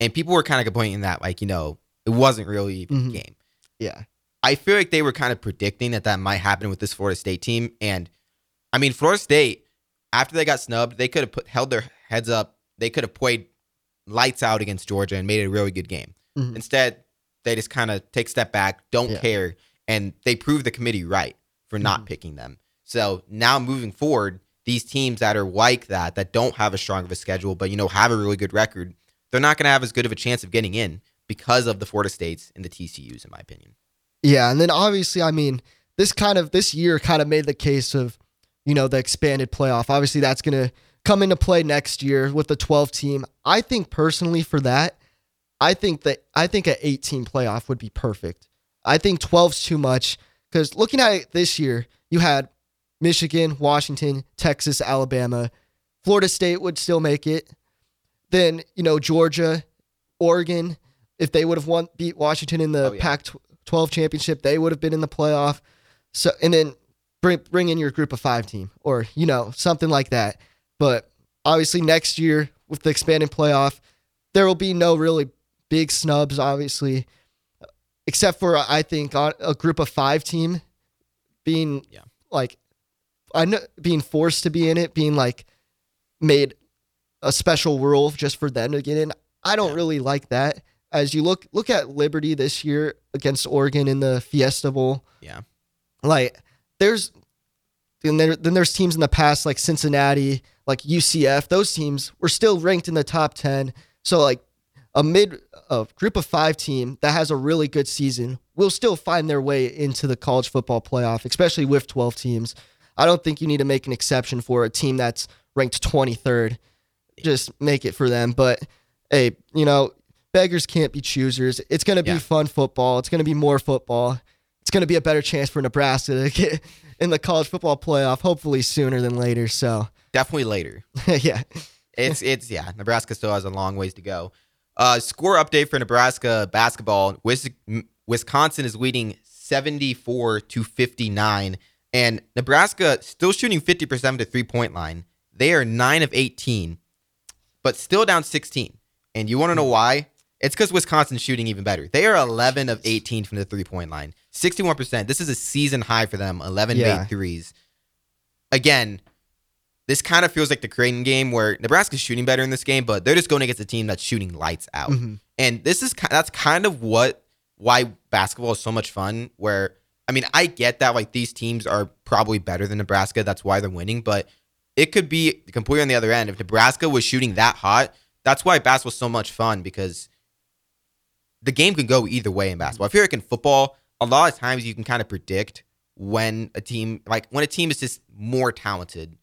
And 0.00 0.14
people 0.14 0.32
were 0.32 0.42
kind 0.42 0.60
of 0.60 0.64
complaining 0.64 1.00
that 1.02 1.20
like 1.20 1.40
you 1.40 1.46
know 1.46 1.78
it 2.06 2.10
wasn't 2.10 2.48
really 2.48 2.76
even 2.78 2.96
a 2.96 3.00
Mhm. 3.00 3.12
game. 3.12 3.34
Yeah. 3.78 4.02
I 4.42 4.54
feel 4.54 4.76
like 4.76 4.90
they 4.90 5.02
were 5.02 5.12
kind 5.12 5.32
of 5.32 5.40
predicting 5.40 5.90
that 5.90 6.04
that 6.04 6.20
might 6.20 6.36
happen 6.36 6.70
with 6.70 6.78
this 6.78 6.94
Florida 6.94 7.16
State 7.16 7.42
team. 7.42 7.72
And 7.80 8.08
I 8.72 8.78
mean, 8.78 8.92
Florida 8.92 9.18
State, 9.18 9.66
after 10.12 10.34
they 10.36 10.44
got 10.44 10.60
snubbed, 10.60 10.96
they 10.96 11.08
could 11.08 11.22
have 11.22 11.32
put 11.32 11.48
held 11.48 11.70
their 11.70 11.84
heads 12.08 12.30
up. 12.30 12.56
They 12.78 12.88
could 12.88 13.02
have 13.04 13.12
played 13.14 13.46
lights 14.06 14.42
out 14.42 14.62
against 14.62 14.88
Georgia 14.88 15.16
and 15.16 15.26
made 15.26 15.40
it 15.40 15.46
a 15.46 15.50
really 15.50 15.72
good 15.72 15.88
game. 15.88 16.14
Mhm. 16.38 16.54
Instead, 16.54 17.04
they 17.44 17.56
just 17.56 17.68
kind 17.68 17.90
of 17.90 18.10
take 18.12 18.28
a 18.28 18.30
step 18.30 18.52
back, 18.52 18.88
don't 18.90 19.10
Yeah. 19.10 19.18
care, 19.20 19.56
and 19.88 20.12
they 20.24 20.36
prove 20.36 20.62
the 20.62 20.70
committee 20.70 21.02
right 21.04 21.36
for 21.68 21.78
not 21.78 22.02
Mhm. 22.02 22.06
picking 22.06 22.36
them. 22.36 22.58
So 22.84 23.22
now 23.28 23.58
moving 23.58 23.90
forward, 23.90 24.40
these 24.64 24.84
teams 24.84 25.20
that 25.20 25.36
are 25.36 25.44
like 25.44 25.86
that, 25.86 26.14
that 26.14 26.32
don't 26.32 26.54
have 26.56 26.74
a 26.74 26.78
strong 26.78 27.04
of 27.04 27.10
a 27.10 27.16
schedule, 27.16 27.54
but 27.54 27.70
you 27.70 27.76
know 27.76 27.88
have 27.88 28.12
a 28.12 28.16
really 28.16 28.36
good 28.36 28.52
record, 28.52 28.94
they're 29.32 29.40
not 29.40 29.56
going 29.56 29.64
to 29.64 29.70
have 29.70 29.82
as 29.82 29.92
good 29.92 30.06
of 30.06 30.12
a 30.12 30.16
chance 30.16 30.44
of 30.44 30.50
getting 30.50 30.74
in 30.74 31.00
because 31.26 31.66
of 31.66 31.80
the 31.80 31.86
Florida 31.86 32.08
States 32.10 32.52
and 32.54 32.64
the 32.64 32.68
TCUs, 32.68 33.24
in 33.24 33.30
my 33.30 33.38
opinion. 33.38 33.74
Yeah, 34.22 34.50
and 34.50 34.60
then 34.60 34.70
obviously, 34.70 35.22
I 35.22 35.30
mean, 35.30 35.60
this 35.96 36.12
kind 36.12 36.38
of 36.38 36.50
this 36.50 36.74
year 36.74 36.98
kind 36.98 37.20
of 37.20 37.28
made 37.28 37.44
the 37.46 37.54
case 37.54 37.94
of, 37.94 38.18
you 38.64 38.74
know, 38.74 38.88
the 38.88 38.98
expanded 38.98 39.52
playoff. 39.52 39.90
Obviously, 39.90 40.20
that's 40.20 40.42
going 40.42 40.68
to 40.68 40.72
come 41.04 41.22
into 41.22 41.36
play 41.36 41.62
next 41.62 42.02
year 42.02 42.32
with 42.32 42.48
the 42.48 42.56
12 42.56 42.90
team. 42.90 43.24
I 43.44 43.60
think 43.60 43.90
personally 43.90 44.42
for 44.42 44.60
that, 44.60 44.98
I 45.60 45.74
think 45.74 46.02
that 46.02 46.24
I 46.34 46.46
think 46.46 46.66
an 46.66 46.76
18 46.82 47.24
playoff 47.24 47.68
would 47.68 47.78
be 47.78 47.90
perfect. 47.90 48.47
I 48.88 48.98
think 48.98 49.20
12's 49.20 49.62
too 49.62 49.78
much 49.78 50.18
cuz 50.50 50.74
looking 50.74 51.00
at 51.00 51.12
it 51.12 51.32
this 51.32 51.58
year, 51.58 51.86
you 52.10 52.20
had 52.20 52.48
Michigan, 53.00 53.56
Washington, 53.58 54.24
Texas, 54.36 54.80
Alabama, 54.80 55.50
Florida 56.04 56.28
State 56.28 56.60
would 56.60 56.78
still 56.78 57.00
make 57.00 57.26
it. 57.26 57.50
Then, 58.30 58.62
you 58.74 58.82
know, 58.82 58.98
Georgia, 58.98 59.64
Oregon, 60.18 60.76
if 61.18 61.32
they 61.32 61.44
would 61.44 61.58
have 61.58 61.66
won 61.66 61.88
beat 61.96 62.16
Washington 62.16 62.60
in 62.60 62.72
the 62.72 62.90
Oh, 62.90 62.92
yeah. 62.92 63.00
Pac 63.00 63.24
12 63.66 63.90
championship, 63.90 64.42
they 64.42 64.58
would 64.58 64.72
have 64.72 64.80
been 64.80 64.94
in 64.94 65.00
the 65.00 65.08
playoff. 65.08 65.60
So 66.12 66.30
and 66.42 66.52
then 66.54 66.74
bring 67.20 67.40
bring 67.50 67.68
in 67.68 67.78
your 67.78 67.90
group 67.90 68.12
of 68.12 68.20
5 68.20 68.46
team 68.46 68.70
or, 68.80 69.06
you 69.14 69.26
know, 69.26 69.52
something 69.54 69.88
like 69.88 70.10
that. 70.10 70.40
But 70.78 71.10
obviously 71.44 71.82
next 71.82 72.18
year 72.18 72.50
with 72.68 72.82
the 72.82 72.90
expanded 72.90 73.30
playoff, 73.30 73.80
there 74.34 74.46
will 74.46 74.54
be 74.54 74.74
no 74.74 74.94
really 74.94 75.28
big 75.68 75.90
snubs 75.90 76.38
obviously 76.38 77.06
except 78.08 78.40
for 78.40 78.56
uh, 78.56 78.64
I 78.68 78.80
think 78.82 79.14
on 79.14 79.32
a 79.38 79.54
group 79.54 79.78
of 79.78 79.88
5 79.88 80.24
team 80.24 80.62
being 81.44 81.84
Yeah. 81.90 82.00
like 82.30 82.56
I 83.34 83.44
know 83.44 83.58
being 83.80 84.00
forced 84.00 84.42
to 84.44 84.50
be 84.50 84.68
in 84.70 84.76
it, 84.78 84.94
being 84.94 85.14
like 85.14 85.44
made 86.20 86.54
a 87.22 87.30
special 87.30 87.78
rule 87.78 88.10
just 88.10 88.36
for 88.38 88.50
them 88.50 88.72
to 88.72 88.80
get 88.82 88.96
in. 88.96 89.12
I 89.44 89.54
don't 89.54 89.70
Yeah. 89.70 89.74
really 89.76 89.98
like 90.00 90.30
that. 90.30 90.62
As 90.90 91.12
you 91.12 91.22
look 91.22 91.46
look 91.52 91.68
at 91.68 91.90
Liberty 91.90 92.34
this 92.34 92.64
year 92.64 92.94
against 93.12 93.46
Oregon 93.46 93.86
in 93.86 94.00
the 94.00 94.20
Fiesta 94.22 94.70
Bowl, 94.72 95.04
Yeah. 95.20 95.42
like 96.02 96.38
there's 96.80 97.12
and 98.04 98.18
there, 98.18 98.36
then 98.36 98.54
there's 98.54 98.72
teams 98.72 98.94
in 98.94 99.00
the 99.00 99.08
past 99.08 99.44
like 99.44 99.58
Cincinnati, 99.58 100.42
like 100.66 100.82
UCF. 100.84 101.48
Those 101.48 101.72
teams 101.74 102.12
were 102.20 102.28
still 102.28 102.58
ranked 102.60 102.88
in 102.88 102.94
the 102.94 103.04
top 103.04 103.34
ten. 103.34 103.74
So 104.04 104.20
like 104.20 104.40
a 104.98 105.02
mid 105.04 105.40
a 105.70 105.86
group 105.94 106.16
of 106.16 106.26
five 106.26 106.56
team 106.56 106.98
that 107.02 107.12
has 107.12 107.30
a 107.30 107.36
really 107.36 107.68
good 107.68 107.86
season 107.86 108.38
will 108.56 108.70
still 108.70 108.96
find 108.96 109.30
their 109.30 109.40
way 109.40 109.66
into 109.66 110.06
the 110.08 110.16
college 110.16 110.50
football 110.50 110.80
playoff, 110.80 111.24
especially 111.24 111.64
with 111.64 111.86
12 111.86 112.16
teams. 112.16 112.54
I 112.96 113.06
don't 113.06 113.22
think 113.22 113.40
you 113.40 113.46
need 113.46 113.58
to 113.58 113.64
make 113.64 113.86
an 113.86 113.92
exception 113.92 114.40
for 114.40 114.64
a 114.64 114.70
team 114.70 114.96
that's 114.96 115.28
ranked 115.54 115.80
23rd. 115.82 116.58
Just 117.22 117.50
make 117.60 117.84
it 117.84 117.94
for 117.94 118.08
them. 118.08 118.32
But 118.32 118.60
hey, 119.10 119.36
you 119.54 119.64
know, 119.64 119.92
beggars 120.32 120.66
can't 120.66 120.92
be 120.92 121.00
choosers. 121.00 121.60
It's 121.70 121.84
going 121.84 121.98
to 121.98 122.02
be 122.02 122.10
Yeah. 122.10 122.18
fun 122.18 122.46
football. 122.48 122.98
It's 122.98 123.08
going 123.08 123.20
to 123.20 123.24
be 123.24 123.34
more 123.34 123.58
football. 123.60 124.20
It's 124.62 124.70
going 124.70 124.80
to 124.82 124.86
be 124.86 124.96
a 124.96 125.00
better 125.00 125.22
chance 125.22 125.48
for 125.48 125.62
Nebraska 125.62 126.24
to 126.24 126.30
get 126.30 126.60
in 126.98 127.10
the 127.10 127.18
college 127.18 127.46
football 127.48 127.76
playoff, 127.76 128.20
hopefully 128.20 128.62
sooner 128.62 129.00
than 129.00 129.16
later. 129.16 129.46
So, 129.48 129.88
Definitely 130.12 130.44
later. 130.44 130.84
yeah. 131.06 131.42
It's 131.96 132.22
it's 132.22 132.50
yeah. 132.50 132.70
Nebraska 132.76 133.14
still 133.14 133.32
has 133.32 133.44
a 133.44 133.50
long 133.50 133.76
ways 133.76 133.94
to 133.94 134.02
go. 134.02 134.32
Uh, 134.78 135.00
score 135.00 135.34
update 135.36 135.68
for 135.68 135.78
Nebraska 135.78 136.48
basketball. 136.52 137.20
Wisconsin 138.06 138.64
is 138.64 138.76
leading 138.76 139.16
seventy 139.24 139.92
four 139.94 140.40
to 140.40 140.62
fifty 140.62 141.10
nine, 141.10 141.56
and 141.92 142.22
Nebraska 142.36 142.98
still 143.02 143.32
shooting 143.32 143.60
fifty 143.60 143.86
percent 143.86 144.14
of 144.14 144.18
the 144.18 144.30
three 144.30 144.44
point 144.44 144.72
line. 144.74 145.04
They 145.34 145.52
are 145.52 145.64
nine 145.64 146.02
of 146.02 146.10
eighteen, 146.12 146.78
but 147.64 147.76
still 147.76 148.04
down 148.04 148.22
sixteen. 148.22 148.78
And 149.14 149.28
you 149.28 149.38
want 149.38 149.50
to 149.50 149.54
know 149.56 149.64
why? 149.64 150.08
It's 150.40 150.54
because 150.54 150.72
Wisconsin's 150.72 151.20
shooting 151.22 151.48
even 151.48 151.64
better. 151.64 151.88
They 151.88 152.06
are 152.06 152.14
eleven 152.16 152.68
of 152.68 152.80
eighteen 152.84 153.24
from 153.24 153.38
the 153.38 153.44
three 153.44 153.64
point 153.64 153.90
line, 153.90 154.14
sixty 154.30 154.62
one 154.62 154.76
percent. 154.76 155.08
This 155.08 155.20
is 155.20 155.28
a 155.28 155.34
season 155.34 155.80
high 155.80 156.06
for 156.06 156.16
them. 156.16 156.40
Eleven 156.40 156.76
Yeah. 156.76 156.98
made 156.98 157.08
threes. 157.08 157.52
Again, 158.52 159.00
this 159.88 160.02
kind 160.02 160.24
of 160.24 160.30
feels 160.30 160.50
like 160.50 160.60
the 160.60 160.68
Creighton 160.68 161.02
game 161.02 161.32
where 161.32 161.56
Nebraska's 161.60 161.98
shooting 162.00 162.24
better 162.24 162.42
in 162.42 162.50
this 162.50 162.62
game, 162.62 162.84
but 162.84 163.04
they're 163.04 163.14
just 163.14 163.28
going 163.28 163.42
against 163.42 163.60
a 163.60 163.64
team 163.64 163.86
that's 163.88 164.02
shooting 164.02 164.32
lights 164.34 164.68
out. 164.74 164.90
Mhm. 164.90 165.18
And 165.38 165.64
this 165.64 165.82
is 165.82 165.94
that's 166.10 166.30
kind 166.30 166.66
of 166.66 166.82
what 166.82 167.24
why 167.56 167.84
basketball 168.10 168.52
is 168.52 168.60
so 168.60 168.70
much 168.70 168.90
fun. 168.92 169.30
Where 169.36 169.74
I 170.06 170.12
mean, 170.12 170.24
I 170.32 170.46
get 170.46 170.78
that 170.78 170.94
like 170.94 171.12
these 171.12 171.32
teams 171.32 171.66
are 171.66 171.86
probably 172.04 172.38
better 172.38 172.66
than 172.68 172.78
Nebraska, 172.78 173.24
that's 173.24 173.42
why 173.42 173.60
they're 173.60 173.68
winning, 173.70 174.02
but 174.02 174.28
it 174.76 174.92
could 174.92 175.08
be 175.08 175.42
completely 175.52 175.82
on 175.82 175.88
the 175.88 175.96
other 175.96 176.12
end. 176.12 176.30
If 176.30 176.38
Nebraska 176.38 176.88
was 176.88 177.02
shooting 177.02 177.34
that 177.34 177.56
hot, 177.56 177.92
that's 178.24 178.44
why 178.44 178.58
basketball's 178.60 178.96
so 178.96 179.08
much 179.08 179.32
fun 179.32 179.62
because 179.62 180.08
the 181.42 181.52
game 181.52 181.74
can 181.74 181.86
go 181.86 182.06
either 182.06 182.30
way 182.30 182.50
in 182.50 182.58
basketball. 182.58 182.86
I 182.86 182.90
feel 182.90 183.02
like 183.02 183.12
in 183.12 183.20
football, 183.20 183.76
a 184.00 184.06
lot 184.06 184.32
of 184.32 184.38
times 184.38 184.64
you 184.64 184.74
can 184.74 184.84
kind 184.84 185.00
of 185.00 185.08
predict 185.08 185.64
when 185.96 186.50
a 186.54 186.60
team 186.60 187.00
like 187.06 187.26
when 187.30 187.42
a 187.42 187.48
team 187.48 187.70
is 187.70 187.80
just 187.80 188.00
more 188.16 188.52
talented, 188.52 189.16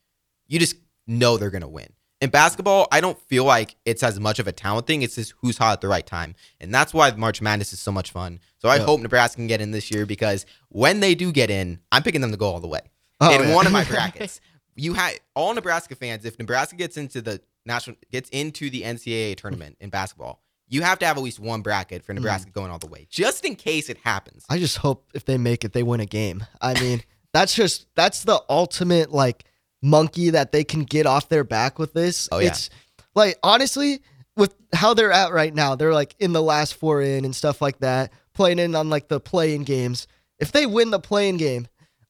you 0.48 0.60
just 0.60 0.76
know 1.08 1.38
they're 1.38 1.50
gonna 1.50 1.68
win. 1.68 1.88
In 2.22 2.30
basketball, 2.30 2.88
I 2.91 3.02
don't 3.02 3.20
feel 3.28 3.43
like 3.43 3.76
it's 3.86 4.02
as 4.02 4.20
much 4.20 4.39
of 4.39 4.48
a 4.48 4.52
talent 4.52 4.88
thing. 4.88 5.02
It's 5.02 5.16
just 5.16 5.34
who's 5.41 5.58
hot 5.58 5.74
at 5.74 5.82
the 5.82 5.88
right 5.88 6.06
time. 6.06 6.34
And 6.62 6.74
that's 6.74 6.93
why 6.93 7.12
March 7.12 7.41
Madness 7.41 7.74
is 7.74 7.80
so 7.80 7.91
much 7.91 8.12
fun. 8.12 8.39
So 8.58 8.70
I 8.70 8.78
Yeah. 8.78 8.86
hope 8.86 9.02
Nebraska 9.02 9.36
can 9.36 9.48
get 9.48 9.60
in 9.62 9.72
this 9.72 9.91
year 9.91 10.06
because 10.06 10.46
when 10.70 11.02
they 11.02 11.14
do 11.14 11.32
get 11.32 11.50
in, 11.50 11.80
I'm 11.91 12.04
picking 12.04 12.22
them 12.22 12.32
to 12.32 12.38
go 12.38 12.48
all 12.48 12.62
the 12.62 12.68
way. 12.68 12.80
Oh, 13.20 13.34
in 13.34 13.41
yeah. 13.50 13.54
one 13.54 13.66
of 13.66 13.74
my 13.74 13.84
brackets. 13.89 14.39
You 14.76 14.93
had 14.93 15.20
all 15.36 15.54
Nebraska 15.54 15.96
fans, 15.96 16.26
if 16.26 16.39
Nebraska 16.39 16.76
gets 16.76 16.98
into 16.98 17.22
the 17.22 17.41
national 17.66 17.98
gets 18.12 18.30
into 18.30 18.70
the 18.70 18.84
NCAA 18.84 19.36
tournament 19.36 19.78
in 19.80 19.89
basketball, 19.89 20.41
you 20.68 20.82
have 20.82 21.00
to 21.00 21.06
have 21.06 21.18
at 21.18 21.24
least 21.24 21.39
one 21.39 21.62
bracket 21.62 22.04
for 22.04 22.14
mm-hmm. 22.14 22.24
Nebraska 22.24 22.52
going 22.52 22.72
all 22.72 22.80
the 22.80 22.88
way. 22.88 23.08
Just 23.10 23.46
in 23.46 23.56
case 23.56 23.89
it 23.89 23.98
happens. 24.04 24.46
I 24.50 24.58
just 24.58 24.78
hope 24.78 25.10
if 25.14 25.26
they 25.26 25.38
make 25.38 25.64
it, 25.64 25.74
they 25.74 25.84
win 25.84 26.00
a 26.00 26.06
game. 26.06 26.46
I 26.62 26.80
mean, 26.80 27.04
that's 27.34 27.54
just 27.54 27.88
that's 27.96 28.24
the 28.24 28.41
ultimate 28.50 29.12
like 29.12 29.43
monkey 29.86 30.31
that 30.31 30.51
they 30.51 30.63
can 30.63 30.83
get 30.83 31.05
off 31.05 31.29
their 31.29 31.43
back 31.43 31.77
with 31.79 31.93
this. 31.93 32.27
Oh, 32.31 32.39
yeah. 32.39 32.47
It's 32.47 32.69
like 33.13 33.38
honestly, 33.43 34.01
with 34.36 34.53
how 34.73 34.93
they're 34.93 35.11
at 35.11 35.31
right 35.31 35.53
now, 35.53 35.75
they're 35.75 35.93
like 35.93 36.15
in 36.19 36.33
the 36.33 36.41
last 36.41 36.75
four 36.75 37.01
in 37.01 37.23
and 37.23 37.36
stuff 37.36 37.61
like 37.61 37.79
that, 37.79 38.11
playing 38.33 38.59
in 38.59 38.75
on 38.75 38.89
like 38.89 39.07
the 39.07 39.19
play 39.19 39.55
in 39.55 39.63
games. 39.63 40.07
If 40.39 40.51
they 40.51 40.65
win 40.65 40.91
the 40.91 40.99
playing 40.99 41.38
game, 41.38 41.67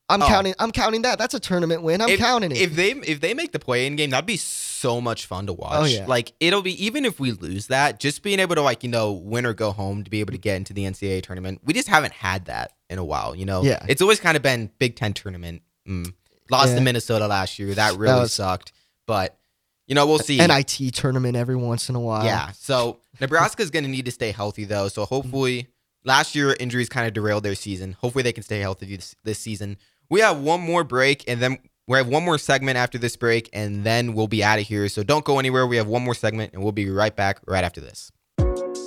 I'm 0.07 0.21
Oh. 0.21 0.27
counting. 0.27 0.53
I'm 0.59 0.71
counting 0.71 1.01
that. 1.03 1.17
That's 1.17 1.33
a 1.33 1.39
tournament 1.39 1.81
win. 1.83 2.01
I'm 2.01 2.09
if, 2.09 2.19
counting 2.19 2.51
it. 2.51 2.57
If 2.57 2.75
they 2.75 2.91
if 2.91 3.21
they 3.21 3.33
make 3.33 3.51
the 3.51 3.59
play 3.59 3.85
in 3.87 3.95
game, 3.95 4.11
that'd 4.11 4.25
be 4.25 4.37
so 4.37 5.01
much 5.01 5.25
fun 5.25 5.47
to 5.47 5.53
watch. 5.53 5.73
Oh, 5.73 5.85
yeah. 5.85 6.05
Like 6.07 6.33
it'll 6.39 6.61
be 6.61 6.83
even 6.83 7.05
if 7.05 7.19
we 7.19 7.31
lose 7.31 7.67
that, 7.67 7.99
just 7.99 8.23
being 8.23 8.39
able 8.39 8.55
to 8.55 8.61
like, 8.61 8.83
you 8.83 8.89
know, 8.89 9.11
win 9.11 9.45
or 9.45 9.53
go 9.53 9.71
home 9.71 10.03
to 10.03 10.09
be 10.09 10.19
able 10.19 10.31
to 10.31 10.37
get 10.37 10.57
into 10.57 10.73
the 10.73 10.85
NCAA 10.85 11.21
tournament. 11.23 11.61
We 11.63 11.73
just 11.73 11.87
haven't 11.87 12.13
had 12.13 12.45
that 12.45 12.71
in 12.89 12.99
a 12.99 13.03
while, 13.05 13.35
you 13.35 13.45
know? 13.45 13.63
Yeah. 13.63 13.83
It's 13.89 14.01
always 14.01 14.19
kind 14.19 14.37
of 14.37 14.43
been 14.43 14.69
Big 14.77 14.95
Ten 14.95 15.13
tournament. 15.13 15.63
Mm. 15.87 16.13
Lost 16.49 16.69
Yeah. 16.69 16.75
to 16.75 16.81
Minnesota 16.81 17.27
last 17.27 17.59
year. 17.59 17.73
That 17.73 17.97
really 17.97 18.21
was- 18.21 18.33
sucked. 18.33 18.71
But 19.07 19.37
you 19.87 19.93
know, 19.93 20.07
we'll 20.07 20.19
see. 20.19 20.37
NIT 20.39 20.91
tournament 20.93 21.37
every 21.37 21.55
once 21.55 21.89
in 21.89 21.95
a 21.95 21.99
while. 21.99 22.25
Yeah. 22.25 22.51
So 22.53 22.99
Nebraska's 23.21 23.69
going 23.69 23.83
to 23.85 23.89
need 23.89 24.05
to 24.05 24.11
stay 24.11 24.31
healthy, 24.31 24.65
though. 24.65 24.87
So 24.87 25.05
hopefully, 25.05 25.67
last 26.03 26.33
year 26.33 26.55
injuries 26.59 26.89
kind 26.89 27.07
of 27.07 27.13
derailed 27.13 27.43
their 27.43 27.53
season. 27.55 27.95
Hopefully, 28.01 28.23
they 28.23 28.33
can 28.33 28.43
stay 28.43 28.59
healthy 28.59 28.95
this, 28.95 29.15
this 29.23 29.39
season. 29.39 29.77
We 30.09 30.21
have 30.21 30.39
one 30.39 30.61
more 30.61 30.83
break, 30.83 31.23
and 31.27 31.39
then 31.39 31.59
we 31.87 31.97
have 31.99 32.07
one 32.07 32.25
more 32.25 32.39
segment 32.39 32.77
after 32.77 32.97
this 32.97 33.15
break, 33.15 33.47
and 33.53 33.83
then 33.83 34.15
we'll 34.15 34.27
be 34.27 34.43
out 34.43 34.57
of 34.57 34.65
here. 34.67 34.89
So 34.89 35.03
don't 35.03 35.23
go 35.23 35.37
anywhere. 35.37 35.67
We 35.67 35.77
have 35.77 35.85
one 35.87 36.03
more 36.03 36.15
segment, 36.15 36.53
and 36.53 36.63
we'll 36.63 36.71
be 36.71 36.89
right 36.89 37.15
back 37.15 37.39
right 37.45 37.63
after 37.63 37.79
this. 37.79 38.11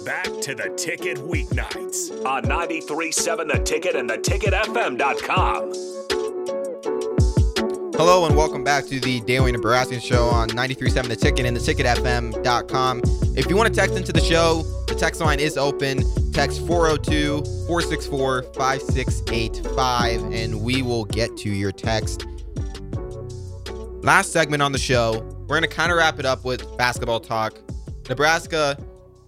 Back 0.05 0.25
to 0.43 0.55
the 0.57 0.73
ticket 0.77 1.19
weeknights. 1.19 2.11
On 2.27 2.43
93.7 2.43 3.53
The 3.53 3.61
Ticket 3.63 3.95
and 3.95 4.11
theticketfm.com. 4.11 5.73
Hello 7.99 8.27
and 8.27 8.37
welcome 8.37 8.63
back 8.63 8.87
to 8.87 9.01
the 9.01 9.19
Daily 9.23 9.51
Nebraskan 9.51 10.01
Show 10.01 10.27
on 10.27 10.51
93.7 10.51 11.09
The 11.09 11.17
Ticket 11.17 11.45
and 11.45 11.57
theticketfm.com. 11.57 13.03
If 13.37 13.51
you 13.51 13.57
want 13.57 13.75
to 13.75 13.75
text 13.75 13.97
into 13.97 14.13
the 14.13 14.21
show, 14.21 14.63
the 14.87 14.95
text 14.95 15.21
line 15.21 15.41
is 15.41 15.57
open. 15.57 16.05
Text 16.31 16.65
402 16.65 17.43
464 17.67 18.43
5685 18.55 20.33
and 20.33 20.63
we 20.63 20.81
will 20.81 21.07
get 21.07 21.37
to 21.39 21.51
your 21.51 21.73
text. 21.73 22.25
Last 24.05 24.33
segment 24.33 24.63
on 24.63 24.71
the 24.71 24.79
show, 24.79 25.21
we're 25.49 25.59
going 25.59 25.63
to 25.63 25.67
kind 25.67 25.91
of 25.91 25.99
wrap 25.99 26.21
it 26.21 26.25
up 26.25 26.45
with 26.45 26.79
basketball 26.79 27.19
talk. 27.19 27.59
Nebraska 28.09 28.79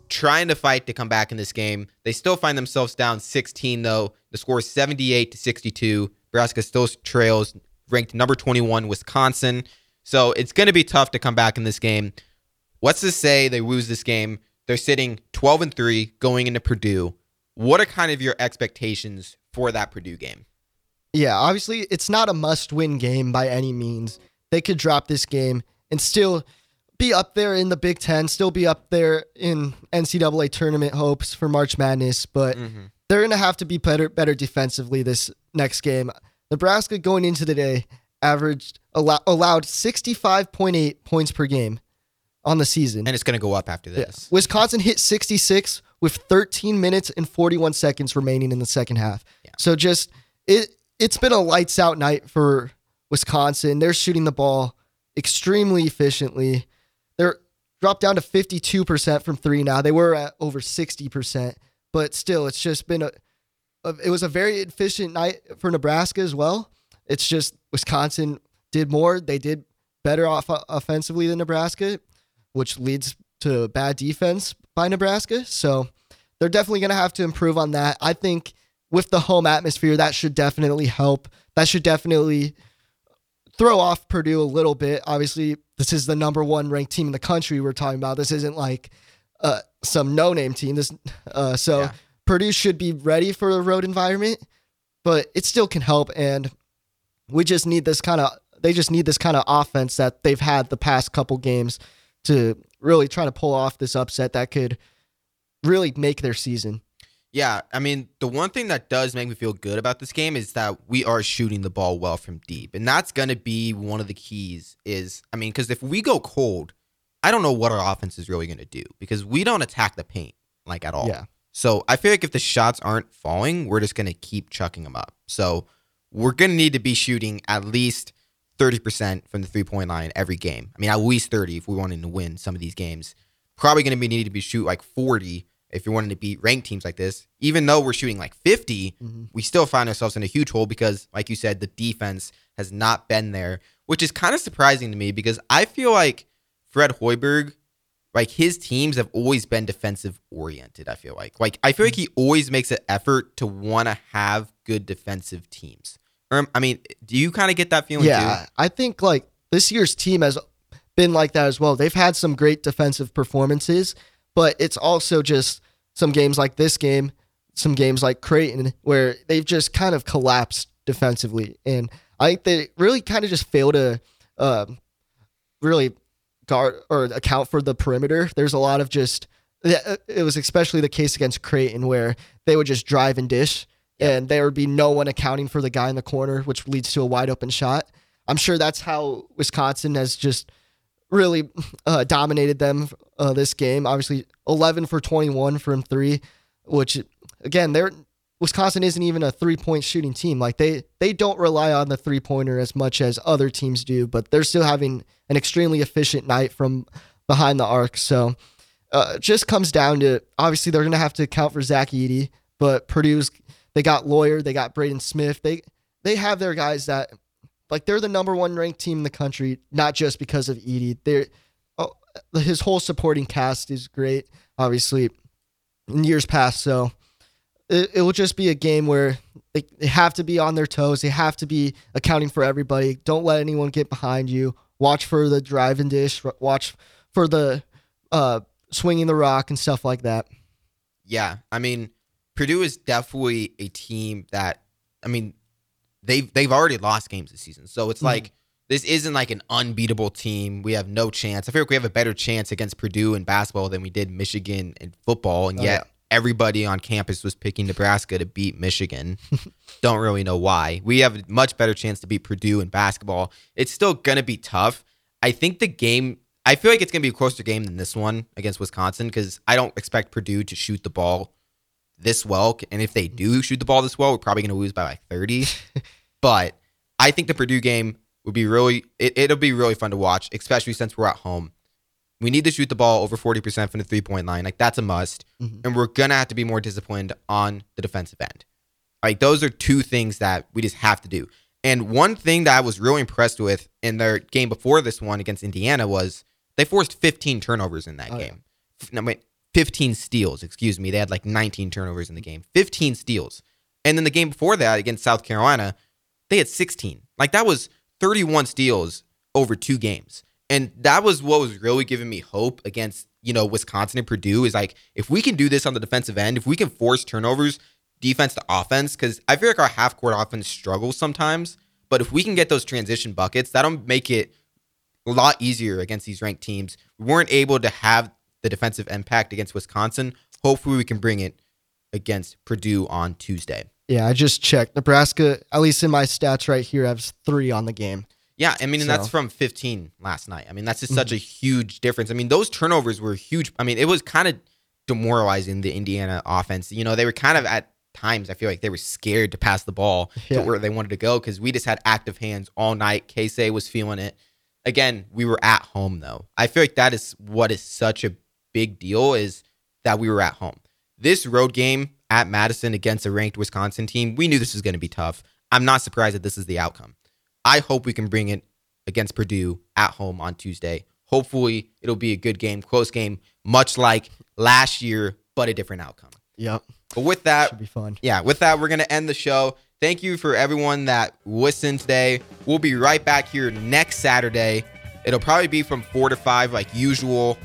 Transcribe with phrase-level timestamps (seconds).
[0.09, 1.89] trying to fight to come back in this game.
[2.05, 4.13] They still find themselves down 16 though.
[4.31, 6.09] The score is 78 to 62.
[6.33, 7.57] Nebraska still trails
[7.91, 9.65] ranked number 21 Wisconsin.
[10.03, 12.13] So it's going to be tough to come back in this game.
[12.81, 14.39] What's to say they lose this game?
[14.67, 17.15] They're sitting 12 and 3 going into Purdue.
[17.55, 20.47] What are kind of your expectations for that Purdue game?
[21.13, 24.19] Yeah, obviously it's not a must-win game by any means.
[24.51, 26.45] They could drop this game and still
[26.99, 31.35] be up there in the Big Ten, still be up there in NCAA tournament hopes
[31.35, 32.85] for March Madness, but Mm-hmm.
[33.09, 36.11] they're gonna have to be better better defensively this next game.
[36.51, 37.87] Nebraska going into the day
[38.23, 41.81] averaged allow, allowed 65.8 points per game
[42.45, 43.07] on the season.
[43.07, 44.07] And it's going to go up after Yeah.
[44.07, 44.29] this.
[44.31, 49.25] Wisconsin hit 66 with 13 minutes and 41 seconds remaining in the second half.
[49.45, 49.51] Yeah.
[49.59, 50.11] So just
[50.47, 52.73] it it's been a lights out night for
[53.11, 53.79] Wisconsin.
[53.79, 54.77] They're shooting the ball
[55.17, 56.67] extremely efficiently.
[57.17, 57.37] They're
[57.81, 59.81] dropped down to 52% from 3 now.
[59.83, 61.55] They were at over 60%,
[61.93, 63.11] but still it's just been a
[64.05, 66.71] it was a very efficient night for Nebraska as well.
[67.07, 68.41] It's just Wisconsin
[68.73, 69.21] did more.
[69.21, 69.65] They did
[70.05, 71.99] better off offensively than Nebraska
[72.53, 75.45] which leads to bad defense by Nebraska.
[75.45, 75.89] So
[76.39, 77.97] they're definitely going to have to improve on that.
[78.01, 78.53] I think
[78.91, 81.29] with the home atmosphere, that should definitely help.
[81.57, 82.55] That should definitely
[83.57, 85.03] throw off Purdue a little bit.
[85.07, 88.17] Obviously, this is the number one ranked team in the country we're talking about.
[88.17, 88.91] This isn't like
[89.41, 90.77] uh, some no name team.
[90.77, 90.93] This
[91.33, 91.93] uh, so Yeah.
[92.31, 94.39] Purdue should be ready for a road environment,
[95.03, 96.11] but it still can help.
[96.15, 96.49] And
[97.29, 98.31] we just need this kind of
[98.63, 101.81] they just need this kind of offense that they've had the past couple games
[102.23, 104.79] to really try to pull off this upset that could
[105.65, 106.83] really make their season.
[107.33, 110.37] Yeah, I mean, the one thing that does make me feel good about this game
[110.37, 112.77] is that we are shooting the ball well from deep.
[112.77, 116.01] And that's going to be one of the keys is, I mean, cuz if we
[116.01, 116.75] go cold,
[117.25, 119.97] I don't know what our offense is really going to do because we don't attack
[119.97, 121.09] the paint like at all.
[121.09, 121.25] Yeah.
[121.61, 124.83] So, I feel like if the shots aren't falling, we're just going to keep chucking
[124.83, 125.13] them up.
[125.29, 125.67] So,
[126.11, 128.15] we're going to need to be shooting at least
[128.59, 130.71] 30% from the three-point line every game.
[130.75, 133.15] I mean, at least 30 if we wanted to win some of these games.
[133.59, 136.43] Probably going to be need to be shoot like 40 if you're wanting to beat
[136.43, 139.25] ranked teams like this, even though we're shooting like 50, mm-hmm.
[139.35, 142.73] we still find ourselves in a huge hole because, like you said, the defense has
[142.73, 146.25] not been there, which is kind of surprising to me because I feel like
[146.71, 147.53] Fred Hoiberg,
[148.15, 150.89] like his teams have always been defensive oriented.
[150.89, 153.99] I feel like, like I feel like he always makes an effort to want to
[154.13, 155.99] have good defensive teams.
[156.31, 158.53] Or, I mean, do you kind of get that feeling Yeah, too?
[158.57, 160.39] I think like this year's team has
[160.97, 161.77] been like that as well.
[161.77, 163.95] They've had some great defensive performances,
[164.35, 165.61] but it's also just
[165.95, 167.13] some games like this game,
[167.55, 171.57] some games like Creighton, where they've just kind of collapsed defensively.
[171.67, 174.01] And I think they really kind of just fail to
[174.39, 174.79] um,
[175.63, 175.93] really
[176.51, 178.29] guard or account for the perimeter.
[178.37, 179.27] There's a lot of just,
[179.65, 183.67] it was especially the case against Creighton where they would just drive and dish.
[183.99, 186.93] And there would be no one accounting for the guy in the corner, which leads
[186.93, 187.85] to a wide open shot.
[188.27, 190.51] I'm sure that's how Wisconsin has just
[191.11, 191.51] really
[191.87, 192.89] uh, dominated them
[193.19, 193.87] uh, this game.
[193.87, 196.21] Obviously, 11 for 21 from three,
[196.65, 196.99] which
[197.43, 197.91] again, they're
[198.41, 200.39] Wisconsin isn't even a three point shooting team.
[200.39, 204.07] Like they they don't rely on the three pointer as much as other teams do,
[204.07, 206.87] but they're still having an extremely efficient night from
[207.27, 207.97] behind the arc.
[207.97, 208.35] So
[208.93, 211.91] uh, it just comes down to obviously they're going to have to account for Zach
[211.91, 213.31] Edey, but Purdue's
[213.75, 215.61] they got Loyer, they got Braden Smith, they
[216.03, 217.11] they have their guys that
[217.71, 220.97] like they're the number one ranked team in the country, not just because of Edey.
[221.05, 221.27] They're
[221.77, 221.93] oh,
[222.35, 225.11] his whole supporting cast is great, obviously,
[225.89, 226.63] in years past.
[226.63, 226.91] So
[227.71, 229.19] it, it will just be a game where
[229.55, 231.01] they, they have to be on their toes.
[231.01, 232.97] They have to be accounting for everybody.
[233.05, 234.55] Don't let anyone get behind you.
[234.79, 236.23] Watch for the drive and dish.
[236.41, 236.75] Watch
[237.15, 237.63] for the
[238.13, 238.41] uh,
[238.71, 240.27] swinging the rock and stuff like that.
[241.05, 241.91] Yeah, I mean,
[242.37, 244.63] Purdue is definitely a team that,
[245.05, 245.35] I mean,
[246.03, 248.05] they've they've already lost games this season, so it's Mhm.
[248.05, 248.33] like
[248.69, 250.63] this isn't like an unbeatable team.
[250.63, 251.49] We have no chance.
[251.49, 254.09] I feel like we have a better chance against Purdue in basketball than we did
[254.11, 259.19] Michigan in football, and Oh, yet everybody on campus was picking Nebraska to beat Michigan.
[259.83, 260.81] Don't really know why.
[260.85, 263.33] We have a much better chance to beat Purdue in basketball.
[263.55, 264.85] It's still gonna be tough.
[265.23, 266.19] I think the game.
[266.47, 269.41] I feel like it's gonna be a closer game than this one against Wisconsin because
[269.47, 271.35] I don't expect Purdue to shoot the ball
[271.99, 272.59] this well.
[272.73, 275.03] And if they do shoot the ball this well, we're probably gonna lose by like
[275.09, 275.45] thirty.
[276.23, 276.57] but
[276.99, 280.29] I think the Purdue game would be really it, it'll be really fun to watch,
[280.33, 281.53] especially since we're at home.
[282.21, 284.45] We need to shoot the ball over 40% from the three point line.
[284.45, 285.25] Like that's a must.
[285.43, 285.65] Mhm.
[285.65, 288.45] And we're gonna have to be more disciplined on the defensive end.
[289.03, 291.29] Like those are two things that we just have to do.
[291.65, 295.21] And one thing that I was really impressed with in their game before this one
[295.21, 296.25] against Indiana was
[296.57, 298.45] they forced 15 turnovers in that Oh, game.
[298.83, 299.23] F- No, wait,
[299.55, 300.91] 15 steals, excuse me.
[300.91, 302.45] They had like 19 turnovers in the game.
[302.55, 303.43] 15 steals.
[303.85, 305.75] And then the game before that against South Carolina,
[306.29, 307.03] they had 16.
[307.19, 307.69] Like that was
[308.01, 309.05] 31 steals
[309.35, 310.23] over two games.
[310.51, 314.45] And that was what was really giving me hope against, you know, Wisconsin and Purdue
[314.45, 317.05] is like if we can do this on the defensive end, if we can force
[317.05, 317.61] turnovers,
[318.01, 321.57] defense to offense, because I feel like our half court offense struggles sometimes.
[321.89, 324.35] But if we can get those transition buckets, that'll make it
[325.07, 326.77] a lot easier against these ranked teams.
[326.99, 328.11] We weren't able to have
[328.43, 330.15] the defensive impact against Wisconsin.
[330.43, 331.41] Hopefully, we can bring it
[331.93, 333.65] against Purdue on Tuesday.
[333.89, 334.77] Yeah, I just checked.
[334.77, 338.07] Nebraska, at least in my stats right here, has three on the game.
[338.41, 340.47] Yeah, I mean, and that's from 15 last night.
[340.49, 341.17] I mean, that's just such mm-hmm.
[341.17, 342.11] a huge difference.
[342.11, 343.53] I mean, those turnovers were huge.
[343.59, 344.41] I mean, it was kind of
[344.87, 346.73] demoralizing the Indiana offense.
[346.73, 349.39] You know, they were kind of at times, I feel like they were scared to
[349.39, 350.39] pass the ball Yeah.
[350.39, 353.09] to where they wanted to go because we just had active hands all night.
[353.09, 354.17] Keisei was feeling it.
[354.65, 356.25] Again, we were at home though.
[356.39, 358.15] I feel like that is what is such a
[358.55, 359.45] big deal is
[359.85, 360.61] that we were at home.
[360.97, 364.73] This road game at Madison against a ranked Wisconsin team, we knew this was going
[364.73, 365.23] to be tough.
[365.53, 366.95] I'm not surprised that this is the outcome.
[367.45, 368.45] I hope we can bring it
[368.87, 370.85] against Purdue at home on Tuesday.
[371.07, 375.83] Hopefully, it'll be a good game, close game, much like last year, but a different
[375.83, 376.11] outcome.
[376.37, 376.63] Yep,
[376.95, 377.99] But with that, should be fun.
[378.03, 379.57] yeah, with that, we're going to end the show.
[379.81, 382.21] Thank you for everyone that listened today.
[382.47, 384.65] We'll be right back here next Saturday.
[385.05, 387.39] It'll probably be from 4 to 5 like usual.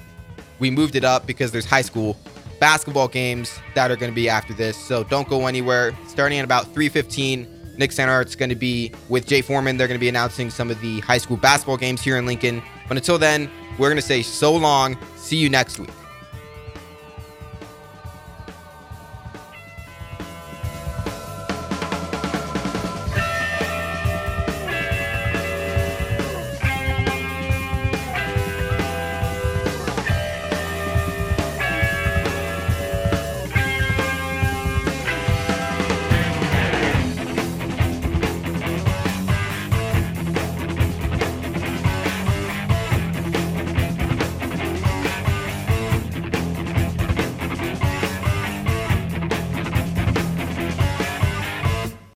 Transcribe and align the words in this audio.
We 0.60 0.70
moved 0.70 0.96
it 0.96 1.04
up 1.04 1.26
because 1.26 1.52
there's 1.52 1.66
high 1.66 1.82
school 1.82 2.18
basketball 2.60 3.08
games 3.08 3.58
that 3.74 3.91
are 3.91 3.96
going 3.96 4.12
to 4.12 4.16
be 4.16 4.30
after 4.30 4.54
this. 4.54 4.78
So 4.78 5.04
don't 5.06 5.28
go 5.28 5.48
anywhere. 5.48 5.93
Starting 6.08 6.39
at 6.39 6.46
about 6.46 6.74
3:15, 6.74 7.48
Nick 7.78 7.92
Sanart's 7.92 8.36
going 8.36 8.50
to 8.50 8.56
be 8.56 8.92
with 9.10 9.28
Jay 9.28 9.42
Foreman. 9.42 9.78
They're 9.78 9.88
going 9.88 10.00
to 10.00 10.04
be 10.04 10.10
announcing 10.10 10.50
some 10.50 10.72
of 10.72 10.80
the 10.82 11.00
high 11.02 11.18
school 11.18 11.38
basketball 11.38 11.78
games 11.78 12.02
here 12.02 12.18
in 12.18 12.26
Lincoln. 12.26 12.62
But 12.88 12.98
until 12.98 13.18
then, 13.18 13.50
we're 13.78 13.90
going 13.90 13.98
to 13.98 14.02
say 14.02 14.22
so 14.22 14.56
long. 14.56 14.98
See 15.18 15.38
you 15.38 15.50
next 15.50 15.80
week. 15.80 15.90